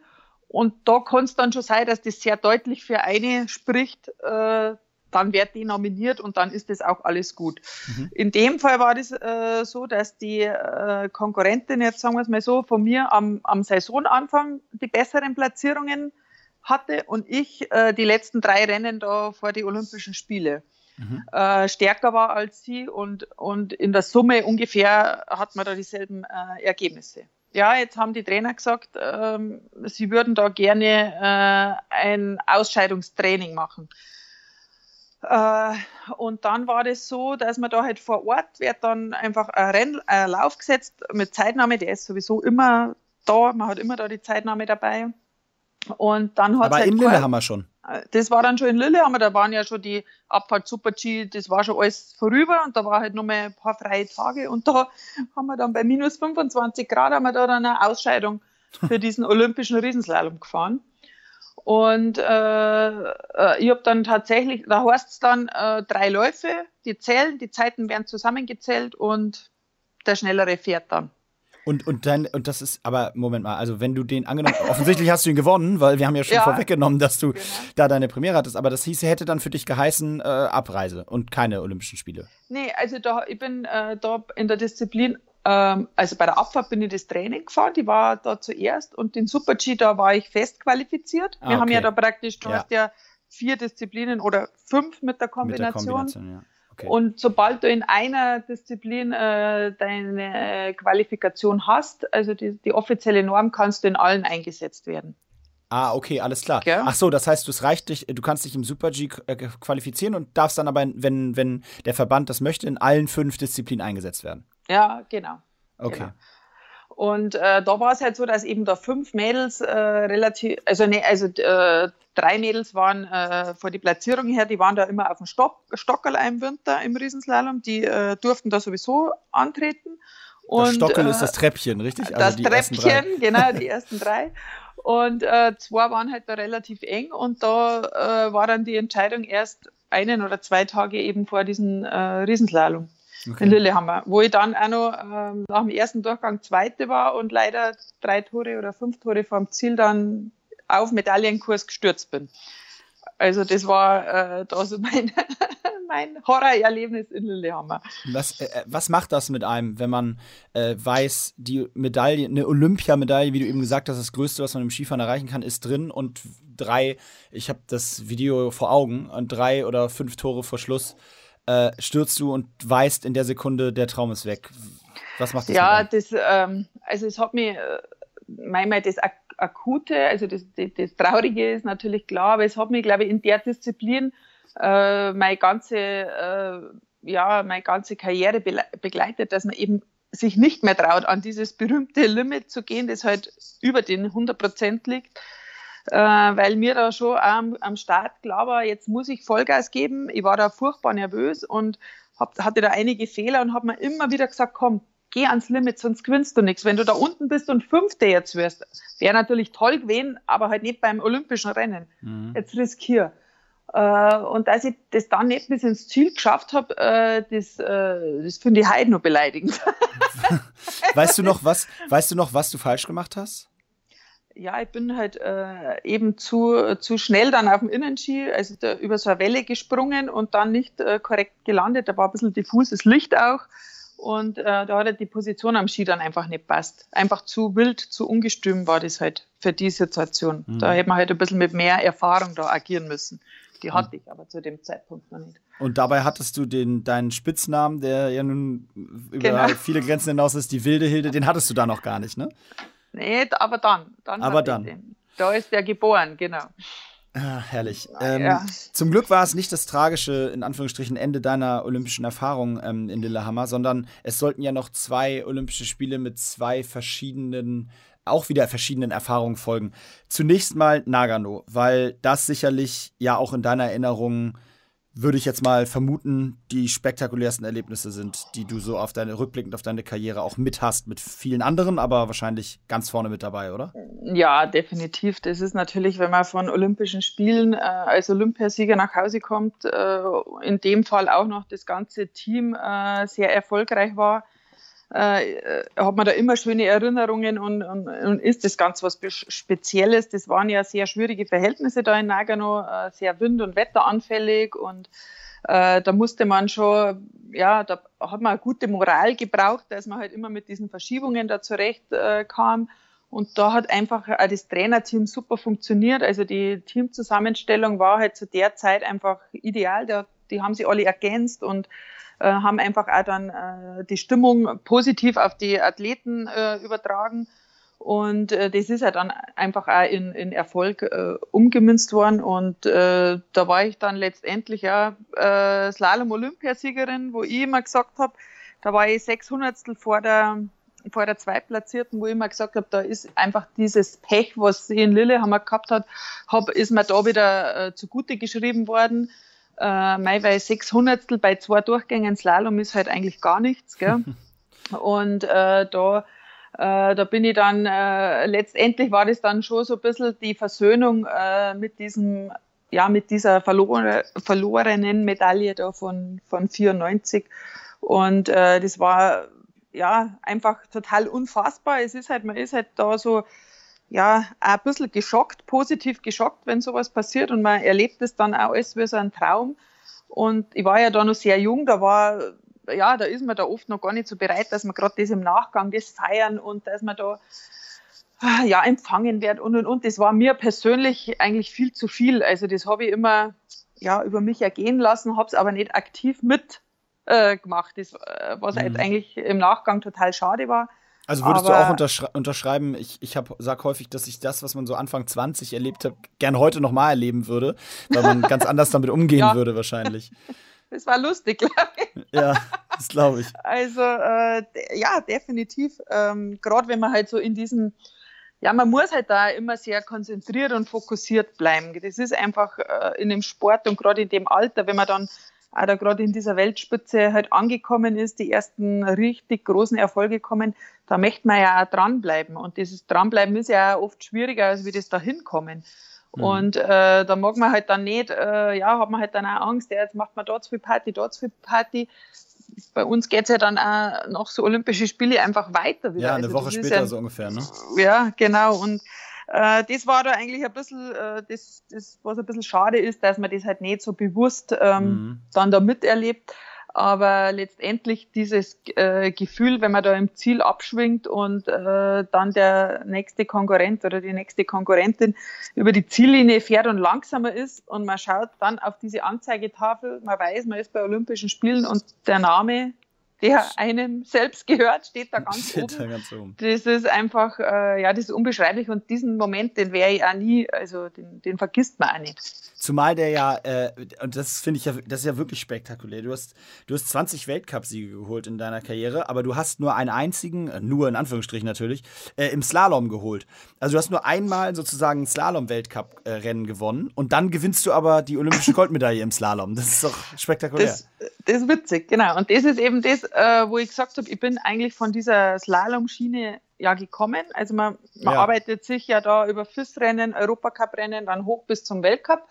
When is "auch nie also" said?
480.05-480.89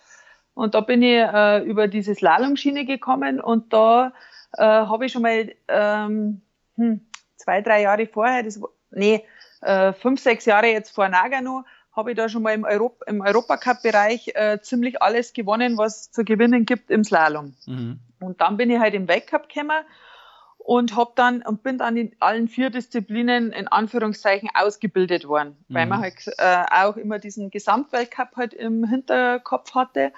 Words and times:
Und 0.53 0.75
da 0.75 0.81
bin 0.81 1.01
ich 1.01 1.19
äh, 1.19 1.63
über 1.63 1.87
diese 1.87 2.15
Slalom-Schiene 2.15 2.85
gekommen 2.85 3.39
und 3.39 3.73
da 3.73 4.13
äh, 4.57 4.63
habe 4.63 5.05
ich 5.05 5.11
schon 5.11 5.21
mal 5.21 5.53
ähm, 5.67 6.41
hm, 6.75 7.01
zwei, 7.37 7.61
drei 7.61 7.81
Jahre 7.83 8.07
vorher, 8.07 8.43
das, 8.43 8.59
nee, 8.91 9.23
äh, 9.61 9.93
fünf, 9.93 10.19
sechs 10.19 10.45
Jahre 10.45 10.67
jetzt 10.67 10.91
vor 10.91 11.07
Nagano, 11.07 11.63
habe 11.93 12.11
ich 12.11 12.17
da 12.17 12.29
schon 12.29 12.43
mal 12.43 12.53
im, 12.53 12.63
Europ 12.63 13.03
im 13.07 13.21
Europacup-Bereich 13.21 14.31
äh, 14.35 14.59
ziemlich 14.61 15.01
alles 15.01 15.33
gewonnen, 15.33 15.77
was 15.77 16.11
zu 16.11 16.23
gewinnen 16.23 16.65
gibt 16.65 16.89
im 16.89 17.03
Slalom. 17.03 17.53
Mhm. 17.65 17.99
Und 18.19 18.41
dann 18.41 18.57
bin 18.57 18.69
ich 18.69 18.79
halt 18.79 18.93
im 18.93 19.07
Weltcup 19.07 19.49
gekommen 19.49 19.83
und 20.63 20.95
hab 20.95 21.15
dann 21.15 21.41
und 21.41 21.63
bin 21.63 21.77
dann 21.77 21.97
in 21.97 22.15
allen 22.19 22.47
vier 22.47 22.69
Disziplinen 22.69 23.51
in 23.51 23.67
Anführungszeichen 23.67 24.49
ausgebildet 24.53 25.27
worden, 25.27 25.57
mhm. 25.67 25.73
weil 25.73 25.85
man 25.87 25.99
mhm. 25.99 26.03
halt 26.03 26.15
äh, 26.37 26.65
auch 26.71 26.97
immer 26.97 27.19
diesen 27.19 27.49
Gesamtweltcup 27.49 28.35
halt 28.35 28.53
im 28.53 28.87
Hinterkopf 28.87 29.73
hatte. 29.73 30.13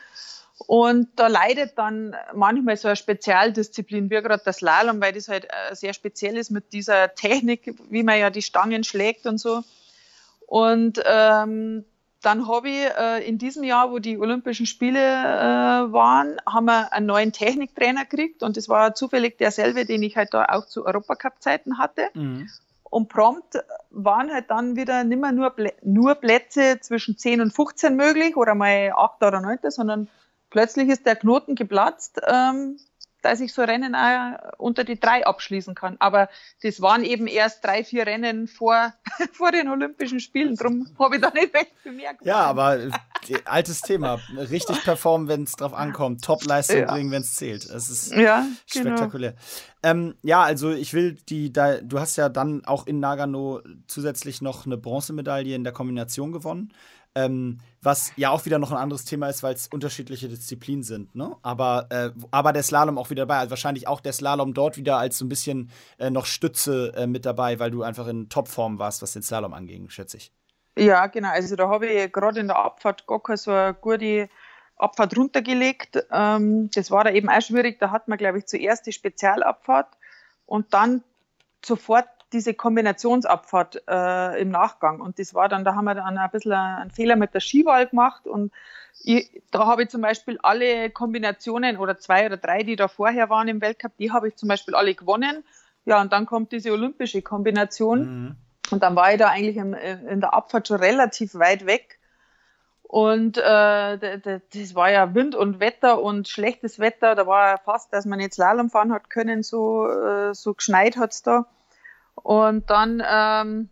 Und 0.67 1.07
da 1.15 1.27
leidet 1.27 1.77
dann 1.77 2.15
manchmal 2.33 2.77
so 2.77 2.87
eine 2.87 2.95
Spezialdisziplin, 2.95 4.09
wie 4.09 4.21
gerade 4.21 4.41
das 4.43 4.57
Slalom, 4.57 5.01
weil 5.01 5.13
das 5.13 5.27
halt 5.27 5.45
äh, 5.45 5.75
sehr 5.75 5.93
speziell 5.93 6.37
ist 6.37 6.51
mit 6.51 6.73
dieser 6.73 7.15
Technik, 7.15 7.75
wie 7.89 8.03
man 8.03 8.19
ja 8.19 8.29
die 8.29 8.41
Stangen 8.41 8.83
schlägt 8.83 9.25
und 9.25 9.39
so. 9.39 9.63
Und 10.45 11.01
ähm, 11.05 11.85
dann 12.23 12.47
habe 12.47 12.69
ich 12.69 12.85
äh, 12.97 13.27
in 13.27 13.37
diesem 13.37 13.63
Jahr, 13.63 13.91
wo 13.91 13.99
die 13.99 14.17
Olympischen 14.17 14.65
Spiele 14.65 14.99
äh, 14.99 15.91
waren, 15.91 16.37
haben 16.47 16.65
wir 16.65 16.93
einen 16.93 17.05
neuen 17.05 17.33
Techniktrainer 17.33 18.05
gekriegt 18.05 18.43
und 18.43 18.55
das 18.57 18.69
war 18.69 18.95
zufällig 18.95 19.37
derselbe, 19.37 19.85
den 19.85 20.01
ich 20.03 20.15
halt 20.15 20.33
da 20.33 20.45
auch 20.45 20.65
zu 20.65 20.85
Europacup-Zeiten 20.85 21.77
hatte. 21.77 22.07
Mhm. 22.13 22.49
Und 22.83 23.09
prompt 23.09 23.57
waren 23.89 24.31
halt 24.31 24.51
dann 24.51 24.75
wieder 24.75 25.03
nicht 25.03 25.19
mehr 25.19 25.31
nur, 25.31 25.53
nur 25.81 26.15
Plätze 26.15 26.79
zwischen 26.79 27.17
10 27.17 27.41
und 27.41 27.51
15 27.51 27.95
möglich 27.95 28.37
oder 28.37 28.55
mal 28.55 28.93
8 28.95 29.23
oder 29.23 29.41
9, 29.41 29.57
sondern 29.69 30.07
plötzlich 30.49 30.87
ist 30.89 31.05
der 31.05 31.15
Knoten 31.15 31.55
geplatzt. 31.55 32.21
Ähm, 32.25 32.77
dass 33.23 33.39
ich 33.39 33.53
so 33.53 33.63
Rennen 33.63 33.95
auch 33.95 34.37
unter 34.57 34.83
die 34.83 34.99
drei 34.99 35.25
abschließen 35.25 35.75
kann. 35.75 35.95
Aber 35.99 36.29
das 36.61 36.81
waren 36.81 37.03
eben 37.03 37.27
erst 37.27 37.63
drei, 37.63 37.83
vier 37.83 38.05
Rennen 38.05 38.47
vor, 38.47 38.93
vor 39.31 39.51
den 39.51 39.69
Olympischen 39.69 40.19
Spielen. 40.19 40.55
Darum 40.55 40.87
habe 40.99 41.15
ich 41.15 41.21
da 41.21 41.29
nicht 41.31 41.55
recht 41.55 41.71
bemerkt. 41.83 42.25
Ja, 42.25 42.41
aber 42.41 42.91
altes 43.45 43.81
Thema. 43.81 44.19
Richtig 44.37 44.83
performen, 44.83 45.27
wenn 45.27 45.43
es 45.43 45.53
drauf 45.53 45.73
ankommt. 45.73 46.23
Top-Leistung 46.23 46.79
ja. 46.79 46.91
bringen, 46.91 47.11
wenn 47.11 47.21
es 47.21 47.35
zählt. 47.35 47.69
Das 47.69 47.89
ist 47.89 48.11
ja, 48.11 48.45
genau. 48.71 48.89
spektakulär. 48.89 49.31
Genau. 49.31 49.41
Ähm, 49.83 50.15
ja, 50.21 50.41
also 50.41 50.71
ich 50.71 50.93
will 50.93 51.13
die, 51.29 51.51
da, 51.51 51.77
du 51.81 51.99
hast 51.99 52.15
ja 52.17 52.29
dann 52.29 52.63
auch 52.65 52.87
in 52.87 52.99
Nagano 52.99 53.61
zusätzlich 53.87 54.41
noch 54.41 54.65
eine 54.65 54.77
Bronzemedaille 54.77 55.55
in 55.55 55.63
der 55.63 55.73
Kombination 55.73 56.31
gewonnen. 56.31 56.73
Ähm, 57.15 57.59
was 57.81 58.11
ja 58.15 58.31
auch 58.31 58.45
wieder 58.45 58.59
noch 58.59 58.71
ein 58.71 58.77
anderes 58.77 59.05
Thema 59.05 59.27
ist, 59.27 59.43
weil 59.43 59.53
es 59.53 59.67
unterschiedliche 59.67 60.27
Disziplinen 60.27 60.83
sind. 60.83 61.15
Ne? 61.15 61.35
Aber, 61.43 61.87
äh, 61.89 62.09
aber 62.31 62.53
der 62.53 62.63
Slalom 62.63 62.97
auch 62.97 63.09
wieder 63.09 63.23
dabei. 63.23 63.37
Also 63.39 63.51
wahrscheinlich 63.51 63.87
auch 63.87 63.99
der 63.99 64.13
Slalom 64.13 64.53
dort 64.53 64.77
wieder 64.77 64.97
als 64.97 65.17
so 65.17 65.25
ein 65.25 65.29
bisschen 65.29 65.69
äh, 65.99 66.09
noch 66.09 66.25
Stütze 66.25 66.93
äh, 66.95 67.05
mit 67.05 67.25
dabei, 67.25 67.59
weil 67.59 67.71
du 67.71 67.83
einfach 67.83 68.07
in 68.07 68.29
Topform 68.29 68.79
warst, 68.79 69.01
was 69.01 69.13
den 69.13 69.21
Slalom 69.21 69.53
anging, 69.53 69.89
schätze 69.89 70.17
ich. 70.17 70.31
Ja, 70.77 71.07
genau. 71.07 71.29
Also 71.29 71.55
da 71.55 71.69
habe 71.69 71.87
ich 71.87 72.11
gerade 72.11 72.39
in 72.39 72.47
der 72.47 72.57
Abfahrt 72.57 73.05
gar 73.05 73.21
keine 73.21 73.37
so 73.37 73.51
eine 73.51 73.73
gute 73.75 74.29
Abfahrt 74.77 75.15
runtergelegt. 75.15 76.05
Ähm, 76.11 76.69
das 76.73 76.89
war 76.89 77.03
da 77.03 77.11
eben 77.11 77.29
auch 77.29 77.41
schwierig. 77.41 77.79
Da 77.79 77.91
hat 77.91 78.07
man, 78.07 78.17
glaube 78.17 78.39
ich, 78.39 78.45
zuerst 78.45 78.87
die 78.87 78.91
Spezialabfahrt 78.91 79.87
und 80.45 80.73
dann 80.73 81.03
sofort 81.63 82.07
diese 82.33 82.53
Kombinationsabfahrt 82.53 83.83
äh, 83.87 84.41
im 84.41 84.49
Nachgang. 84.49 84.99
Und 84.99 85.19
das 85.19 85.33
war 85.33 85.49
dann, 85.49 85.63
da 85.63 85.75
haben 85.75 85.85
wir 85.85 85.95
dann 85.95 86.17
ein 86.17 86.31
bisschen 86.31 86.51
einen 86.53 86.91
Fehler 86.91 87.15
mit 87.15 87.33
der 87.33 87.41
Skiwahl 87.41 87.87
gemacht. 87.87 88.27
Und 88.27 88.51
ich, 89.03 89.41
da 89.51 89.65
habe 89.65 89.83
ich 89.83 89.89
zum 89.89 90.01
Beispiel 90.01 90.39
alle 90.41 90.89
Kombinationen 90.89 91.77
oder 91.77 91.97
zwei 91.97 92.25
oder 92.25 92.37
drei, 92.37 92.63
die 92.63 92.75
da 92.75 92.87
vorher 92.87 93.29
waren 93.29 93.47
im 93.47 93.61
Weltcup, 93.61 93.93
die 93.97 94.11
habe 94.11 94.27
ich 94.29 94.35
zum 94.35 94.49
Beispiel 94.49 94.75
alle 94.75 94.95
gewonnen. 94.95 95.43
Ja, 95.85 96.01
und 96.01 96.13
dann 96.13 96.25
kommt 96.25 96.51
diese 96.51 96.71
olympische 96.71 97.21
Kombination. 97.21 97.99
Mhm. 97.99 98.35
Und 98.71 98.83
dann 98.83 98.95
war 98.95 99.11
ich 99.11 99.19
da 99.19 99.27
eigentlich 99.29 99.57
im, 99.57 99.73
in 99.73 100.21
der 100.21 100.33
Abfahrt 100.33 100.67
schon 100.67 100.77
relativ 100.77 101.35
weit 101.35 101.65
weg. 101.65 101.99
Und 102.93 103.37
äh, 103.39 104.19
das 104.53 104.75
war 104.75 104.91
ja 104.91 105.15
Wind 105.15 105.33
und 105.33 105.59
Wetter 105.59 106.01
und 106.01 106.27
schlechtes 106.27 106.77
Wetter. 106.77 107.15
Da 107.15 107.25
war 107.25 107.49
ja 107.49 107.57
fast, 107.57 107.91
dass 107.91 108.05
man 108.05 108.19
jetzt 108.19 108.35
Slalom 108.35 108.69
fahren 108.69 108.93
hat 108.93 109.09
können, 109.09 109.41
so, 109.41 109.87
äh, 109.89 110.35
so 110.35 110.53
geschneit 110.53 110.95
hat's 110.95 111.23
da. 111.23 111.47
Und 112.15 112.69
dann, 112.69 113.03
ähm, 113.05 113.69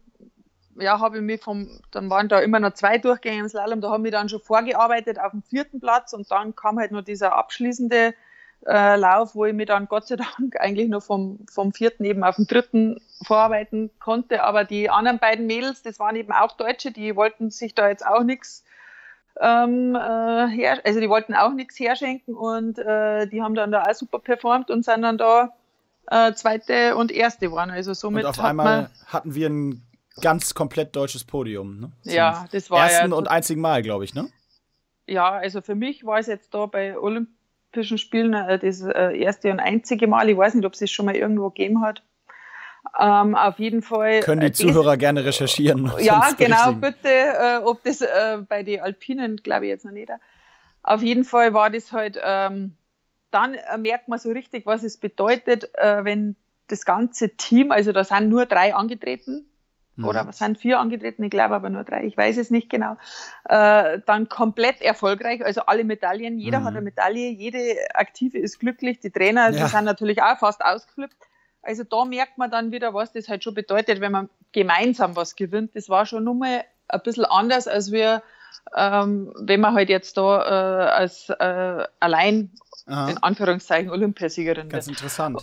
ja, 0.79 0.99
habe 0.99 1.17
ich 1.17 1.23
mich 1.23 1.41
vom, 1.41 1.79
dann 1.91 2.09
waren 2.09 2.27
da 2.27 2.39
immer 2.39 2.59
noch 2.59 2.73
zwei 2.73 2.97
Durchgänge 2.97 3.41
im 3.41 3.49
Slalom, 3.49 3.81
da 3.81 3.91
habe 3.91 4.07
ich 4.07 4.11
dann 4.11 4.29
schon 4.29 4.41
vorgearbeitet 4.41 5.19
auf 5.19 5.31
dem 5.31 5.43
vierten 5.43 5.79
Platz 5.79 6.13
und 6.13 6.29
dann 6.31 6.55
kam 6.55 6.79
halt 6.79 6.91
nur 6.91 7.01
dieser 7.01 7.35
abschließende 7.35 8.13
äh, 8.65 8.95
Lauf, 8.95 9.35
wo 9.35 9.45
ich 9.45 9.53
mich 9.53 9.67
dann 9.67 9.87
Gott 9.87 10.07
sei 10.07 10.15
Dank 10.15 10.59
eigentlich 10.59 10.89
nur 10.89 11.01
vom, 11.01 11.39
vom 11.51 11.73
vierten 11.73 12.03
eben 12.05 12.23
auf 12.23 12.35
den 12.35 12.47
dritten 12.47 13.01
vorarbeiten 13.23 13.89
konnte. 13.99 14.43
Aber 14.43 14.63
die 14.63 14.89
anderen 14.89 15.19
beiden 15.19 15.47
Mädels, 15.47 15.81
das 15.81 15.99
waren 15.99 16.15
eben 16.15 16.31
auch 16.31 16.53
Deutsche, 16.53 16.91
die 16.91 17.15
wollten 17.15 17.49
sich 17.49 17.73
da 17.75 17.89
jetzt 17.89 18.05
auch 18.05 18.23
nichts 18.23 18.63
ähm, 19.39 19.95
äh, 19.95 20.47
her, 20.47 20.79
also 20.83 20.99
die 20.99 21.09
wollten 21.09 21.33
auch 21.33 21.53
nichts 21.53 21.79
herschenken 21.79 22.35
und 22.35 22.77
äh, 22.77 23.27
die 23.27 23.41
haben 23.41 23.55
dann 23.55 23.71
da 23.71 23.83
auch 23.83 23.93
super 23.93 24.19
performt 24.19 24.69
und 24.69 24.83
sind 24.83 25.01
dann 25.01 25.17
da 25.17 25.53
äh, 26.07 26.33
zweite 26.33 26.95
und 26.95 27.11
erste 27.11 27.51
waren. 27.51 27.69
Also 27.69 27.93
somit 27.93 28.23
und 28.23 28.29
auf 28.29 28.39
einmal 28.39 28.89
hatten 29.07 29.35
wir 29.35 29.49
ein 29.49 29.83
ganz 30.19 30.53
komplett 30.53 30.95
deutsches 30.95 31.23
Podium. 31.23 31.79
Ne? 31.79 31.91
ja, 32.03 32.45
das 32.51 32.69
war 32.69 32.89
ersten 32.89 33.11
ja 33.11 33.17
und 33.17 33.27
einzigen 33.27 33.61
Mal, 33.61 33.81
glaube 33.81 34.03
ich, 34.03 34.13
ne? 34.13 34.29
Ja, 35.07 35.31
also 35.31 35.61
für 35.61 35.75
mich 35.75 36.05
war 36.05 36.19
es 36.19 36.27
jetzt 36.27 36.53
da 36.53 36.65
bei 36.65 36.97
Olympischen 36.97 37.97
Spielen 37.97 38.33
äh, 38.33 38.59
das 38.59 38.81
äh, 38.81 39.17
erste 39.17 39.51
und 39.51 39.59
einzige 39.59 40.07
Mal. 40.07 40.29
Ich 40.29 40.37
weiß 40.37 40.53
nicht, 40.53 40.65
ob 40.65 40.73
es 40.73 40.81
es 40.81 40.91
schon 40.91 41.05
mal 41.05 41.15
irgendwo 41.15 41.49
gegeben 41.49 41.81
hat. 41.81 42.03
Ähm, 42.99 43.35
auf 43.35 43.59
jeden 43.59 43.81
Fall. 43.81 44.21
Können 44.21 44.41
die 44.41 44.47
äh, 44.47 44.53
Zuhörer 44.53 44.97
gerne 44.97 45.23
recherchieren. 45.23 45.91
Ja, 45.99 46.31
genau, 46.37 46.73
bitte. 46.73 47.09
Äh, 47.09 47.57
ob 47.63 47.83
das 47.83 48.01
äh, 48.01 48.39
bei 48.47 48.63
den 48.63 48.81
Alpinen, 48.81 49.37
glaube 49.37 49.65
ich 49.65 49.69
jetzt 49.69 49.85
noch 49.85 49.91
nicht. 49.91 50.11
Auf 50.83 51.01
jeden 51.01 51.23
Fall 51.23 51.53
war 51.53 51.69
das 51.69 51.91
halt 51.91 52.19
ähm, 52.23 52.75
dann 53.31 53.55
äh, 53.55 53.77
merkt 53.77 54.07
man 54.07 54.19
so 54.19 54.31
richtig, 54.31 54.65
was 54.65 54.83
es 54.83 54.97
bedeutet, 54.97 55.69
äh, 55.75 56.03
wenn 56.03 56.35
das 56.67 56.85
ganze 56.85 57.35
Team, 57.35 57.71
also 57.71 57.91
da 57.91 58.03
sind 58.03 58.29
nur 58.29 58.45
drei 58.45 58.75
angetreten, 58.75 59.45
mhm. 59.95 60.05
oder 60.05 60.27
was 60.27 60.37
sind 60.37 60.57
vier 60.57 60.79
angetreten, 60.79 61.23
ich 61.23 61.31
glaube 61.31 61.55
aber 61.55 61.69
nur 61.69 61.83
drei, 61.83 62.05
ich 62.05 62.15
weiß 62.15 62.37
es 62.37 62.49
nicht 62.49 62.69
genau, 62.69 62.97
äh, 63.49 63.99
dann 64.05 64.29
komplett 64.29 64.81
erfolgreich, 64.81 65.43
also 65.43 65.61
alle 65.61 65.83
Medaillen, 65.83 66.39
jeder 66.39 66.61
mhm. 66.61 66.63
hat 66.65 66.73
eine 66.73 66.81
Medaille, 66.81 67.29
jede 67.29 67.75
Aktive 67.93 68.37
ist 68.37 68.59
glücklich, 68.59 68.99
die 68.99 69.11
Trainer 69.11 69.49
ja. 69.51 69.67
sind 69.67 69.85
natürlich 69.85 70.21
auch 70.21 70.37
fast 70.37 70.63
ausgeflippt. 70.63 71.15
Also 71.63 71.83
da 71.83 72.05
merkt 72.05 72.39
man 72.39 72.49
dann 72.49 72.71
wieder, 72.71 72.93
was 72.95 73.11
das 73.11 73.29
halt 73.29 73.43
schon 73.43 73.53
bedeutet, 73.53 74.01
wenn 74.01 74.11
man 74.11 74.29
gemeinsam 74.51 75.15
was 75.15 75.35
gewinnt. 75.35 75.75
Das 75.75 75.89
war 75.89 76.07
schon 76.07 76.23
nochmal 76.23 76.63
ein 76.87 77.01
bisschen 77.03 77.25
anders, 77.25 77.67
als 77.67 77.91
wir, 77.91 78.23
ähm, 78.75 79.33
wenn 79.39 79.59
man 79.59 79.73
halt 79.73 79.89
jetzt 79.89 80.17
da 80.17 80.43
äh, 80.43 80.89
als 80.91 81.29
äh, 81.29 81.85
allein 81.99 82.51
Aha. 82.87 83.09
in 83.11 83.17
Anführungszeichen 83.17 83.89
Olympiasiegerin 83.89 84.69
Ganz 84.69 84.87
interessant. 84.87 85.41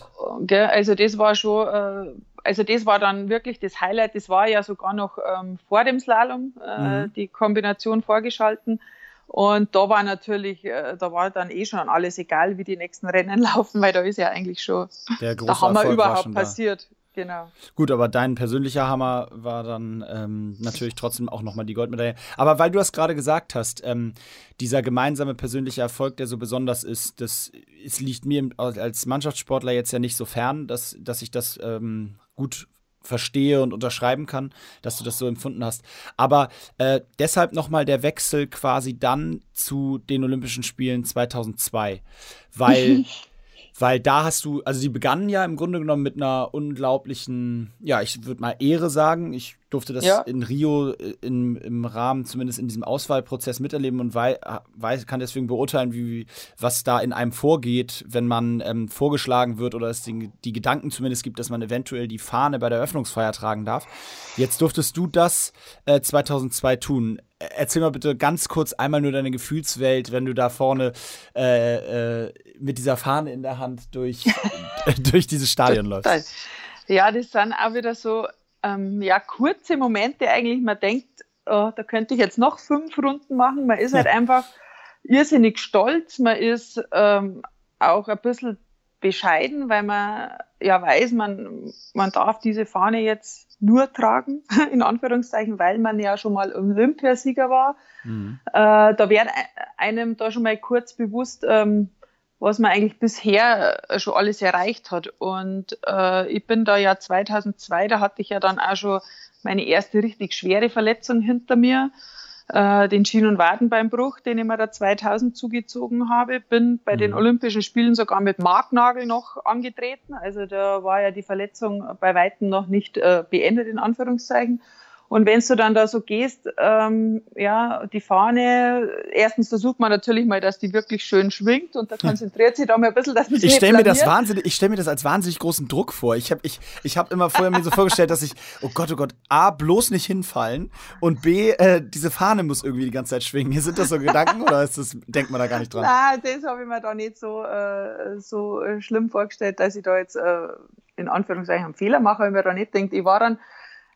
Also 0.51 0.95
das 0.95 1.19
war 1.19 1.35
schon, 1.35 1.69
äh, 1.69 2.11
also 2.45 2.63
das 2.63 2.87
war 2.87 2.99
dann 2.99 3.29
wirklich 3.29 3.59
das 3.59 3.81
Highlight. 3.81 4.15
Das 4.15 4.29
war 4.29 4.49
ja 4.49 4.63
sogar 4.63 4.93
noch 4.93 5.19
ähm, 5.19 5.59
vor 5.69 5.85
dem 5.85 6.01
Slalom 6.01 6.55
äh, 6.65 6.81
mhm. 6.81 7.13
die 7.15 7.29
Kombination 7.29 8.03
vorgeschalten. 8.03 8.81
Und 9.27 9.75
da 9.75 9.91
war 9.91 10.03
natürlich, 10.03 10.65
äh, 10.65 10.97
da 10.99 11.13
war 11.13 11.31
dann 11.31 11.51
eh 11.51 11.67
schon 11.67 11.91
alles 11.91 12.17
egal, 12.17 12.57
wie 12.57 12.65
die 12.65 12.79
nächsten 12.79 13.07
Rennen 13.07 13.39
laufen, 13.55 13.81
weil 13.81 13.93
da 13.93 14.01
ist 14.01 14.17
ja 14.17 14.31
eigentlich 14.31 14.63
schon 14.63 14.89
der 15.21 15.37
große 15.37 15.61
Hammer 15.61 15.81
Erfolg 15.81 15.95
überhaupt 15.95 16.35
passiert. 16.35 16.89
Genau. 17.19 17.51
Gut, 17.75 17.91
aber 17.91 18.07
dein 18.07 18.37
persönlicher 18.37 18.87
Hammer 18.87 19.27
war 19.33 19.65
dann 19.65 20.05
ähm, 20.09 20.57
natürlich 20.61 20.95
trotzdem 20.95 21.29
auch 21.29 21.43
nochmal 21.43 21.67
die 21.67 21.75
Goldmedaille. 21.75 22.15
Aber 22.37 22.61
weil 22.61 22.71
du 22.71 22.79
das 22.79 22.93
gerade 22.93 23.17
gesagt 23.17 23.57
hast, 23.57 23.83
ähm, 23.85 24.15
dieser 24.61 24.83
gemeinsame 24.83 25.35
persönliche 25.35 25.81
Erfolg, 25.81 26.17
der 26.17 26.29
so 26.29 26.39
besonders 26.39 26.85
ist, 26.85 27.21
das 27.21 27.51
es 27.85 27.99
liegt 27.99 28.25
mir 28.25 28.49
als 28.57 29.05
Mannschaftssportler 29.07 29.73
jetzt 29.73 29.91
ja 29.91 29.99
nicht 29.99 30.15
so 30.15 30.27
fern, 30.27 30.69
dass, 30.69 30.97
dass 31.01 31.21
ich 31.21 31.33
das 31.33 31.59
ähm, 31.61 32.21
gut 32.37 32.69
verstehe 33.03 33.63
und 33.63 33.73
unterschreiben 33.73 34.27
kann, 34.27 34.55
dass 34.83 34.97
du 34.97 35.03
das 35.03 35.19
so 35.19 35.27
empfunden 35.27 35.65
hast. 35.65 35.83
Aber 36.17 36.51
äh, 36.79 37.01
deshalb 37.19 37.53
nochmal 37.53 37.85
der 37.85 38.05
Wechsel 38.05 38.47
quasi 38.47 38.97
dann 38.97 39.43
zu 39.55 39.99
den 39.99 40.23
Olympischen 40.23 40.63
Spielen 40.63 41.03
2002, 41.03 42.01
weil 42.55 43.05
weil 43.79 44.01
da 44.01 44.25
hast 44.25 44.45
du, 44.45 44.63
also 44.65 44.81
die 44.81 44.89
begannen 44.89 45.29
ja 45.29 45.45
im 45.45 45.57
Grunde 45.57 45.79
genommen 45.79 46.03
mit 46.03 46.17
einer 46.17 46.53
unglaublichen, 46.53 47.73
ja, 47.81 48.03
ich 48.03 48.25
würde 48.25 48.41
mal 48.41 48.57
Ehre 48.59 48.91
sagen. 48.91 49.33
Ich 49.33 49.57
durfte 49.71 49.93
das 49.93 50.05
ja. 50.05 50.21
in 50.23 50.43
Rio 50.43 50.93
äh, 50.93 51.15
in, 51.21 51.57
im 51.57 51.85
Rahmen, 51.85 52.25
zumindest 52.25 52.59
in 52.59 52.69
diesem 52.69 52.83
Auswahlprozess 52.83 53.61
miterleben 53.61 54.01
und 54.01 54.15
weiß, 54.15 55.07
kann 55.07 55.21
deswegen 55.21 55.47
beurteilen, 55.47 55.93
wie, 55.93 56.27
was 56.59 56.85
da 56.85 56.99
in 57.01 57.13
einem 57.13 57.33
vorgeht, 57.33 58.05
wenn 58.09 58.27
man 58.27 58.63
ähm, 58.65 58.89
vorgeschlagen 58.89 59.59
wird 59.59 59.75
oder 59.75 59.89
es 59.89 60.03
die, 60.03 60.31
die 60.45 60.53
Gedanken 60.53 60.91
zumindest 60.91 61.23
gibt, 61.23 61.39
dass 61.39 61.51
man 61.51 61.63
eventuell 61.63 62.09
die 62.09 62.19
Fahne 62.19 62.59
bei 62.59 62.69
der 62.69 62.79
Eröffnungsfeier 62.79 63.33
tragen 63.33 63.65
darf. 63.65 63.87
Jetzt 64.37 64.61
durftest 64.61 64.97
du 64.97 65.07
das 65.07 65.53
äh, 65.85 66.01
2002 66.01 66.77
tun. 66.77 67.21
Erzähl 67.39 67.83
mal 67.83 67.91
bitte 67.91 68.17
ganz 68.17 68.49
kurz 68.49 68.73
einmal 68.73 69.01
nur 69.01 69.13
deine 69.13 69.31
Gefühlswelt, 69.31 70.11
wenn 70.11 70.25
du 70.25 70.35
da 70.35 70.49
vorne 70.49 70.93
äh, 71.37 72.25
äh, 72.25 72.35
mit 72.59 72.79
dieser 72.79 72.97
Fahne 72.97 73.33
in 73.33 73.43
der 73.43 73.59
Hand 73.59 73.95
durch, 73.95 74.25
durch 75.13 75.29
dieses 75.29 75.51
Stadion 75.51 75.87
läufst. 75.87 76.35
Ja, 76.89 77.13
das 77.13 77.31
sind 77.31 77.53
auch 77.53 77.75
wieder 77.75 77.95
so 77.95 78.27
ähm, 78.65 79.03
ja, 79.03 79.21
kurze 79.21 79.77
Momente 79.77 80.29
eigentlich. 80.29 80.61
Man 80.63 80.81
denkt, 80.81 81.25
oh, 81.47 81.71
da 81.75 81.83
könnte 81.83 82.15
ich 82.15 82.21
jetzt 82.21 82.39
noch 82.39 82.59
fünf 82.59 82.99
Runden 82.99 83.37
machen. 83.37 83.67
Man 83.67 83.79
ist 83.79 83.95
halt 83.95 84.07
einfach 84.07 84.45
irrsinnig 85.05 85.59
stolz. 85.59 86.19
Man 86.19 86.37
ist 86.37 86.83
ähm, 86.93 87.43
auch 87.79 88.09
ein 88.09 88.19
bisschen 88.19 88.59
bescheiden, 89.01 89.69
weil 89.69 89.85
man 89.85 90.33
ja 90.61 90.83
weiß, 90.83 91.13
man, 91.13 91.73
man 91.95 92.11
darf 92.11 92.41
diese 92.41 92.67
Fahne 92.67 93.01
jetzt 93.01 93.48
nur 93.61 93.93
tragen, 93.93 94.43
in 94.73 94.83
Anführungszeichen, 94.83 95.59
weil 95.59 95.79
man 95.79 95.99
ja 95.99 96.17
schon 96.17 96.33
mal 96.33 96.55
Olympiasieger 96.55 97.51
war. 97.51 97.77
Mhm. 98.05 98.39
Äh, 98.47 98.95
da 98.95 99.11
wird 99.11 99.29
einem 99.77 100.17
da 100.17 100.31
schon 100.31 100.43
mal 100.45 100.57
kurz 100.57 100.95
bewusst, 100.95 101.45
ähm, 101.49 101.91
was 102.39 102.59
man 102.59 102.71
eigentlich 102.71 102.99
bisher 102.99 103.91
äh, 103.91 103.99
schon 103.99 104.15
alles 104.15 104.43
erreicht 104.43 104.91
hat. 104.91 105.09
Und 105.19 105.79
äh, 105.87 106.29
ich 106.29 106.47
bin 106.47 106.65
da 106.65 106.77
ja 106.77 106.99
2002, 106.99 107.89
da 107.89 108.01
hatte 108.01 108.23
ich 108.23 108.29
ja 108.29 108.41
dann 108.41 108.59
auch 108.59 108.77
schon 108.77 109.01
meine 109.43 109.65
erste 109.65 110.03
richtig 110.03 110.35
schwere 110.35 110.71
Verletzung 110.71 111.21
hinter 111.21 111.57
mir, 111.57 111.91
äh, 112.49 112.89
den 112.89 113.05
Schien- 113.05 113.27
und 113.27 113.39
Wadenbeinbruch, 113.39 114.21
den 114.21 114.39
ich 114.39 114.45
mir 114.45 114.57
da 114.57 114.71
2000 114.71 115.37
zugezogen 115.37 116.09
habe. 116.09 116.41
Bin 116.41 116.81
bei 116.85 116.95
mhm. 116.95 116.99
den 116.99 117.15
Olympischen 117.15 117.63
Spielen 117.63 117.95
sogar 117.95 118.21
mit 118.21 118.39
Marknagel 118.39 119.07
noch 119.07 119.45
angetreten. 119.45 120.15
Also 120.15 120.47
da 120.47 120.83
war 120.83 121.03
ja 121.03 121.11
die 121.11 121.23
Verletzung 121.23 121.85
bei 122.01 122.15
Weitem 122.15 122.49
noch 122.49 122.67
nicht 122.67 122.97
äh, 122.97 123.25
beendet, 123.29 123.69
in 123.69 123.79
Anführungszeichen. 123.79 124.63
Und 125.09 125.25
wenn 125.25 125.41
du 125.41 125.57
dann 125.57 125.75
da 125.75 125.87
so 125.87 126.03
gehst, 126.03 126.51
ähm, 126.59 127.23
ja, 127.35 127.87
die 127.87 128.01
Fahne, 128.01 128.91
erstens 129.11 129.49
versucht 129.49 129.81
man 129.81 129.91
natürlich 129.91 130.27
mal, 130.27 130.41
dass 130.41 130.59
die 130.59 130.75
wirklich 130.75 131.03
schön 131.03 131.31
schwingt 131.31 131.77
und 131.77 131.91
da 131.91 131.97
konzentriert 131.97 132.57
sich 132.57 132.67
da 132.67 132.77
mal 132.77 132.89
ein 132.89 132.95
bisschen, 132.95 133.15
dass 133.15 133.31
man 133.31 133.41
Ich 133.43 133.55
stelle 133.55 133.79
mir 133.79 133.85
das 133.85 134.05
wahnsinnig, 134.05 134.45
ich 134.45 134.55
stelle 134.55 134.71
mir 134.71 134.77
das 134.77 134.87
als 134.87 135.05
wahnsinnig 135.05 135.39
großen 135.39 135.67
Druck 135.67 135.95
vor. 135.95 136.17
Ich 136.17 136.31
habe 136.31 136.43
ich, 136.45 136.61
ich 136.83 136.99
hab 136.99 137.11
immer 137.11 137.31
vorher 137.31 137.51
mir 137.51 137.63
so 137.63 137.71
vorgestellt, 137.71 138.11
dass 138.11 138.23
ich, 138.23 138.33
oh 138.61 138.71
Gott, 138.75 138.93
oh 138.93 138.97
Gott, 138.97 139.15
A, 139.31 139.51
bloß 139.51 139.93
nicht 139.93 140.05
hinfallen 140.05 140.71
und 141.01 141.23
B, 141.23 141.53
äh, 141.53 141.81
diese 141.83 142.11
Fahne 142.11 142.43
muss 142.43 142.63
irgendwie 142.63 142.85
die 142.85 142.91
ganze 142.91 143.11
Zeit 143.11 143.25
schwingen. 143.25 143.59
Sind 143.59 143.79
das 143.79 143.89
so 143.89 143.99
Gedanken 143.99 144.43
oder 144.43 144.63
ist 144.63 144.77
das, 144.77 144.95
denkt 145.07 145.31
man 145.31 145.41
da 145.41 145.47
gar 145.47 145.59
nicht 145.59 145.73
dran? 145.73 145.83
Nein, 145.83 146.21
das 146.23 146.45
habe 146.45 146.63
ich 146.63 146.69
mir 146.69 146.81
da 146.83 146.95
nicht 146.95 147.17
so, 147.17 147.43
äh, 147.45 148.21
so 148.21 148.63
schlimm 148.81 149.09
vorgestellt, 149.09 149.59
dass 149.59 149.75
ich 149.75 149.83
da 149.83 149.97
jetzt 149.97 150.17
äh, 150.17 150.49
in 150.97 151.09
Anführungszeichen 151.09 151.65
einen 151.65 151.75
Fehler 151.75 152.01
mache, 152.01 152.21
weil 152.21 152.29
ich 152.29 152.35
mir 152.35 152.43
da 152.43 152.53
nicht 152.53 152.75
denkt, 152.75 152.93
ich 152.93 153.05
war 153.05 153.21
dann 153.21 153.39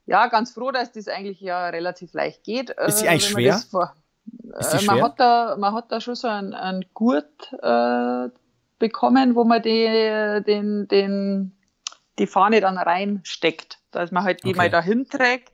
ja, 0.06 0.26
ganz 0.26 0.52
froh, 0.52 0.70
dass 0.70 0.92
das 0.92 1.08
eigentlich 1.08 1.40
ja 1.40 1.68
relativ 1.68 2.12
leicht 2.12 2.44
geht. 2.44 2.70
Ist 2.70 2.98
sie 2.98 3.06
äh, 3.06 3.10
eigentlich 3.10 3.28
schwer? 3.28 3.58
Vor, 3.70 3.94
ist 4.58 4.72
äh, 4.72 4.86
man, 4.86 4.96
schwer? 4.96 5.04
Hat 5.04 5.20
da, 5.20 5.56
man 5.58 5.74
hat 5.74 5.92
da 5.92 6.00
schon 6.00 6.14
so 6.14 6.28
einen, 6.28 6.54
einen 6.54 6.84
Gurt 6.94 7.52
äh, 7.62 8.28
bekommen, 8.78 9.34
wo 9.34 9.44
man 9.44 9.62
die, 9.62 10.42
den, 10.46 10.88
den, 10.88 11.56
die 12.18 12.26
Fahne 12.26 12.60
dann 12.60 12.78
reinsteckt, 12.78 13.78
dass 13.90 14.10
man 14.10 14.24
halt 14.24 14.42
die 14.44 14.48
okay. 14.48 14.56
mal 14.56 14.70
dahin 14.70 15.08
trägt 15.08 15.52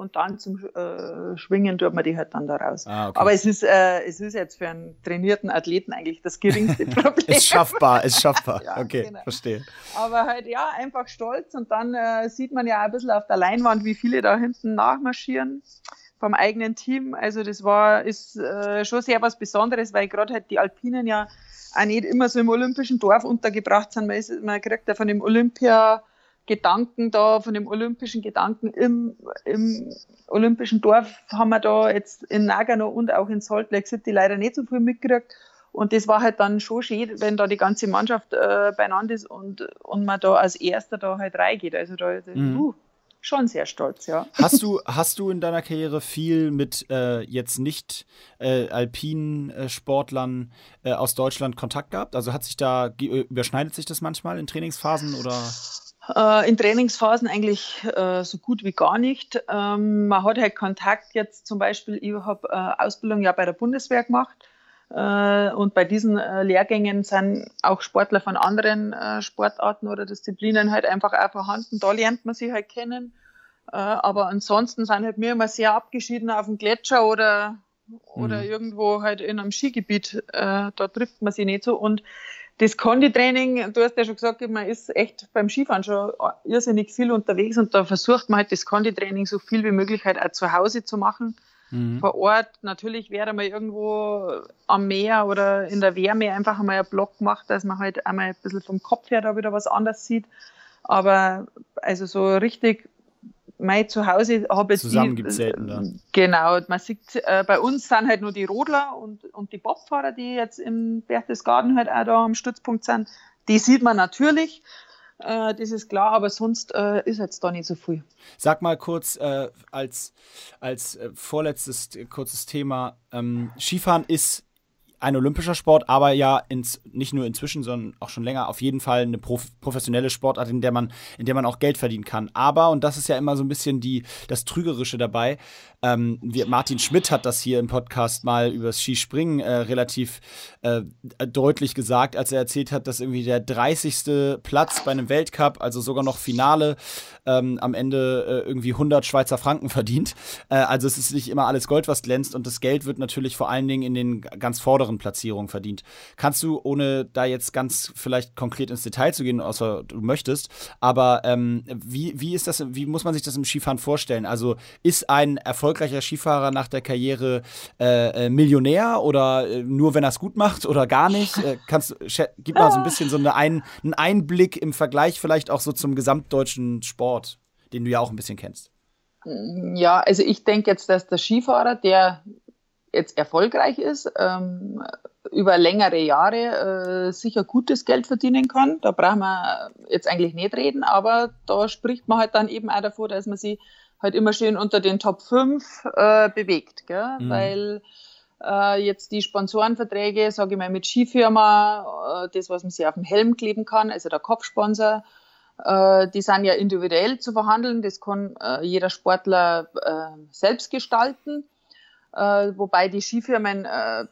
und 0.00 0.16
dann 0.16 0.38
zum 0.38 0.58
äh, 0.74 1.36
Schwingen 1.36 1.76
tut 1.78 1.92
man 1.92 2.02
die 2.02 2.16
halt 2.16 2.34
dann 2.34 2.46
da 2.46 2.56
raus. 2.56 2.86
Ah, 2.86 3.10
okay. 3.10 3.20
Aber 3.20 3.32
es 3.32 3.44
ist, 3.44 3.62
äh, 3.62 4.02
es 4.04 4.20
ist 4.20 4.32
jetzt 4.32 4.58
für 4.58 4.68
einen 4.68 4.96
trainierten 5.02 5.50
Athleten 5.50 5.92
eigentlich 5.92 6.22
das 6.22 6.40
geringste 6.40 6.86
Problem. 6.86 7.26
ist 7.28 7.46
schaffbar, 7.46 8.02
ist 8.02 8.20
schaffbar. 8.20 8.62
ja, 8.64 8.78
okay, 8.78 9.04
genau. 9.04 9.22
verstehe. 9.22 9.62
Aber 9.94 10.24
halt 10.24 10.46
ja, 10.46 10.70
einfach 10.76 11.06
stolz 11.06 11.54
und 11.54 11.70
dann 11.70 11.94
äh, 11.94 12.28
sieht 12.30 12.52
man 12.52 12.66
ja 12.66 12.80
ein 12.82 12.90
bisschen 12.90 13.10
auf 13.10 13.26
der 13.26 13.36
Leinwand, 13.36 13.84
wie 13.84 13.94
viele 13.94 14.22
da 14.22 14.38
hinten 14.38 14.74
nachmarschieren 14.74 15.62
vom 16.18 16.34
eigenen 16.34 16.74
Team. 16.74 17.14
Also 17.14 17.42
das 17.42 17.62
war, 17.62 18.02
ist 18.04 18.36
äh, 18.36 18.84
schon 18.84 19.02
sehr 19.02 19.20
was 19.20 19.38
Besonderes, 19.38 19.92
weil 19.92 20.08
gerade 20.08 20.32
halt 20.32 20.50
die 20.50 20.58
Alpinen 20.58 21.06
ja 21.06 21.28
auch 21.74 21.84
nicht 21.84 22.04
immer 22.04 22.28
so 22.28 22.40
im 22.40 22.48
olympischen 22.48 22.98
Dorf 22.98 23.24
untergebracht 23.24 23.92
sind. 23.92 24.06
Man, 24.06 24.16
ist, 24.16 24.42
man 24.42 24.60
kriegt 24.60 24.88
ja 24.88 24.94
von 24.94 25.08
dem 25.08 25.20
Olympia 25.20 26.02
Gedanken 26.46 27.10
da, 27.10 27.40
von 27.40 27.54
dem 27.54 27.66
olympischen 27.66 28.22
Gedanken 28.22 28.72
im, 28.72 29.16
im 29.44 29.92
olympischen 30.26 30.80
Dorf 30.80 31.12
haben 31.28 31.50
wir 31.50 31.60
da 31.60 31.90
jetzt 31.90 32.24
in 32.24 32.46
Nagano 32.46 32.88
und 32.88 33.12
auch 33.12 33.28
in 33.28 33.40
Salt 33.40 33.70
Lake 33.70 33.86
City 33.86 34.10
leider 34.10 34.36
nicht 34.36 34.54
so 34.54 34.64
viel 34.64 34.80
mitgekriegt. 34.80 35.32
Und 35.72 35.92
das 35.92 36.08
war 36.08 36.20
halt 36.20 36.40
dann 36.40 36.58
schon 36.58 36.82
schön, 36.82 37.20
wenn 37.20 37.36
da 37.36 37.46
die 37.46 37.56
ganze 37.56 37.86
Mannschaft 37.86 38.32
äh, 38.32 38.72
beieinander 38.76 39.14
ist 39.14 39.30
und, 39.30 39.62
und 39.84 40.04
man 40.04 40.18
da 40.18 40.34
als 40.34 40.56
Erster 40.56 40.98
da 40.98 41.18
halt 41.18 41.36
reingeht. 41.36 41.76
Also 41.76 41.94
da, 41.94 42.20
mhm. 42.34 42.60
uh, 42.60 42.74
schon 43.20 43.46
sehr 43.46 43.66
stolz, 43.66 44.06
ja. 44.06 44.26
Hast 44.32 44.62
du, 44.62 44.80
hast 44.84 45.18
du 45.18 45.30
in 45.30 45.40
deiner 45.40 45.62
Karriere 45.62 46.00
viel 46.00 46.50
mit 46.50 46.86
äh, 46.90 47.20
jetzt 47.20 47.58
nicht 47.58 48.06
äh, 48.38 48.68
alpinen 48.68 49.50
äh, 49.50 49.68
Sportlern 49.68 50.52
äh, 50.82 50.92
aus 50.92 51.14
Deutschland 51.14 51.56
Kontakt 51.56 51.92
gehabt? 51.92 52.16
Also 52.16 52.32
hat 52.32 52.42
sich 52.42 52.56
da, 52.56 52.92
überschneidet 52.98 53.74
sich 53.74 53.84
das 53.84 54.00
manchmal 54.00 54.38
in 54.38 54.46
Trainingsphasen 54.46 55.14
oder? 55.14 55.38
Äh, 56.08 56.48
in 56.48 56.56
Trainingsphasen 56.56 57.28
eigentlich 57.28 57.84
äh, 57.84 58.24
so 58.24 58.38
gut 58.38 58.64
wie 58.64 58.72
gar 58.72 58.98
nicht. 58.98 59.42
Ähm, 59.48 60.08
man 60.08 60.24
hat 60.24 60.38
halt 60.38 60.56
Kontakt 60.56 61.14
jetzt 61.14 61.46
zum 61.46 61.58
Beispiel, 61.58 61.98
ich 62.00 62.14
habe 62.14 62.48
äh, 62.50 62.82
Ausbildung 62.82 63.22
ja 63.22 63.32
bei 63.32 63.44
der 63.44 63.52
Bundeswehr 63.52 64.04
gemacht 64.04 64.36
äh, 64.88 65.50
und 65.52 65.74
bei 65.74 65.84
diesen 65.84 66.18
äh, 66.18 66.42
Lehrgängen 66.42 67.04
sind 67.04 67.50
auch 67.62 67.82
Sportler 67.82 68.20
von 68.20 68.36
anderen 68.36 68.92
äh, 68.92 69.20
Sportarten 69.22 69.88
oder 69.88 70.06
Disziplinen 70.06 70.70
halt 70.70 70.86
einfach 70.86 71.12
auch 71.12 71.32
vorhanden. 71.32 71.78
Da 71.78 71.92
lernt 71.92 72.24
man 72.24 72.34
sie 72.34 72.52
halt 72.52 72.68
kennen. 72.68 73.12
aber 73.72 74.26
ansonsten 74.26 74.84
sind 74.84 75.04
halt 75.04 75.16
mir 75.16 75.32
immer 75.32 75.46
sehr 75.46 75.74
abgeschieden 75.74 76.28
auf 76.30 76.46
dem 76.46 76.58
Gletscher 76.58 77.06
oder, 77.06 77.58
oder 78.14 78.42
mhm. 78.42 78.50
irgendwo 78.50 79.02
halt 79.02 79.20
in 79.20 79.38
einem 79.38 79.52
Skigebiet. 79.52 80.22
da 80.32 80.70
trifft 80.70 81.22
man 81.22 81.32
sie 81.32 81.44
nicht 81.44 81.64
so 81.64 81.76
und 81.76 82.02
das 82.60 82.76
Konditraining, 82.76 83.72
du 83.72 83.82
hast 83.82 83.96
ja 83.96 84.04
schon 84.04 84.16
gesagt, 84.16 84.46
man 84.50 84.66
ist 84.66 84.94
echt 84.94 85.28
beim 85.32 85.48
Skifahren 85.48 85.82
schon 85.82 86.12
irrsinnig 86.44 86.92
viel 86.92 87.10
unterwegs 87.10 87.56
und 87.56 87.74
da 87.74 87.84
versucht 87.86 88.28
man 88.28 88.38
halt 88.38 88.52
das 88.52 88.66
Konditraining 88.66 89.24
so 89.24 89.38
viel 89.38 89.64
wie 89.64 89.70
möglich 89.70 90.04
halt 90.04 90.20
auch 90.20 90.30
zu 90.32 90.52
Hause 90.52 90.84
zu 90.84 90.98
machen. 90.98 91.36
Mhm. 91.70 92.00
Vor 92.00 92.16
Ort, 92.16 92.50
natürlich 92.60 93.10
wäre 93.10 93.32
mal 93.32 93.46
irgendwo 93.46 94.42
am 94.66 94.88
Meer 94.88 95.26
oder 95.26 95.68
in 95.68 95.80
der 95.80 95.96
Wärme 95.96 96.32
einfach 96.32 96.60
einmal 96.60 96.80
einen 96.80 96.90
Block 96.90 97.16
gemacht, 97.16 97.48
dass 97.48 97.64
man 97.64 97.78
halt 97.78 98.06
einmal 98.06 98.26
ein 98.26 98.36
bisschen 98.42 98.60
vom 98.60 98.82
Kopf 98.82 99.10
her 99.10 99.22
da 99.22 99.38
wieder 99.38 99.54
was 99.54 99.66
anderes 99.66 100.04
sieht. 100.04 100.26
Aber 100.82 101.46
also 101.76 102.04
so 102.04 102.36
richtig 102.36 102.90
mein 103.60 103.88
Zuhause 103.88 104.46
habe 104.50 104.74
jetzt 104.74 104.82
Zusammen 104.82 105.16
gibt 105.16 105.32
selten 105.32 105.66
da. 105.66 105.82
Genau, 106.12 106.60
man 106.68 106.78
sieht, 106.78 107.16
äh, 107.16 107.44
bei 107.46 107.60
uns 107.60 107.88
sind 107.88 108.08
halt 108.08 108.20
nur 108.20 108.32
die 108.32 108.44
Rodler 108.44 108.96
und, 108.96 109.24
und 109.34 109.52
die 109.52 109.58
Bobfahrer, 109.58 110.12
die 110.12 110.34
jetzt 110.34 110.58
im 110.58 111.02
Berchtesgaden 111.02 111.76
halt 111.76 111.88
auch 111.88 112.04
da 112.04 112.24
am 112.24 112.34
Stützpunkt 112.34 112.84
sind. 112.84 113.08
Die 113.48 113.58
sieht 113.58 113.82
man 113.82 113.96
natürlich, 113.96 114.62
äh, 115.18 115.54
das 115.54 115.70
ist 115.70 115.88
klar, 115.88 116.12
aber 116.12 116.30
sonst 116.30 116.74
äh, 116.74 117.02
ist 117.04 117.18
jetzt 117.18 117.42
da 117.44 117.50
nicht 117.50 117.66
so 117.66 117.74
viel. 117.74 118.04
Sag 118.38 118.62
mal 118.62 118.76
kurz 118.76 119.16
äh, 119.16 119.48
als, 119.70 120.12
als 120.60 120.96
äh, 120.96 121.10
vorletztes 121.14 121.90
kurzes 122.08 122.46
Thema, 122.46 122.96
ähm, 123.12 123.50
Skifahren 123.58 124.04
ist 124.08 124.44
ein 125.00 125.16
olympischer 125.16 125.54
Sport, 125.54 125.88
aber 125.88 126.12
ja 126.12 126.42
ins, 126.48 126.80
nicht 126.84 127.12
nur 127.12 127.26
inzwischen, 127.26 127.62
sondern 127.62 127.94
auch 128.00 128.10
schon 128.10 128.22
länger 128.22 128.48
auf 128.48 128.60
jeden 128.60 128.80
Fall 128.80 129.02
eine 129.02 129.18
prof 129.18 129.48
professionelle 129.60 130.10
Sportart, 130.10 130.48
in 130.48 130.60
der 130.60 130.72
man, 130.72 130.92
in 131.18 131.26
der 131.26 131.34
man 131.34 131.46
auch 131.46 131.58
Geld 131.58 131.78
verdienen 131.78 132.04
kann. 132.04 132.30
Aber, 132.34 132.70
und 132.70 132.84
das 132.84 132.96
ist 132.96 133.08
ja 133.08 133.16
immer 133.16 133.36
so 133.36 133.42
ein 133.42 133.48
bisschen 133.48 133.80
die, 133.80 134.04
das 134.28 134.44
Trügerische 134.44 134.98
dabei, 134.98 135.38
ähm, 135.82 136.18
wie 136.22 136.44
Martin 136.44 136.78
Schmidt 136.78 137.10
hat 137.10 137.24
das 137.24 137.40
hier 137.40 137.58
im 137.58 137.66
Podcast 137.66 138.24
mal 138.24 138.50
übers 138.50 138.80
Skispringen 138.80 139.40
äh, 139.40 139.50
relativ 139.50 140.20
äh, 140.60 140.82
deutlich 141.26 141.74
gesagt, 141.74 142.16
als 142.16 142.32
er 142.32 142.38
erzählt 142.38 142.70
hat, 142.70 142.86
dass 142.86 143.00
irgendwie 143.00 143.24
der 143.24 143.40
30. 143.40 144.42
Platz 144.42 144.84
bei 144.84 144.90
einem 144.90 145.08
Weltcup, 145.08 145.60
also 145.60 145.80
sogar 145.80 146.04
noch 146.04 146.18
Finale, 146.18 146.76
ähm, 147.24 147.58
am 147.60 147.72
Ende 147.72 148.42
äh, 148.44 148.48
irgendwie 148.48 148.72
100 148.72 149.06
Schweizer 149.06 149.38
Franken 149.38 149.70
verdient. 149.70 150.14
Äh, 150.50 150.56
also 150.56 150.86
es 150.86 150.98
ist 150.98 151.14
nicht 151.14 151.30
immer 151.30 151.46
alles 151.46 151.66
Gold, 151.66 151.88
was 151.88 152.02
glänzt 152.02 152.34
und 152.34 152.46
das 152.46 152.60
Geld 152.60 152.84
wird 152.84 152.98
natürlich 152.98 153.36
vor 153.36 153.48
allen 153.48 153.66
Dingen 153.66 153.82
in 153.82 153.94
den 153.94 154.20
ganz 154.20 154.60
vorderen 154.60 154.89
Platzierungen 154.98 155.48
verdient. 155.48 155.82
Kannst 156.16 156.42
du, 156.42 156.60
ohne 156.62 157.04
da 157.04 157.24
jetzt 157.24 157.52
ganz 157.52 157.92
vielleicht 157.94 158.36
konkret 158.36 158.70
ins 158.70 158.82
Detail 158.82 159.12
zu 159.12 159.24
gehen, 159.24 159.40
außer 159.40 159.84
du 159.84 160.00
möchtest, 160.00 160.48
aber 160.80 161.22
ähm, 161.24 161.64
wie, 161.66 162.12
wie 162.16 162.34
ist 162.34 162.46
das, 162.46 162.64
wie 162.68 162.86
muss 162.86 163.04
man 163.04 163.14
sich 163.14 163.22
das 163.22 163.36
im 163.36 163.44
Skifahren 163.44 163.78
vorstellen? 163.78 164.26
Also 164.26 164.56
ist 164.82 165.08
ein 165.10 165.36
erfolgreicher 165.36 166.00
Skifahrer 166.00 166.50
nach 166.50 166.68
der 166.68 166.80
Karriere 166.80 167.42
äh, 167.78 168.26
äh, 168.26 168.30
Millionär 168.30 169.02
oder 169.02 169.48
äh, 169.48 169.62
nur 169.62 169.94
wenn 169.94 170.04
er 170.04 170.10
es 170.10 170.18
gut 170.18 170.36
macht 170.36 170.66
oder 170.66 170.86
gar 170.86 171.10
nicht? 171.10 171.36
Äh, 171.38 171.58
kannst 171.66 171.96
gib 172.38 172.56
mal 172.56 172.70
so 172.70 172.78
ein 172.78 172.84
bisschen 172.84 173.08
so 173.08 173.16
eine 173.16 173.34
ein, 173.34 173.62
einen 173.82 173.94
Einblick 173.94 174.56
im 174.56 174.72
Vergleich 174.72 175.20
vielleicht 175.20 175.50
auch 175.50 175.60
so 175.60 175.72
zum 175.72 175.94
gesamtdeutschen 175.94 176.82
Sport, 176.82 177.38
den 177.72 177.84
du 177.84 177.90
ja 177.90 178.00
auch 178.00 178.10
ein 178.10 178.16
bisschen 178.16 178.36
kennst. 178.36 178.70
Ja, 179.24 180.00
also 180.00 180.22
ich 180.22 180.44
denke 180.44 180.70
jetzt, 180.70 180.88
dass 180.88 181.06
der 181.06 181.18
Skifahrer, 181.18 181.74
der 181.74 182.24
jetzt 182.92 183.16
erfolgreich 183.18 183.78
ist, 183.78 184.10
ähm, 184.16 184.82
über 185.30 185.58
längere 185.58 185.98
Jahre 185.98 187.08
äh, 187.08 187.12
sicher 187.12 187.44
gutes 187.44 187.84
Geld 187.84 188.06
verdienen 188.06 188.48
kann. 188.48 188.80
Da 188.80 188.90
brauchen 188.90 189.20
wir 189.20 189.70
jetzt 189.88 190.08
eigentlich 190.08 190.34
nicht 190.34 190.54
reden, 190.54 190.82
aber 190.82 191.30
da 191.46 191.68
spricht 191.68 192.08
man 192.08 192.18
halt 192.18 192.34
dann 192.34 192.48
eben 192.48 192.70
auch 192.70 192.80
davor, 192.80 193.08
dass 193.08 193.26
man 193.26 193.36
sich 193.36 193.58
halt 194.00 194.14
immer 194.14 194.32
schön 194.32 194.56
unter 194.56 194.80
den 194.80 194.98
Top 194.98 195.22
5 195.22 195.84
äh, 195.94 196.30
bewegt, 196.30 196.86
gell? 196.86 197.18
Mhm. 197.20 197.30
weil 197.30 197.82
äh, 198.42 198.82
jetzt 198.82 199.12
die 199.12 199.22
Sponsorenverträge, 199.22 200.32
sage 200.32 200.54
ich 200.54 200.58
mal, 200.58 200.70
mit 200.70 200.86
Skifirma, 200.86 202.24
äh, 202.24 202.28
das, 202.32 202.48
was 202.48 202.62
man 202.62 202.70
sich 202.70 202.86
auf 202.86 202.94
dem 202.94 203.04
Helm 203.04 203.36
kleben 203.36 203.64
kann, 203.64 203.90
also 203.90 204.08
der 204.08 204.18
Kopfsponsor, 204.18 205.04
äh, 205.62 206.08
die 206.08 206.22
sind 206.22 206.44
ja 206.44 206.54
individuell 206.54 207.18
zu 207.18 207.32
verhandeln, 207.32 207.82
das 207.82 208.00
kann 208.00 208.36
äh, 208.42 208.64
jeder 208.64 208.90
Sportler 208.90 209.68
selbst 210.30 210.70
gestalten 210.70 211.44
äh, 212.12 212.52
wobei 212.56 212.88
die 212.88 213.00
Skifirmen 213.00 213.64
äh, 213.64 214.06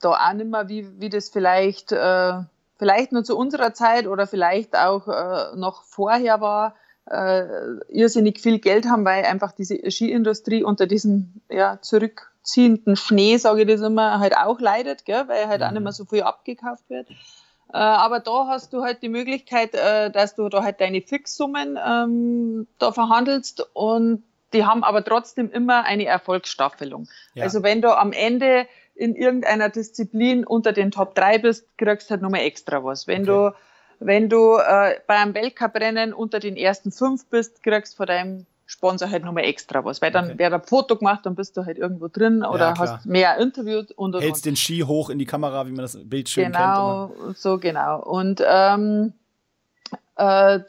da 0.00 0.10
auch 0.10 0.32
nicht 0.32 0.50
mehr, 0.50 0.68
wie, 0.68 1.00
wie 1.00 1.08
das 1.08 1.28
vielleicht, 1.28 1.92
äh, 1.92 2.32
vielleicht 2.78 3.12
nur 3.12 3.24
zu 3.24 3.36
unserer 3.36 3.74
Zeit 3.74 4.06
oder 4.06 4.26
vielleicht 4.26 4.76
auch 4.76 5.08
äh, 5.08 5.56
noch 5.56 5.84
vorher 5.84 6.40
war, 6.40 6.74
äh, 7.10 7.44
irrsinnig 7.88 8.40
viel 8.40 8.58
Geld 8.58 8.86
haben, 8.86 9.04
weil 9.04 9.24
einfach 9.24 9.52
diese 9.52 9.78
Skiindustrie 9.90 10.62
unter 10.62 10.86
diesem 10.86 11.40
ja, 11.50 11.80
zurückziehenden 11.80 12.96
Schnee, 12.96 13.36
sage 13.36 13.62
ich 13.62 13.68
das 13.68 13.80
immer, 13.80 14.20
halt 14.20 14.36
auch 14.36 14.60
leidet, 14.60 15.04
gell, 15.04 15.28
weil 15.28 15.48
halt 15.48 15.60
mhm. 15.60 15.66
auch 15.66 15.70
nicht 15.72 15.82
mehr 15.82 15.92
so 15.92 16.04
viel 16.04 16.22
abgekauft 16.22 16.88
wird. 16.88 17.08
Äh, 17.72 17.78
aber 17.78 18.20
da 18.20 18.48
hast 18.48 18.72
du 18.72 18.82
halt 18.82 19.02
die 19.02 19.08
Möglichkeit, 19.08 19.74
äh, 19.74 20.10
dass 20.10 20.34
du 20.34 20.48
da 20.48 20.62
halt 20.62 20.80
deine 20.80 21.02
Fixsummen 21.02 21.78
ähm, 21.84 22.66
da 22.78 22.92
verhandelst 22.92 23.68
und 23.74 24.24
die 24.52 24.64
haben 24.64 24.84
aber 24.84 25.04
trotzdem 25.04 25.50
immer 25.50 25.84
eine 25.84 26.06
Erfolgsstaffelung. 26.06 27.08
Ja. 27.34 27.44
Also 27.44 27.62
wenn 27.62 27.82
du 27.82 27.96
am 27.96 28.12
Ende 28.12 28.66
in 28.94 29.14
irgendeiner 29.14 29.68
Disziplin 29.68 30.44
unter 30.44 30.72
den 30.72 30.90
Top 30.90 31.14
3 31.14 31.38
bist, 31.38 31.66
kriegst 31.78 32.08
du 32.08 32.12
halt 32.12 32.22
nochmal 32.22 32.42
extra 32.42 32.84
was. 32.84 33.06
Wenn 33.06 33.22
okay. 33.22 33.52
du, 33.98 34.04
wenn 34.04 34.28
du 34.28 34.56
äh, 34.56 35.00
bei 35.06 35.16
einem 35.16 35.34
Weltcuprennen 35.34 36.12
unter 36.12 36.38
den 36.38 36.56
ersten 36.56 36.92
fünf 36.92 37.26
bist, 37.26 37.62
kriegst 37.62 37.94
du 37.94 37.96
von 37.98 38.06
deinem 38.06 38.46
Sponsor 38.66 39.10
halt 39.10 39.24
nochmal 39.24 39.44
extra 39.44 39.84
was. 39.84 40.00
Weil 40.02 40.12
dann 40.12 40.26
okay. 40.26 40.38
wird 40.38 40.52
ein 40.52 40.62
Foto 40.62 40.96
gemacht, 40.96 41.24
dann 41.24 41.34
bist 41.34 41.56
du 41.56 41.64
halt 41.64 41.78
irgendwo 41.78 42.08
drin 42.08 42.44
oder 42.44 42.68
ja, 42.70 42.78
hast 42.78 43.06
mehr 43.06 43.38
interviewt 43.38 43.90
und, 43.92 44.14
und 44.14 44.22
Hältst 44.22 44.46
und. 44.46 44.52
den 44.52 44.56
Ski 44.56 44.80
hoch 44.80 45.10
in 45.10 45.18
die 45.18 45.26
Kamera, 45.26 45.66
wie 45.66 45.72
man 45.72 45.82
das 45.82 45.98
Bild 46.08 46.28
schön 46.28 46.52
genau, 46.52 47.08
kennt. 47.08 47.18
Genau, 47.18 47.32
so 47.32 47.58
genau. 47.58 48.02
Und 48.02 48.42
ähm, 48.46 49.12
äh, 50.16 50.60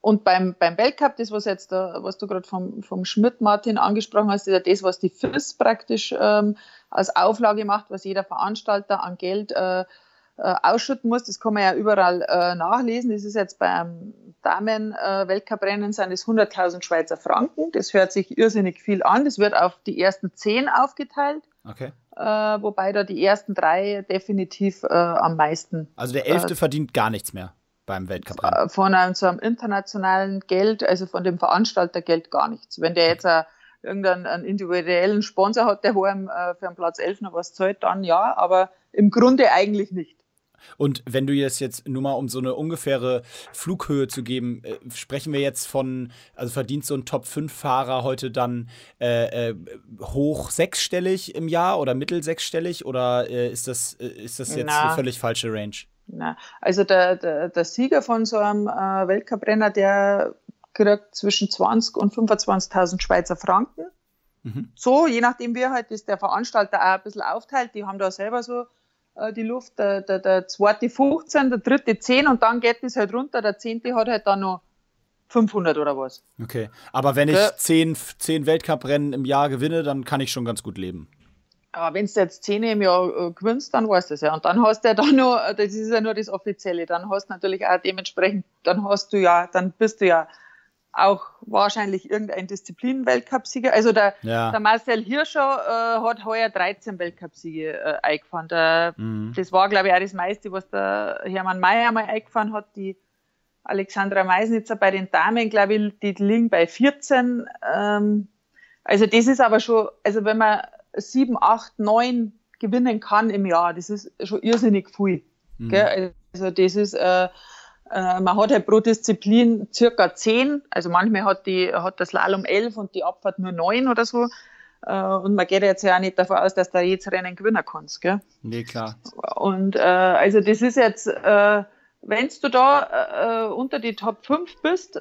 und 0.00 0.24
beim, 0.24 0.54
beim 0.58 0.78
Weltcup, 0.78 1.16
das 1.16 1.32
was 1.32 1.44
jetzt 1.44 1.72
da, 1.72 1.98
was 2.02 2.18
du 2.18 2.26
gerade 2.26 2.46
vom, 2.46 2.82
vom 2.82 3.04
Schmidt 3.04 3.40
Martin 3.40 3.78
angesprochen 3.78 4.30
hast, 4.30 4.46
ist 4.46 4.52
ja 4.52 4.60
das, 4.60 4.82
was 4.82 5.00
die 5.00 5.10
FIS 5.10 5.54
praktisch 5.54 6.14
ähm, 6.18 6.56
als 6.88 7.14
Auflage 7.14 7.64
macht, 7.64 7.86
was 7.90 8.04
jeder 8.04 8.22
Veranstalter 8.22 9.02
an 9.02 9.18
Geld 9.18 9.52
äh, 9.52 9.80
äh, 9.80 9.84
ausschütten 10.36 11.10
muss. 11.10 11.24
Das 11.24 11.40
kann 11.40 11.54
man 11.54 11.64
ja 11.64 11.74
überall 11.74 12.22
äh, 12.22 12.54
nachlesen. 12.54 13.10
Das 13.10 13.24
ist 13.24 13.34
jetzt 13.34 13.58
beim 13.58 14.14
Damen-Weltcuprennen 14.42 15.90
äh, 15.90 15.92
sind 15.92 16.12
es 16.12 16.26
100.000 16.26 16.84
Schweizer 16.84 17.16
Franken. 17.16 17.72
Das 17.72 17.92
hört 17.92 18.12
sich 18.12 18.38
irrsinnig 18.38 18.80
viel 18.80 19.02
an. 19.02 19.24
Das 19.24 19.40
wird 19.40 19.56
auf 19.56 19.80
die 19.84 20.00
ersten 20.00 20.30
zehn 20.32 20.68
aufgeteilt. 20.68 21.42
Okay. 21.68 21.90
Äh, 22.16 22.22
wobei 22.22 22.92
da 22.92 23.02
die 23.02 23.22
ersten 23.22 23.52
drei 23.54 24.06
definitiv 24.08 24.84
äh, 24.84 24.94
am 24.94 25.34
meisten. 25.34 25.88
Also 25.96 26.12
der 26.12 26.28
Elfte 26.28 26.54
verdient 26.54 26.94
gar 26.94 27.10
nichts 27.10 27.32
mehr 27.32 27.52
beim 27.88 28.08
Weltcup? 28.08 28.44
Äh, 28.44 28.68
von 28.68 28.94
einem, 28.94 29.14
so 29.14 29.26
einem 29.26 29.40
internationalen 29.40 30.40
Geld, 30.46 30.84
also 30.84 31.06
von 31.06 31.24
dem 31.24 31.38
Veranstalter 31.38 32.02
Geld 32.02 32.30
gar 32.30 32.48
nichts. 32.48 32.80
Wenn 32.80 32.94
der 32.94 33.08
jetzt 33.08 33.26
a, 33.26 33.48
irgendeinen 33.82 34.26
einen 34.26 34.44
individuellen 34.44 35.22
Sponsor 35.22 35.64
hat, 35.64 35.82
der 35.82 35.94
hohem 35.94 36.28
äh, 36.28 36.54
für 36.54 36.66
einen 36.66 36.76
Platz 36.76 37.00
11 37.00 37.22
noch 37.22 37.32
was 37.32 37.54
zahlt, 37.54 37.82
dann 37.82 38.04
ja, 38.04 38.36
aber 38.36 38.70
im 38.92 39.10
Grunde 39.10 39.50
eigentlich 39.50 39.90
nicht. 39.90 40.16
Und 40.76 41.02
wenn 41.06 41.26
du 41.26 41.32
jetzt 41.32 41.60
jetzt 41.60 41.88
nur 41.88 42.02
mal 42.02 42.12
um 42.12 42.28
so 42.28 42.40
eine 42.40 42.54
ungefähre 42.54 43.22
Flughöhe 43.52 44.08
zu 44.08 44.22
geben, 44.22 44.62
äh, 44.64 44.76
sprechen 44.94 45.32
wir 45.32 45.40
jetzt 45.40 45.66
von, 45.66 46.12
also 46.34 46.52
verdient 46.52 46.84
so 46.84 46.94
ein 46.94 47.04
Top-5-Fahrer 47.04 48.02
heute 48.02 48.30
dann 48.30 48.68
äh, 49.00 49.50
äh, 49.50 49.54
hoch 50.00 50.50
sechsstellig 50.50 51.34
im 51.34 51.48
Jahr 51.48 51.78
oder 51.80 51.94
mittel 51.94 52.22
sechsstellig 52.22 52.84
oder 52.84 53.28
äh, 53.30 53.50
ist, 53.50 53.68
das, 53.68 53.94
äh, 53.94 54.06
ist 54.06 54.40
das 54.40 54.54
jetzt 54.54 54.66
Na, 54.66 54.86
eine 54.86 54.94
völlig 54.94 55.18
falsche 55.18 55.52
Range? 55.52 55.76
Na, 56.08 56.36
also 56.60 56.84
der, 56.84 57.16
der, 57.16 57.48
der 57.50 57.64
Sieger 57.64 58.02
von 58.02 58.24
so 58.24 58.38
einem 58.38 58.66
äh, 58.66 59.08
Weltcuprennen, 59.08 59.72
der 59.72 60.34
kriegt 60.74 61.14
zwischen 61.14 61.50
20 61.50 61.96
und 61.96 62.14
25.000 62.14 63.00
Schweizer 63.02 63.36
Franken. 63.36 63.86
Mhm. 64.42 64.70
So, 64.74 65.06
je 65.06 65.20
nachdem, 65.20 65.54
wie 65.54 65.66
halt 65.66 65.90
das 65.90 66.04
der 66.04 66.18
Veranstalter 66.18 66.80
auch 66.80 66.98
ein 66.98 67.02
bisschen 67.02 67.22
aufteilt. 67.22 67.74
Die 67.74 67.84
haben 67.84 67.98
da 67.98 68.10
selber 68.10 68.42
so 68.42 68.64
äh, 69.16 69.32
die 69.32 69.42
Luft. 69.42 69.78
Der, 69.78 70.02
der, 70.02 70.18
der 70.20 70.48
zweite 70.48 70.88
15, 70.88 71.50
der 71.50 71.58
dritte 71.58 71.98
10 71.98 72.28
und 72.28 72.42
dann 72.42 72.60
geht 72.60 72.82
es 72.82 72.96
halt 72.96 73.12
runter. 73.12 73.42
Der 73.42 73.58
zehnte 73.58 73.94
hat 73.94 74.08
halt 74.08 74.26
dann 74.26 74.40
noch 74.40 74.62
500 75.28 75.76
oder 75.76 75.96
was. 75.96 76.24
Okay, 76.42 76.70
aber 76.92 77.16
wenn 77.16 77.28
ich 77.28 77.36
ja. 77.36 77.50
10, 77.54 77.96
10 78.18 78.46
Weltcuprennen 78.46 79.12
im 79.12 79.24
Jahr 79.24 79.48
gewinne, 79.48 79.82
dann 79.82 80.04
kann 80.04 80.20
ich 80.20 80.32
schon 80.32 80.44
ganz 80.44 80.62
gut 80.62 80.78
leben. 80.78 81.08
Aber 81.72 81.94
wenn 81.94 82.06
du 82.06 82.12
jetzt 82.20 82.44
10 82.44 82.62
im 82.62 82.82
Jahr 82.82 83.08
äh, 83.08 83.30
gewinnst, 83.32 83.74
dann 83.74 83.88
weißt 83.88 84.10
du 84.10 84.14
es 84.14 84.22
ja. 84.22 84.34
Und 84.34 84.44
dann 84.44 84.62
hast 84.62 84.82
du 84.82 84.88
ja 84.88 84.94
dann 84.94 85.14
nur, 85.16 85.38
das 85.56 85.74
ist 85.74 85.90
ja 85.90 86.00
nur 86.00 86.14
das 86.14 86.28
Offizielle, 86.28 86.86
dann 86.86 87.10
hast 87.10 87.28
du 87.28 87.34
natürlich 87.34 87.66
auch 87.66 87.80
dementsprechend, 87.80 88.44
dann 88.62 88.84
hast 88.84 89.12
du 89.12 89.18
ja, 89.18 89.46
dann 89.46 89.72
bist 89.72 90.00
du 90.00 90.06
ja 90.06 90.28
auch 90.92 91.26
wahrscheinlich 91.42 92.10
irgendein 92.10 92.46
Disziplin-Weltcupsieger. 92.46 93.72
Also 93.72 93.92
der, 93.92 94.14
ja. 94.22 94.50
der 94.50 94.60
Marcel 94.60 95.04
Hirscher 95.04 95.98
äh, 95.98 96.06
hat 96.06 96.24
heuer 96.24 96.48
13 96.48 96.98
Weltcupsiege 96.98 97.78
äh, 97.78 97.98
eingefahren. 98.02 98.48
Der, 98.48 98.94
mhm. 98.96 99.32
Das 99.36 99.52
war, 99.52 99.68
glaube 99.68 99.88
ich, 99.88 99.94
auch 99.94 100.00
das 100.00 100.12
meiste, 100.14 100.50
was 100.50 100.68
der 100.70 101.20
Hermann 101.24 101.60
Mayer 101.60 101.92
mal 101.92 102.04
eingefahren 102.04 102.52
hat. 102.52 102.74
Die 102.74 102.96
Alexandra 103.64 104.24
Meisnitzer 104.24 104.76
bei 104.76 104.90
den 104.90 105.10
Damen, 105.10 105.50
glaube 105.50 105.74
ich, 105.74 105.98
die 106.00 106.12
liegen 106.12 106.48
bei 106.48 106.66
14. 106.66 107.46
Ähm, 107.74 108.28
also 108.82 109.06
das 109.06 109.26
ist 109.26 109.40
aber 109.40 109.60
schon, 109.60 109.88
also 110.02 110.24
wenn 110.24 110.38
man 110.38 110.62
sieben, 110.96 111.36
acht, 111.40 111.78
neun 111.78 112.32
gewinnen 112.58 113.00
kann 113.00 113.30
im 113.30 113.46
Jahr, 113.46 113.74
das 113.74 113.90
ist 113.90 114.10
schon 114.22 114.42
irrsinnig 114.42 114.90
viel. 114.94 115.22
Mhm. 115.58 115.74
Also 116.32 116.50
das 116.50 116.76
ist, 116.76 116.94
äh, 116.94 117.28
äh, 117.90 118.20
man 118.20 118.36
hat 118.36 118.50
halt 118.50 118.66
pro 118.66 118.80
Disziplin 118.80 119.68
circa 119.72 120.14
zehn, 120.14 120.62
also 120.70 120.90
manchmal 120.90 121.24
hat, 121.24 121.46
die, 121.46 121.72
hat 121.72 122.00
das 122.00 122.10
Slalom 122.10 122.44
elf 122.44 122.76
und 122.76 122.94
die 122.94 123.04
Abfahrt 123.04 123.38
nur 123.38 123.52
neun 123.52 123.88
oder 123.88 124.04
so. 124.04 124.28
Äh, 124.86 125.02
und 125.02 125.34
man 125.34 125.46
geht 125.46 125.62
jetzt 125.62 125.82
ja 125.82 125.96
auch 125.96 126.00
nicht 126.00 126.18
davon 126.18 126.36
aus, 126.38 126.54
dass 126.54 126.70
du 126.70 126.80
jedes 126.80 127.10
Rennen 127.10 127.34
gewinnen 127.34 127.62
kannst. 127.64 128.00
Gell? 128.00 128.20
Nee, 128.42 128.64
klar. 128.64 128.96
Und 129.36 129.76
äh, 129.76 129.80
also 129.80 130.40
das 130.40 130.62
ist 130.62 130.76
jetzt, 130.76 131.06
wenn 131.06 132.28
du 132.42 132.48
da 132.48 133.48
unter 133.48 133.78
die 133.78 133.96
Top 133.96 134.24
5 134.24 134.62
bist, 134.62 134.98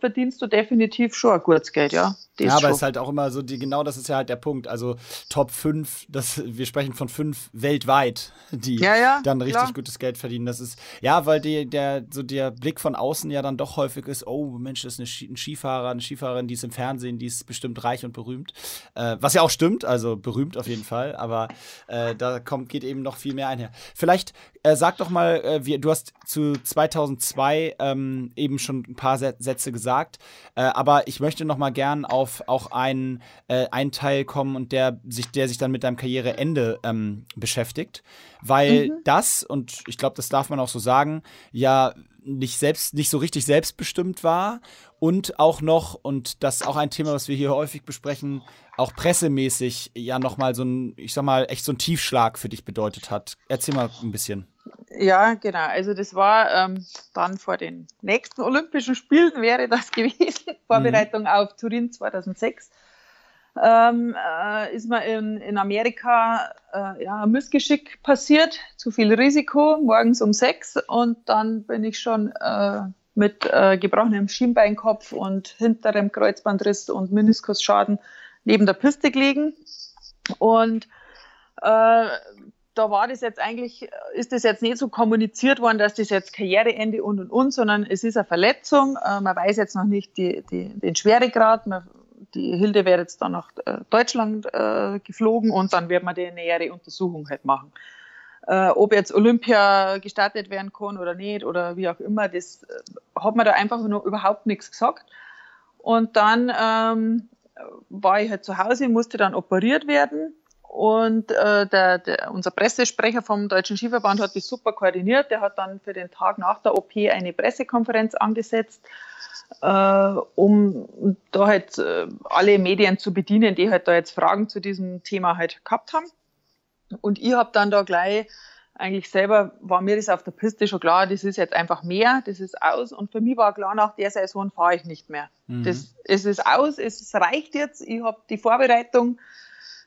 verdienst 0.00 0.42
du 0.42 0.46
definitiv 0.46 1.14
schon 1.14 1.32
ein 1.32 1.42
gutes 1.42 1.72
Geld, 1.72 1.92
ja. 1.92 2.14
Das 2.36 2.46
ja, 2.46 2.56
aber 2.56 2.70
es 2.70 2.76
ist 2.76 2.82
halt 2.82 2.96
auch 2.96 3.10
immer 3.10 3.30
so, 3.30 3.42
die, 3.42 3.58
genau 3.58 3.84
das 3.84 3.98
ist 3.98 4.08
ja 4.08 4.16
halt 4.16 4.30
der 4.30 4.36
Punkt. 4.36 4.66
Also 4.66 4.96
Top 5.28 5.50
5, 5.50 6.06
das, 6.08 6.42
wir 6.44 6.64
sprechen 6.64 6.94
von 6.94 7.08
5 7.08 7.50
weltweit, 7.52 8.32
die 8.50 8.76
ja, 8.76 8.96
ja, 8.96 9.20
dann 9.22 9.40
richtig 9.42 9.60
klar. 9.60 9.72
gutes 9.74 9.98
Geld 9.98 10.16
verdienen. 10.16 10.46
Das 10.46 10.58
ist, 10.58 10.78
ja, 11.02 11.26
weil 11.26 11.40
die, 11.40 11.68
der, 11.68 12.04
so 12.10 12.22
der 12.22 12.50
Blick 12.50 12.80
von 12.80 12.94
außen 12.94 13.30
ja 13.30 13.42
dann 13.42 13.58
doch 13.58 13.76
häufig 13.76 14.06
ist, 14.06 14.26
oh 14.26 14.58
Mensch, 14.58 14.82
das 14.82 14.98
ist 14.98 15.00
eine, 15.00 15.32
ein 15.32 15.36
Skifahrer, 15.36 15.90
eine 15.90 16.00
Skifahrerin, 16.00 16.48
die 16.48 16.54
ist 16.54 16.64
im 16.64 16.70
Fernsehen, 16.70 17.18
die 17.18 17.26
ist 17.26 17.44
bestimmt 17.46 17.84
reich 17.84 18.04
und 18.04 18.12
berühmt. 18.12 18.52
Äh, 18.94 19.16
was 19.20 19.34
ja 19.34 19.42
auch 19.42 19.50
stimmt, 19.50 19.84
also 19.84 20.16
berühmt 20.16 20.56
auf 20.56 20.66
jeden 20.66 20.84
Fall, 20.84 21.14
aber 21.16 21.48
äh, 21.88 22.14
da 22.14 22.40
kommt, 22.40 22.70
geht 22.70 22.84
eben 22.84 23.02
noch 23.02 23.16
viel 23.16 23.34
mehr 23.34 23.48
einher. 23.48 23.70
Vielleicht 23.94 24.32
äh, 24.62 24.76
sag 24.76 24.96
doch 24.98 25.10
mal, 25.10 25.40
äh, 25.44 25.66
wie, 25.66 25.78
du 25.78 25.90
hast 25.90 26.12
zu 26.24 26.52
2002 26.52 27.76
ähm, 27.78 28.30
eben 28.36 28.58
schon 28.58 28.84
ein 28.88 28.94
paar 28.94 29.18
Sätze 29.18 29.72
gesagt, 29.72 30.18
äh, 30.54 30.62
aber 30.62 31.08
ich 31.08 31.20
möchte 31.20 31.44
noch 31.44 31.56
mal 31.56 31.70
gern 31.70 32.04
auf 32.04 32.31
auf 32.40 32.48
auch 32.48 32.72
einen, 32.72 33.22
äh, 33.48 33.66
einen 33.70 33.92
Teil 33.92 34.24
kommen 34.24 34.56
und 34.56 34.72
der 34.72 35.00
sich, 35.06 35.30
der 35.30 35.48
sich 35.48 35.58
dann 35.58 35.70
mit 35.70 35.84
deinem 35.84 35.96
Karriereende 35.96 36.78
ähm, 36.82 37.26
beschäftigt. 37.36 38.02
Weil 38.40 38.88
mhm. 38.88 38.92
das, 39.04 39.42
und 39.42 39.82
ich 39.86 39.98
glaube, 39.98 40.16
das 40.16 40.28
darf 40.28 40.50
man 40.50 40.60
auch 40.60 40.68
so 40.68 40.78
sagen, 40.78 41.22
ja 41.50 41.94
nicht 42.24 42.58
selbst, 42.58 42.94
nicht 42.94 43.10
so 43.10 43.18
richtig 43.18 43.44
selbstbestimmt 43.44 44.24
war 44.24 44.60
und 44.98 45.38
auch 45.38 45.60
noch, 45.60 45.94
und 45.94 46.42
das 46.42 46.56
ist 46.56 46.66
auch 46.66 46.76
ein 46.76 46.90
Thema, 46.90 47.12
was 47.12 47.28
wir 47.28 47.36
hier 47.36 47.54
häufig 47.54 47.84
besprechen, 47.84 48.42
auch 48.76 48.94
pressemäßig 48.94 49.90
ja 49.94 50.18
nochmal 50.18 50.54
so 50.54 50.64
ein, 50.64 50.94
ich 50.96 51.12
sag 51.14 51.24
mal, 51.24 51.46
echt 51.48 51.64
so 51.64 51.72
ein 51.72 51.78
Tiefschlag 51.78 52.38
für 52.38 52.48
dich 52.48 52.64
bedeutet 52.64 53.10
hat. 53.10 53.34
Erzähl 53.48 53.74
mal 53.74 53.90
ein 54.02 54.12
bisschen. 54.12 54.46
Ja, 54.98 55.34
genau. 55.34 55.66
Also 55.66 55.94
das 55.94 56.14
war 56.14 56.52
ähm, 56.52 56.84
dann 57.14 57.38
vor 57.38 57.56
den 57.56 57.86
nächsten 58.02 58.42
Olympischen 58.42 58.94
Spielen 58.94 59.40
wäre 59.40 59.68
das 59.68 59.90
gewesen, 59.92 60.54
Vorbereitung 60.66 61.22
mhm. 61.22 61.28
auf 61.28 61.56
Turin 61.56 61.92
2006. 61.92 62.70
Ähm, 63.60 64.16
äh, 64.16 64.74
ist 64.74 64.88
mir 64.88 65.04
in, 65.04 65.36
in 65.36 65.58
Amerika 65.58 66.52
äh, 66.72 67.04
ja, 67.04 67.26
Missgeschick 67.26 68.02
passiert, 68.02 68.58
zu 68.76 68.90
viel 68.90 69.12
Risiko, 69.12 69.78
morgens 69.82 70.22
um 70.22 70.32
sechs 70.32 70.78
und 70.88 71.18
dann 71.28 71.64
bin 71.64 71.84
ich 71.84 71.98
schon 71.98 72.32
äh, 72.40 72.82
mit 73.14 73.44
äh, 73.44 73.76
gebrochenem 73.76 74.28
Schienbeinkopf 74.28 75.12
und 75.12 75.48
hinterem 75.48 76.10
Kreuzbandriss 76.10 76.88
und 76.88 77.12
Meniskusschaden 77.12 77.98
neben 78.44 78.64
der 78.64 78.72
Piste 78.72 79.10
gelegen 79.10 79.54
und 80.38 80.86
äh, 81.60 82.06
da 82.74 82.90
war 82.90 83.06
das 83.06 83.20
jetzt 83.20 83.38
eigentlich, 83.38 83.90
ist 84.14 84.32
das 84.32 84.44
jetzt 84.44 84.62
nicht 84.62 84.78
so 84.78 84.88
kommuniziert 84.88 85.60
worden, 85.60 85.76
dass 85.76 85.92
das 85.94 86.08
jetzt 86.08 86.32
Karriereende 86.32 87.02
und 87.02 87.20
und 87.20 87.30
und, 87.30 87.50
sondern 87.52 87.84
es 87.84 88.02
ist 88.02 88.16
eine 88.16 88.24
Verletzung. 88.24 88.96
Äh, 88.96 89.20
man 89.20 89.36
weiß 89.36 89.58
jetzt 89.58 89.76
noch 89.76 89.84
nicht 89.84 90.16
die, 90.16 90.42
die, 90.50 90.68
den 90.68 90.96
Schweregrad. 90.96 91.66
Man, 91.66 91.86
die 92.34 92.56
Hilde 92.56 92.84
wäre 92.84 93.00
jetzt 93.00 93.22
dann 93.22 93.32
nach 93.32 93.50
äh, 93.64 93.78
Deutschland 93.90 94.46
äh, 94.52 94.98
geflogen 95.00 95.50
und 95.50 95.72
dann 95.72 95.88
wird 95.88 96.02
man 96.02 96.14
die 96.14 96.30
nähere 96.30 96.72
Untersuchung 96.72 97.28
halt 97.28 97.44
machen. 97.44 97.72
Äh, 98.46 98.68
ob 98.68 98.92
jetzt 98.92 99.14
Olympia 99.14 99.98
gestartet 99.98 100.50
werden 100.50 100.72
kann 100.72 100.98
oder 100.98 101.14
nicht 101.14 101.44
oder 101.44 101.76
wie 101.76 101.88
auch 101.88 102.00
immer, 102.00 102.28
das 102.28 102.64
äh, 102.64 103.20
hat 103.20 103.36
man 103.36 103.46
da 103.46 103.52
einfach 103.52 103.80
noch 103.86 104.04
überhaupt 104.04 104.46
nichts 104.46 104.70
gesagt. 104.70 105.04
Und 105.78 106.16
dann 106.16 106.52
ähm, 106.60 107.28
war 107.88 108.20
ich 108.20 108.30
halt 108.30 108.44
zu 108.44 108.58
Hause, 108.58 108.88
musste 108.88 109.16
dann 109.16 109.34
operiert 109.34 109.86
werden 109.86 110.34
und 110.72 111.30
äh, 111.30 111.66
der, 111.66 111.98
der, 111.98 112.30
unser 112.32 112.50
Pressesprecher 112.50 113.20
vom 113.20 113.50
Deutschen 113.50 113.76
Skiverband 113.76 114.22
hat 114.22 114.34
das 114.34 114.46
super 114.46 114.72
koordiniert. 114.72 115.30
Der 115.30 115.42
hat 115.42 115.58
dann 115.58 115.80
für 115.80 115.92
den 115.92 116.10
Tag 116.10 116.38
nach 116.38 116.62
der 116.62 116.74
OP 116.74 116.96
eine 116.96 117.34
Pressekonferenz 117.34 118.14
angesetzt, 118.14 118.82
äh, 119.60 119.66
um 120.34 121.14
da 121.30 121.46
halt 121.46 121.76
äh, 121.76 122.06
alle 122.24 122.58
Medien 122.58 122.96
zu 122.96 123.12
bedienen, 123.12 123.54
die 123.54 123.70
halt 123.70 123.86
da 123.86 123.92
jetzt 123.92 124.12
Fragen 124.12 124.48
zu 124.48 124.60
diesem 124.60 125.02
Thema 125.02 125.36
halt 125.36 125.62
gehabt 125.62 125.92
haben. 125.92 126.06
Und 127.02 127.18
ich 127.18 127.34
habe 127.34 127.50
dann 127.52 127.70
da 127.70 127.82
gleich 127.82 128.26
eigentlich 128.72 129.10
selber 129.10 129.52
war 129.60 129.82
mir 129.82 129.96
das 129.96 130.08
auf 130.08 130.22
der 130.22 130.30
Piste 130.30 130.66
schon 130.66 130.80
klar, 130.80 131.06
das 131.06 131.22
ist 131.22 131.36
jetzt 131.36 131.52
einfach 131.52 131.82
mehr, 131.82 132.22
das 132.24 132.40
ist 132.40 132.62
aus. 132.62 132.92
Und 132.92 133.12
für 133.12 133.20
mich 133.20 133.36
war 133.36 133.52
klar, 133.52 133.74
nach 133.74 133.94
der 133.94 134.10
Saison 134.10 134.50
fahre 134.50 134.76
ich 134.76 134.84
nicht 134.84 135.10
mehr. 135.10 135.28
Mhm. 135.48 135.64
Das, 135.64 135.94
es 136.04 136.24
ist 136.24 136.46
aus, 136.46 136.78
es 136.78 137.14
reicht 137.14 137.54
jetzt. 137.54 137.82
Ich 137.82 138.02
habe 138.02 138.22
die 138.30 138.38
Vorbereitung 138.38 139.18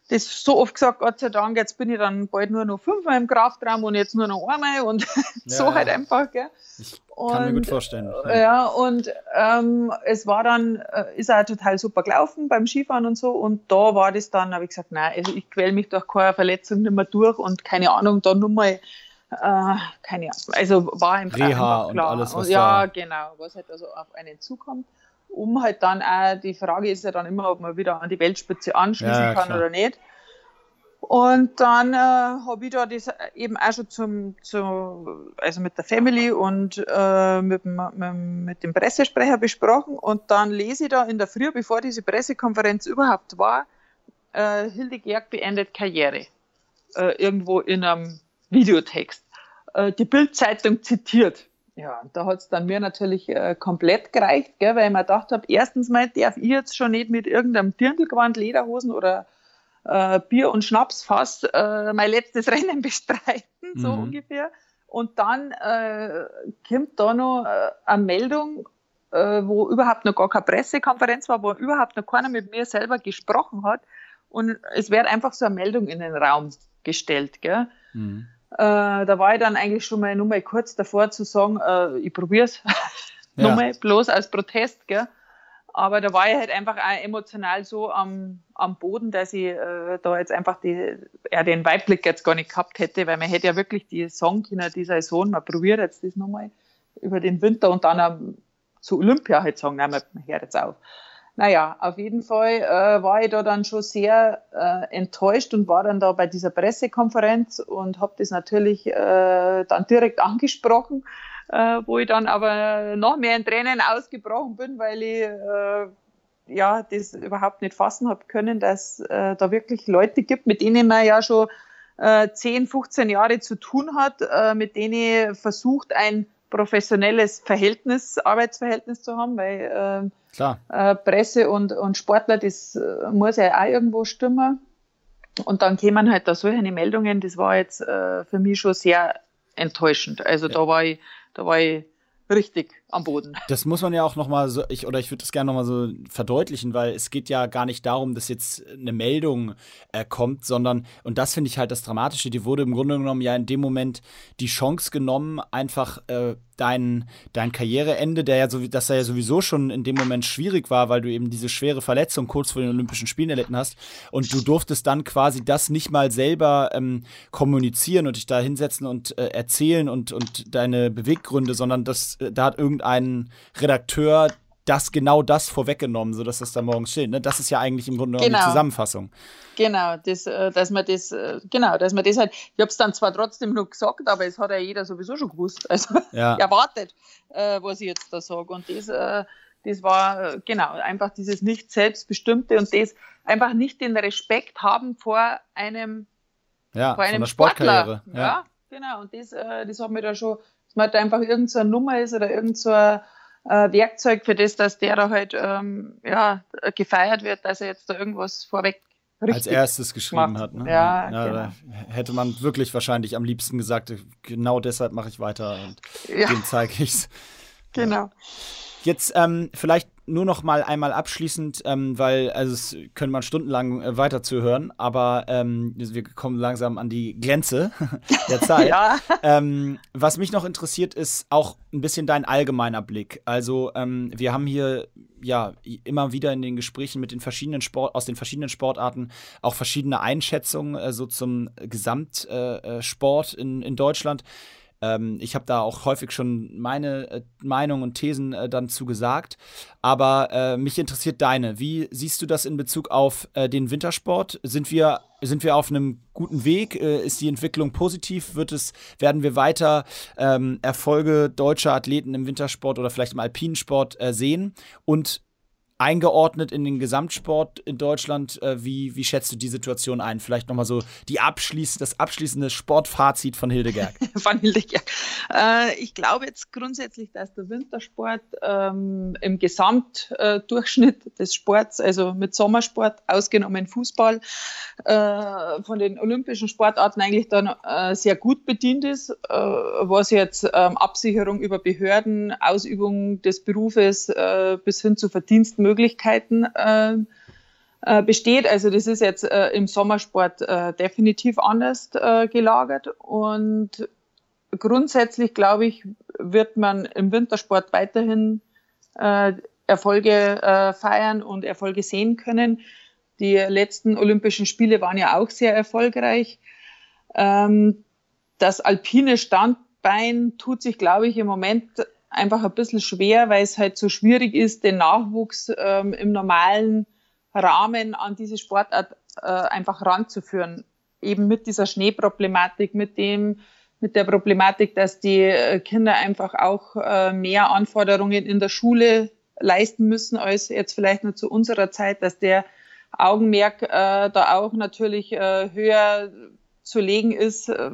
das 0.10 0.43
so 0.43 0.60
oft 0.60 0.76
gesagt, 0.76 0.99
Gott 0.99 1.20
sei 1.20 1.30
Dank, 1.30 1.58
jetzt 1.58 1.78
bin 1.78 1.89
ich 1.89 1.97
dann 1.97 2.28
bald 2.28 2.51
nur 2.51 2.64
noch 2.66 2.80
fünfmal 2.80 3.18
im 3.18 3.28
Kraftraum 3.28 3.84
und 3.84 3.95
jetzt 3.95 4.14
nur 4.14 4.28
noch 4.28 4.47
einmal 4.47 4.82
und 4.82 5.03
ja, 5.16 5.24
so 5.45 5.74
halt 5.74 5.89
einfach, 5.89 6.30
gell. 6.32 6.47
Ich 6.78 7.01
kann 7.16 7.38
und, 7.38 7.45
mir 7.45 7.53
gut 7.53 7.68
vorstellen. 7.68 8.14
Ja, 8.26 8.38
ja 8.38 8.66
und 8.66 9.12
ähm, 9.36 9.91
es 10.03 10.28
war 10.28 10.43
dann, 10.43 10.76
äh, 10.76 11.16
ist 11.16 11.32
auch 11.32 11.43
total 11.43 11.80
super 11.80 12.03
gelaufen 12.03 12.49
beim 12.49 12.68
Skifahren 12.68 13.06
und 13.08 13.18
so 13.18 13.32
und 13.32 13.72
da 13.72 13.95
war 13.95 14.12
das 14.12 14.30
dann, 14.30 14.53
habe 14.53 14.66
ich 14.66 14.70
gesagt, 14.70 14.91
nein, 14.91 15.14
also 15.18 15.34
ich 15.34 15.49
quäl 15.49 15.72
mich 15.72 15.89
durch 15.89 16.08
keine 16.08 16.34
Verletzung 16.34 16.84
nicht 16.84 16.91
mehr 16.91 17.06
durch 17.06 17.39
und 17.39 17.64
keine 17.64 17.89
Ahnung, 17.89 18.22
dann 18.22 18.39
nur 18.39 18.49
mal 18.49 18.80
äh, 19.32 19.76
keine 20.03 20.30
Ahnung, 20.30 20.53
also 20.53 20.88
war 20.93 21.20
im 21.20 21.30
Reha 21.30 21.84
und 21.86 21.99
alles, 21.99 22.36
was 22.36 22.47
Ja, 22.47 22.86
da 22.86 22.91
genau, 22.93 23.32
was 23.38 23.56
halt 23.56 23.72
also 23.72 23.88
auf 23.88 24.14
einen 24.14 24.39
zukommt 24.39 24.86
um 25.36 25.61
halt 25.61 25.83
dann 25.83 26.01
auch, 26.01 26.39
die 26.39 26.53
Frage 26.53 26.89
ist 26.89 27.03
ja 27.03 27.11
dann 27.11 27.25
immer, 27.25 27.49
ob 27.49 27.59
man 27.59 27.77
wieder 27.77 28.01
an 28.01 28.09
die 28.09 28.19
Weltspitze 28.19 28.75
anschließen 28.75 29.13
ja, 29.13 29.33
kann 29.33 29.45
klar. 29.45 29.57
oder 29.57 29.69
nicht. 29.69 29.99
Und 31.01 31.59
dann 31.59 31.93
äh, 31.93 31.97
habe 31.97 32.65
ich 32.65 32.71
da 32.71 32.88
das 32.88 33.09
eben 33.36 33.57
auch 33.57 33.73
schon 33.73 33.89
zum, 33.89 34.36
zum 34.41 35.33
also 35.38 35.61
mit 35.61 35.77
der 35.77 35.83
Family 35.83 36.31
und 36.31 36.83
äh, 36.88 37.41
mit, 37.43 37.63
mit, 37.63 37.93
mit, 37.95 38.63
dem 38.63 38.73
Pressesprecher 38.73 39.38
besprochen. 39.38 39.99
Und 39.99 40.31
dann 40.31 40.49
lese 40.49 40.86
ich 40.86 40.89
da 40.89 41.03
in 41.03 41.19
der 41.19 41.27
Früh, 41.27 41.51
bevor 41.51 41.81
diese 41.81 42.01
Pressekonferenz 42.01 42.88
überhaupt 42.88 43.38
war, 43.38 43.67
äh, 44.33 44.69
Hilde 44.69 44.97
Gerg 44.97 45.29
beendet 45.29 45.75
Karriere. 45.75 46.25
Äh, 46.95 47.21
irgendwo 47.21 47.59
in 47.59 47.83
einem 47.83 48.19
Videotext. 48.49 49.23
Äh, 49.75 49.91
die 49.91 50.05
Bildzeitung 50.05 50.81
zitiert. 50.81 51.45
Ja, 51.76 52.03
da 52.13 52.26
hat 52.26 52.39
es 52.39 52.49
dann 52.49 52.67
mir 52.67 52.80
natürlich 52.80 53.28
äh, 53.28 53.53
komplett 53.53 54.13
gereicht, 54.13 54.59
gell, 54.59 54.76
weil 54.76 54.88
ich 54.88 54.93
mir 54.93 54.99
gedacht 54.99 55.32
habe, 55.32 55.43
erstens 55.49 55.89
mal 55.89 56.07
darf 56.09 56.38
ich 56.38 56.47
jetzt 56.47 56.76
schon 56.76 56.91
nicht 56.91 57.09
mit 57.09 57.28
irgendeinem 57.28 57.76
Dirndlgewand, 57.76 58.38
Lederhosen 58.38 58.91
oder 58.91 59.26
äh, 59.84 60.21
Bier- 60.30 60.51
und 60.51 60.63
Schnapsfass 60.63 61.43
äh, 61.43 61.91
mein 61.91 62.11
letztes 62.11 62.47
Rennen 62.51 62.82
bestreiten, 62.82 63.43
so 63.76 63.91
mhm. 63.93 64.03
ungefähr. 64.03 64.51
Und 64.88 65.19
dann 65.19 65.51
äh, 65.51 66.26
kommt 66.65 66.97
da 66.97 67.13
noch 67.13 67.43
äh, 67.43 67.71
eine 67.86 68.03
Meldung, 68.03 68.69
äh, 69.11 69.41
wo 69.43 69.69
überhaupt 69.69 70.05
noch 70.05 70.15
gar 70.15 70.30
keine 70.30 70.45
Pressekonferenz 70.45 71.28
war, 71.28 71.43
wo 71.43 71.51
überhaupt 71.51 71.97
noch 71.97 72.05
keiner 72.05 72.30
mit 72.30 72.51
mir 72.51 72.65
selber 72.65 72.99
gesprochen 72.99 73.65
hat. 73.65 73.82
Und 74.30 74.57
es 74.73 74.89
wird 74.91 75.07
einfach 75.07 75.34
so 75.34 75.45
eine 75.45 75.55
Meldung 75.55 75.88
in 75.88 75.99
den 75.99 76.15
Raum 76.15 76.51
gestellt. 76.84 77.41
Gell? 77.41 77.67
Mhm. 77.93 78.28
Äh, 78.52 79.06
da 79.06 79.20
war 79.20 79.34
ich 79.34 79.39
dann 79.39 79.56
eigentlich 79.56 79.86
schon 79.86 80.00
mal 80.00 80.16
nur 80.16 80.28
mal 80.28 80.41
kurz 80.41 80.76
davor 80.76 81.12
zu 81.12 81.24
sagen, 81.24 81.60
äh, 81.66 81.98
ich 82.00 82.14
probier's. 82.14 82.62
Ja. 83.38 83.48
nur 83.48 83.56
mal 83.58 83.74
bloß 83.74 84.08
als 84.08 84.32
Protest, 84.32 84.88
gell? 84.88 85.10
Aber 85.74 86.00
da 86.00 86.14
war 86.14 86.30
ich 86.30 86.36
halt 86.38 86.52
einfach 86.52 86.78
auch 86.78 87.04
emotional 87.04 87.66
so 87.66 87.91
am, 87.91 88.39
am 88.54 88.78
Boden, 88.78 89.12
dass 89.12 89.34
ich 89.34 89.48
äh, 89.48 90.00
da 90.02 90.18
jetzt 90.18 90.32
einfach 90.32 90.62
die, 90.62 90.96
ja, 91.30 91.43
den 91.43 91.66
Weitblick 91.66 92.06
jetzt 92.06 92.24
gar 92.24 92.34
nicht 92.34 92.50
gehabt 92.50 92.80
hätte, 92.80 93.06
weil 93.08 93.18
man 93.18 93.28
hätte 93.28 93.48
ja 93.48 93.58
wirklich 93.58 93.88
die 93.88 94.08
Songkinder 94.08 94.70
dieser 94.70 95.02
Saison, 95.02 95.32
man 95.32 95.43
probiert 95.43 95.80
jetzt 95.80 96.02
das 96.02 96.16
nochmal 96.16 96.50
über 97.02 97.20
den 97.20 97.41
Winter 97.41 97.72
und 97.72 97.84
dann 97.84 98.00
ähm, 98.00 98.38
zu 98.80 99.00
Olympia 99.00 99.43
halt 99.43 99.58
sagen, 99.58 99.76
nein, 99.76 99.91
man 99.91 100.02
hört 100.26 100.43
jetzt 100.43 100.56
auf. 100.56 100.76
Naja, 101.38 101.75
auf 101.79 101.97
jeden 101.97 102.21
Fall 102.21 102.61
äh, 102.61 103.03
war 103.03 103.21
ich 103.21 103.29
da 103.29 103.43
dann 103.43 103.65
schon 103.65 103.81
sehr 103.81 104.41
äh, 104.53 104.95
enttäuscht 104.95 105.53
und 105.53 105.67
war 105.67 105.83
dann 105.83 105.99
da 105.99 106.13
bei 106.13 106.27
dieser 106.27 106.49
Pressekonferenz 106.49 107.59
und 107.59 107.99
habe 107.99 108.13
das 108.17 108.29
natürlich 108.29 108.88
äh, 108.88 109.65
dann 109.65 109.86
direkt 109.89 110.19
angesprochen, 110.21 111.03
äh, 111.49 111.81
wo 111.86 111.99
ich 111.99 112.07
dann 112.07 112.27
aber 112.27 112.95
noch 112.95 113.17
mehr 113.17 113.36
in 113.36 113.43
Tränen 113.43 113.81
ausgebrochen 113.81 114.55
bin, 114.55 114.79
weil 114.79 115.03
ich 115.03 115.23
äh, 115.23 115.88
ja 116.47 116.83
das 116.83 117.13
überhaupt 117.13 117.61
nicht 117.61 117.73
fassen 117.73 118.07
habe 118.07 118.23
können, 118.27 118.61
dass 118.61 119.01
äh, 119.01 119.36
da 119.36 119.51
wirklich 119.51 119.88
Leute 119.88 120.23
gibt, 120.23 120.47
mit 120.47 120.61
denen 120.61 120.88
man 120.88 121.05
ja 121.05 121.21
schon 121.21 121.47
äh, 121.97 122.29
10, 122.31 122.67
15 122.67 123.09
Jahre 123.09 123.39
zu 123.39 123.55
tun 123.55 123.97
hat, 123.97 124.21
äh, 124.21 124.55
mit 124.55 124.77
denen 124.77 125.36
versucht 125.36 125.93
ein 125.93 126.27
professionelles 126.50 127.41
Verhältnis, 127.46 128.18
Arbeitsverhältnis 128.18 129.02
zu 129.02 129.18
haben, 129.18 129.38
weil 129.38 130.12
äh, 130.39 130.46
äh, 130.70 130.96
Presse 130.96 131.50
und, 131.50 131.72
und 131.72 131.98
Sportler, 131.98 132.38
das 132.38 132.76
äh, 132.76 133.12
muss 133.12 133.38
ja 133.38 133.60
auch 133.60 133.68
irgendwo 133.68 134.06
stimmen. 134.06 134.60
Und 135.43 135.62
dann 135.62 135.76
kämen 135.78 136.12
halt 136.12 136.28
da 136.28 136.36
solche 136.36 136.62
Meldungen, 136.72 137.20
das 137.20 137.36
war 137.36 137.58
jetzt 137.58 137.82
äh, 137.82 138.24
für 138.26 138.39
mich 138.39 138.60
schon 138.60 138.74
sehr 138.74 139.20
enttäuschend. 139.56 140.26
Also 140.26 140.48
ja. 140.48 140.54
da 140.54 140.68
war 140.68 140.84
ich, 140.84 141.00
da 141.34 141.46
war 141.46 141.60
ich 141.60 141.84
richtig 142.30 142.72
am 142.89 143.03
Boden. 143.03 143.33
Das 143.47 143.65
muss 143.65 143.81
man 143.81 143.93
ja 143.93 144.03
auch 144.03 144.15
noch 144.15 144.27
mal 144.27 144.49
so, 144.49 144.63
ich, 144.69 144.86
oder 144.88 144.99
ich 144.99 145.11
würde 145.11 145.23
das 145.23 145.31
gerne 145.31 145.47
noch 145.51 145.55
mal 145.55 145.65
so 145.65 145.89
verdeutlichen, 146.09 146.73
weil 146.73 146.93
es 146.93 147.09
geht 147.09 147.29
ja 147.29 147.47
gar 147.47 147.65
nicht 147.65 147.86
darum, 147.86 148.15
dass 148.15 148.27
jetzt 148.27 148.65
eine 148.67 148.93
Meldung 148.93 149.55
äh, 149.91 150.05
kommt, 150.05 150.45
sondern, 150.45 150.86
und 151.03 151.17
das 151.17 151.33
finde 151.33 151.49
ich 151.49 151.57
halt 151.57 151.71
das 151.71 151.81
Dramatische, 151.81 152.29
die 152.29 152.45
wurde 152.45 152.63
im 152.63 152.73
Grunde 152.73 152.97
genommen 152.97 153.21
ja 153.21 153.36
in 153.36 153.45
dem 153.45 153.59
Moment 153.59 154.01
die 154.39 154.47
Chance 154.47 154.91
genommen, 154.91 155.39
einfach 155.51 155.99
äh, 156.07 156.36
dein, 156.57 157.05
dein 157.33 157.51
Karriereende, 157.51 158.23
der 158.23 158.38
ja 158.38 158.49
so, 158.49 158.65
dass 158.67 158.88
ja 158.88 159.03
sowieso 159.03 159.41
schon 159.41 159.69
in 159.69 159.83
dem 159.83 159.95
Moment 159.95 160.25
schwierig 160.25 160.69
war, 160.69 160.89
weil 160.89 161.01
du 161.01 161.09
eben 161.09 161.29
diese 161.29 161.49
schwere 161.49 161.81
Verletzung 161.81 162.27
kurz 162.27 162.51
vor 162.51 162.61
den 162.61 162.71
Olympischen 162.71 163.07
Spielen 163.07 163.29
erlitten 163.29 163.55
hast 163.55 163.75
und 164.11 164.31
du 164.33 164.41
durftest 164.41 164.88
dann 164.88 165.03
quasi 165.03 165.43
das 165.43 165.69
nicht 165.69 165.91
mal 165.91 166.11
selber 166.11 166.69
ähm, 166.73 167.03
kommunizieren 167.31 168.07
und 168.07 168.15
dich 168.15 168.25
da 168.25 168.39
hinsetzen 168.39 168.88
und 168.88 169.17
äh, 169.17 169.27
erzählen 169.27 169.89
und, 169.89 170.11
und 170.11 170.55
deine 170.55 170.91
Beweggründe, 170.91 171.53
sondern 171.53 171.83
das, 171.83 172.15
äh, 172.15 172.31
da 172.31 172.45
hat 172.45 172.57
irgendein 172.82 173.32
Redakteur 173.57 174.30
das 174.65 174.91
genau 174.91 175.21
das 175.21 175.47
vorweggenommen, 175.47 176.13
sodass 176.13 176.39
das 176.39 176.51
da 176.51 176.61
morgens 176.61 176.91
steht. 176.91 177.11
Ne? 177.11 177.21
Das 177.21 177.39
ist 177.39 177.51
ja 177.51 177.59
eigentlich 177.59 177.88
im 177.88 177.97
Grunde 177.97 178.17
genau. 178.17 178.39
die 178.39 178.43
Zusammenfassung. 178.45 179.11
Genau, 179.55 179.95
das, 179.97 180.26
äh, 180.26 180.51
dass 180.51 180.71
man 180.71 180.84
das, 180.86 181.11
äh, 181.11 181.39
genau, 181.49 181.78
dass 181.78 181.93
man 181.93 182.03
das 182.03 182.17
halt, 182.17 182.34
ich 182.34 182.59
habe 182.59 182.69
es 182.69 182.78
dann 182.78 182.93
zwar 182.93 183.13
trotzdem 183.13 183.53
noch 183.53 183.69
gesagt, 183.69 184.07
aber 184.07 184.26
es 184.26 184.39
hat 184.39 184.49
ja 184.49 184.57
jeder 184.57 184.84
sowieso 184.84 185.15
schon 185.15 185.30
gewusst, 185.30 185.69
also 185.69 185.99
ja. 186.11 186.36
erwartet, 186.39 186.95
äh, 187.30 187.61
was 187.61 187.80
ich 187.80 187.88
jetzt 187.88 188.11
da 188.11 188.19
sage. 188.19 188.51
Und 188.53 188.67
das, 188.67 188.88
das 188.88 189.84
war 189.84 190.38
genau 190.39 190.71
einfach 190.71 191.11
dieses 191.11 191.41
nicht 191.41 191.71
selbstbestimmte 191.71 192.57
und 192.57 192.73
das 192.73 192.95
einfach 193.23 193.53
nicht 193.53 193.82
den 193.82 193.95
Respekt 193.95 194.61
haben 194.61 194.95
vor 194.95 195.39
einem, 195.53 196.07
ja, 196.73 196.95
vor 196.95 197.03
einem 197.03 197.26
Sportler. 197.26 198.03
Ja. 198.07 198.19
ja. 198.19 198.45
genau. 198.69 199.01
Und 199.01 199.13
das, 199.13 199.30
das 199.30 199.80
hat 199.80 199.89
mir 199.89 200.01
da 200.01 200.13
schon, 200.13 200.38
man 200.76 200.91
da 200.91 200.99
einfach 200.99 201.19
irgendeine 201.19 201.47
so 201.47 201.63
Nummer 201.63 201.99
ist 201.99 202.13
oder 202.13 202.30
irgendeine 202.30 202.55
so 202.55 202.71
äh, 203.49 203.71
Werkzeug 203.71 204.26
für 204.26 204.36
das, 204.36 204.55
dass 204.55 204.78
der 204.78 204.95
da 204.95 205.09
halt 205.09 205.34
ähm, 205.39 205.99
ja, 206.03 206.43
gefeiert 206.76 207.23
wird, 207.23 207.45
dass 207.45 207.61
er 207.61 207.67
jetzt 207.67 207.89
da 207.89 207.97
irgendwas 207.97 208.43
vorweg 208.43 208.82
als 209.19 209.47
erstes 209.47 209.93
geschrieben 209.93 210.34
macht. 210.34 210.41
hat. 210.41 210.53
Ne? 210.53 210.69
Ja, 210.69 211.09
ja 211.09 211.28
genau. 211.28 211.47
hätte 211.89 212.13
man 212.13 212.39
wirklich 212.41 212.73
wahrscheinlich 212.73 213.15
am 213.15 213.23
liebsten 213.23 213.57
gesagt, 213.57 213.93
genau 214.23 214.59
deshalb 214.59 214.91
mache 214.91 215.09
ich 215.09 215.19
weiter 215.19 215.57
und 215.63 215.82
ja. 216.07 216.28
dem 216.28 216.43
zeige 216.43 216.73
ich 216.84 216.93
es. 216.93 217.09
Genau. 217.73 218.09
Jetzt 218.84 219.13
ähm, 219.15 219.49
vielleicht 219.53 219.89
nur 220.08 220.26
noch 220.26 220.43
mal 220.43 220.64
einmal 220.64 220.93
abschließend, 220.93 221.62
ähm, 221.66 221.97
weil 221.97 222.30
also 222.32 222.53
es 222.53 222.76
können 222.93 223.12
man 223.12 223.22
stundenlang 223.22 223.82
äh, 223.82 223.97
weiter 223.97 224.22
zuhören, 224.24 224.72
aber 224.78 225.26
ähm, 225.28 225.74
wir 225.76 226.03
kommen 226.03 226.38
langsam 226.38 226.78
an 226.78 226.89
die 226.89 227.20
Grenze 227.20 227.72
der 228.30 228.41
Zeit. 228.41 228.68
ja. 228.70 228.97
ähm, 229.24 229.80
was 229.93 230.18
mich 230.18 230.32
noch 230.32 230.45
interessiert, 230.45 230.93
ist 230.93 231.26
auch 231.30 231.58
ein 231.74 231.82
bisschen 231.82 232.06
dein 232.08 232.26
allgemeiner 232.26 232.82
Blick. 232.82 233.22
Also 233.26 233.72
ähm, 233.76 234.12
wir 234.16 234.34
haben 234.34 234.47
hier 234.47 234.88
ja 235.22 235.53
immer 235.84 236.12
wieder 236.12 236.32
in 236.34 236.41
den 236.41 236.56
Gesprächen 236.56 237.01
mit 237.01 237.12
den 237.12 237.20
verschiedenen 237.20 237.62
Sport 237.62 237.95
aus 237.95 238.06
den 238.06 238.16
verschiedenen 238.16 238.49
Sportarten 238.49 239.10
auch 239.41 239.56
verschiedene 239.56 239.99
Einschätzungen 239.99 240.76
äh, 240.76 240.93
so 240.93 241.08
zum 241.08 241.49
Gesamtsport 241.56 243.34
äh, 243.34 243.38
äh 243.38 243.41
in, 243.41 243.62
in 243.62 243.76
Deutschland. 243.76 244.24
Ähm, 244.86 245.17
ich 245.19 245.36
habe 245.36 245.45
da 245.45 245.61
auch 245.61 245.86
häufig 245.86 246.11
schon 246.11 246.57
meine 246.57 247.09
äh, 247.09 247.21
Meinung 247.41 247.81
und 247.81 247.95
Thesen 247.95 248.33
äh, 248.33 248.49
dann 248.49 248.69
zu 248.69 248.86
gesagt. 248.86 249.38
Aber 249.81 250.29
äh, 250.31 250.57
mich 250.57 250.77
interessiert 250.77 251.21
deine. 251.21 251.59
Wie 251.59 251.88
siehst 251.91 252.21
du 252.21 252.25
das 252.25 252.45
in 252.45 252.57
Bezug 252.57 252.91
auf 252.91 253.27
äh, 253.33 253.49
den 253.49 253.71
Wintersport? 253.71 254.39
Sind 254.43 254.71
wir, 254.71 255.01
sind 255.21 255.43
wir 255.43 255.55
auf 255.55 255.69
einem 255.69 256.01
guten 256.13 256.45
Weg? 256.45 256.75
Äh, 256.75 257.03
ist 257.03 257.21
die 257.21 257.27
Entwicklung 257.27 257.71
positiv? 257.71 258.36
Wird 258.36 258.51
es, 258.51 258.73
werden 258.99 259.23
wir 259.23 259.36
weiter 259.36 259.86
ähm, 260.17 260.59
Erfolge 260.61 261.29
deutscher 261.29 261.73
Athleten 261.73 262.13
im 262.13 262.27
Wintersport 262.27 262.79
oder 262.79 262.89
vielleicht 262.89 263.13
im 263.13 263.19
Alpinensport 263.19 263.99
äh, 263.99 264.13
sehen? 264.13 264.53
Und 264.86 265.24
eingeordnet 265.78 266.51
in 266.51 266.63
den 266.63 266.80
Gesamtsport 266.80 267.59
in 267.59 267.78
Deutschland. 267.78 268.41
Äh, 268.41 268.63
wie, 268.63 268.95
wie 268.95 269.03
schätzt 269.03 269.32
du 269.32 269.36
die 269.36 269.49
Situation 269.49 269.99
ein? 269.99 270.19
Vielleicht 270.19 270.47
nochmal 270.47 270.65
so 270.65 270.82
die 271.09 271.19
abschließ 271.19 271.76
das 271.76 271.99
abschließende 271.99 272.49
Sportfazit 272.49 273.36
von 273.36 273.49
Hildegard. 273.49 273.93
von 274.15 274.39
Hildegard. 274.39 274.86
Äh, 275.34 275.76
ich 275.80 275.93
glaube 275.93 276.26
jetzt 276.26 276.53
grundsätzlich, 276.53 277.11
dass 277.11 277.34
der 277.34 277.49
Wintersport 277.49 278.21
ähm, 278.41 279.17
im 279.19 279.38
Gesamtdurchschnitt 279.38 281.07
äh, 281.07 281.09
des 281.19 281.34
Sports, 281.34 281.82
also 281.82 282.13
mit 282.13 282.36
Sommersport, 282.36 283.03
ausgenommen 283.07 283.67
Fußball, 283.67 284.21
äh, 284.86 285.63
von 285.63 285.80
den 285.80 285.99
olympischen 285.99 286.47
Sportarten 286.47 287.01
eigentlich 287.01 287.28
dann 287.28 287.53
äh, 287.63 287.95
sehr 287.95 288.15
gut 288.15 288.45
bedient 288.45 288.86
ist, 288.86 289.09
äh, 289.09 289.15
was 289.34 290.09
jetzt 290.09 290.45
ähm, 290.53 290.78
Absicherung 290.78 291.41
über 291.41 291.59
Behörden, 291.59 292.34
Ausübung 292.39 293.21
des 293.21 293.43
Berufes 293.43 294.11
bis 294.65 294.82
hin 294.82 294.97
zu 294.97 295.09
Verdiensten 295.09 295.64
Möglichkeiten 295.66 296.45
äh, 296.45 296.97
äh, 297.82 298.03
besteht. 298.03 298.47
Also 298.47 298.70
das 298.70 298.86
ist 298.88 299.01
jetzt 299.01 299.24
äh, 299.24 299.49
im 299.49 299.68
Sommersport 299.68 300.41
äh, 300.41 300.74
definitiv 300.74 301.39
anders 301.39 301.89
äh, 301.93 302.28
gelagert 302.28 302.88
und 302.99 303.89
grundsätzlich 304.57 305.34
glaube 305.34 305.66
ich, 305.66 305.84
wird 306.20 306.55
man 306.55 306.86
im 306.86 307.11
Wintersport 307.11 307.74
weiterhin 307.74 308.41
äh, 308.95 309.34
Erfolge 309.68 310.74
feiern 310.80 311.24
und 311.24 311.43
Erfolge 311.43 311.82
sehen 311.82 312.18
können. 312.18 312.61
Die 313.20 313.36
letzten 313.36 313.97
Olympischen 313.97 314.45
Spiele 314.45 314.80
waren 314.80 314.99
ja 314.99 315.18
auch 315.18 315.32
sehr 315.32 315.55
erfolgreich. 315.55 316.39
Ähm, 317.16 317.84
das 318.38 318.61
alpine 318.61 319.18
Standbein 319.18 320.38
tut 320.38 320.61
sich, 320.61 320.78
glaube 320.78 321.07
ich, 321.07 321.18
im 321.18 321.26
Moment 321.26 321.70
einfach 322.16 322.43
ein 322.43 322.51
bisschen 322.51 322.82
schwer, 322.82 323.30
weil 323.30 323.43
es 323.43 323.57
halt 323.57 323.78
so 323.78 323.89
schwierig 323.89 324.34
ist, 324.34 324.63
den 324.63 324.78
Nachwuchs 324.78 325.51
ähm, 325.57 325.93
im 325.93 326.11
normalen 326.11 326.86
Rahmen 327.34 327.93
an 327.95 328.16
diese 328.16 328.38
Sportart 328.38 328.95
äh, 329.22 329.28
einfach 329.28 329.86
ranzuführen. 329.86 330.66
Eben 331.01 331.28
mit 331.28 331.47
dieser 331.47 331.66
Schneeproblematik, 331.66 332.74
mit 332.74 332.97
dem, 332.97 333.39
mit 333.80 333.95
der 333.95 334.05
Problematik, 334.05 334.76
dass 334.76 334.99
die 334.99 335.22
äh, 335.22 335.59
Kinder 335.59 335.95
einfach 335.95 336.34
auch 336.34 336.76
äh, 336.78 337.13
mehr 337.13 337.51
Anforderungen 337.51 338.26
in 338.26 338.39
der 338.39 338.49
Schule 338.49 339.11
leisten 339.39 339.88
müssen 339.88 340.18
als 340.18 340.49
jetzt 340.49 340.74
vielleicht 340.74 341.03
nur 341.03 341.16
zu 341.16 341.30
unserer 341.30 341.70
Zeit, 341.70 342.01
dass 342.01 342.20
der 342.20 342.45
Augenmerk 342.97 343.61
äh, 343.63 344.09
da 344.09 344.36
auch 344.36 344.53
natürlich 344.53 345.11
äh, 345.11 345.49
höher 345.53 346.11
zu 346.66 346.80
legen 346.80 347.11
ist, 347.11 347.47
äh, 347.47 347.70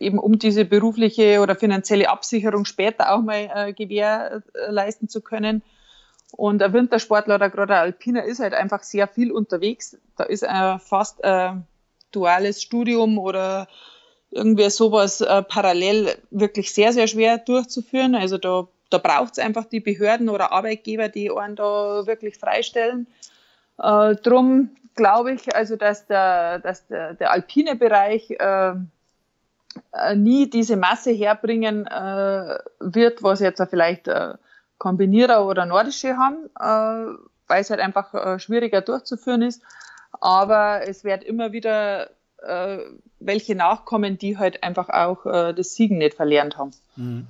eben 0.00 0.18
um 0.18 0.38
diese 0.38 0.64
berufliche 0.64 1.40
oder 1.40 1.54
finanzielle 1.54 2.10
Absicherung 2.10 2.64
später 2.64 3.14
auch 3.14 3.22
mal 3.22 3.48
äh, 3.54 3.72
gewährleisten 3.72 5.08
zu 5.08 5.20
können. 5.20 5.62
Und 6.32 6.58
der 6.58 6.72
Wintersportler 6.72 7.36
oder 7.36 7.50
gerade 7.50 7.68
der 7.68 7.80
Alpiner 7.80 8.24
ist 8.24 8.40
halt 8.40 8.52
einfach 8.52 8.82
sehr 8.82 9.06
viel 9.06 9.30
unterwegs. 9.30 9.96
Da 10.16 10.24
ist 10.24 10.42
äh, 10.42 10.78
fast 10.78 11.22
ein 11.24 11.66
duales 12.10 12.60
Studium 12.60 13.18
oder 13.18 13.68
irgendwie 14.30 14.68
sowas 14.70 15.20
äh, 15.20 15.42
parallel 15.42 16.16
wirklich 16.30 16.74
sehr, 16.74 16.92
sehr 16.92 17.06
schwer 17.06 17.38
durchzuführen. 17.38 18.16
Also 18.16 18.38
da, 18.38 18.66
da 18.90 18.98
braucht 18.98 19.34
es 19.34 19.38
einfach 19.38 19.66
die 19.66 19.80
Behörden 19.80 20.28
oder 20.28 20.50
Arbeitgeber, 20.50 21.08
die 21.08 21.30
einen 21.30 21.54
da 21.54 22.06
wirklich 22.06 22.38
freistellen. 22.38 23.06
Äh, 23.82 24.16
drum 24.16 24.70
glaube 24.94 25.32
ich, 25.32 25.54
also 25.54 25.76
dass 25.76 26.06
der, 26.06 26.58
dass 26.58 26.86
der, 26.86 27.14
der 27.14 27.30
alpine 27.32 27.76
Bereich 27.76 28.30
äh, 28.30 28.74
äh, 29.92 30.16
nie 30.16 30.48
diese 30.48 30.76
Masse 30.76 31.10
herbringen 31.10 31.86
äh, 31.86 32.58
wird, 32.80 33.22
was 33.22 33.40
jetzt 33.40 33.62
vielleicht 33.70 34.08
äh, 34.08 34.34
Kombinierer 34.78 35.46
oder 35.46 35.66
Nordische 35.66 36.16
haben, 36.16 36.46
äh, 36.58 37.18
weil 37.48 37.60
es 37.60 37.70
halt 37.70 37.80
einfach 37.80 38.12
äh, 38.14 38.38
schwieriger 38.38 38.80
durchzuführen 38.80 39.42
ist. 39.42 39.62
Aber 40.20 40.86
es 40.86 41.04
wird 41.04 41.24
immer 41.24 41.52
wieder 41.52 42.10
äh, 42.42 42.78
welche 43.18 43.54
nachkommen, 43.54 44.18
die 44.18 44.38
halt 44.38 44.62
einfach 44.62 44.88
auch 44.88 45.24
äh, 45.26 45.54
das 45.54 45.74
Siegen 45.74 45.98
nicht 45.98 46.14
verlernt 46.14 46.58
haben. 46.58 46.72
Mhm. 46.96 47.26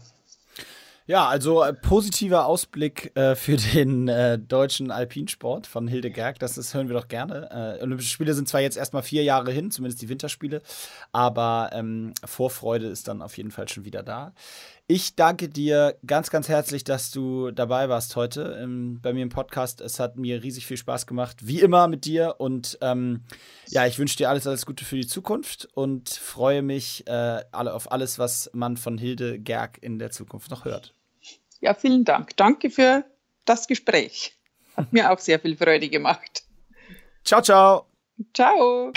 Ja, 1.07 1.27
also 1.27 1.65
äh, 1.65 1.73
positiver 1.73 2.47
Ausblick 2.47 3.11
äh, 3.17 3.35
für 3.35 3.57
den 3.57 4.07
äh, 4.07 4.39
deutschen 4.39 4.93
Alpinsport 4.93 5.67
von 5.67 5.89
Hilde 5.89 6.11
Gerg, 6.11 6.39
das, 6.39 6.55
das 6.55 6.73
hören 6.75 6.89
wir 6.89 6.95
doch 6.95 7.09
gerne. 7.09 7.79
Äh, 7.81 7.83
Olympische 7.83 8.11
Spiele 8.11 8.35
sind 8.35 8.49
zwar 8.49 8.61
jetzt 8.61 8.77
erstmal 8.77 9.03
vier 9.03 9.25
Jahre 9.25 9.51
hin, 9.51 9.73
zumindest 9.73 10.01
die 10.01 10.09
Winterspiele, 10.09 10.63
aber 11.11 11.71
ähm, 11.73 12.13
Vorfreude 12.25 12.87
ist 12.87 13.09
dann 13.09 13.21
auf 13.21 13.37
jeden 13.37 13.51
Fall 13.51 13.69
schon 13.69 13.85
wieder 13.85 14.05
da. 14.05 14.33
Ich 14.89 15.17
danke 15.17 15.49
dir 15.49 15.97
ganz, 16.07 16.31
ganz 16.31 16.49
herzlich, 16.49 16.85
dass 16.85 17.11
du 17.11 17.51
dabei 17.51 17.89
warst 17.89 18.15
heute 18.15 18.59
ähm, 18.61 19.01
bei 19.01 19.13
mir 19.13 19.23
im 19.23 19.29
Podcast. 19.29 19.81
Es 19.81 19.99
hat 19.99 20.17
mir 20.17 20.43
riesig 20.43 20.67
viel 20.67 20.77
Spaß 20.77 21.07
gemacht, 21.07 21.39
wie 21.47 21.61
immer 21.61 21.89
mit 21.89 22.05
dir. 22.05 22.37
Und 22.39 22.79
ähm, 22.81 23.25
ja, 23.69 23.87
ich 23.87 23.99
wünsche 23.99 24.17
dir 24.17 24.29
alles, 24.29 24.47
alles 24.47 24.67
Gute 24.67 24.85
für 24.85 24.97
die 24.97 25.07
Zukunft 25.07 25.69
und 25.75 26.11
freue 26.11 26.63
mich 26.63 27.07
äh, 27.07 27.43
alle, 27.53 27.75
auf 27.75 27.91
alles, 27.91 28.19
was 28.19 28.51
man 28.53 28.77
von 28.77 28.99
Hilde 28.99 29.39
Gerg 29.39 29.79
in 29.81 29.99
der 29.99 30.11
Zukunft 30.11 30.51
noch 30.51 30.65
hört. 30.65 30.95
Ja, 31.63 31.75
vielen 31.75 32.05
Dank. 32.05 32.37
Danke 32.37 32.71
für 32.71 33.05
das 33.45 33.69
Gespräch. 33.69 34.37
Hat 34.77 34.93
mir 34.93 35.11
auch 35.11 35.19
sehr 35.19 35.39
viel 35.39 35.57
Freude 35.57 35.89
gemacht. 35.89 36.43
Ciao, 37.25 37.41
ciao. 37.41 37.87
Ciao. 38.35 38.93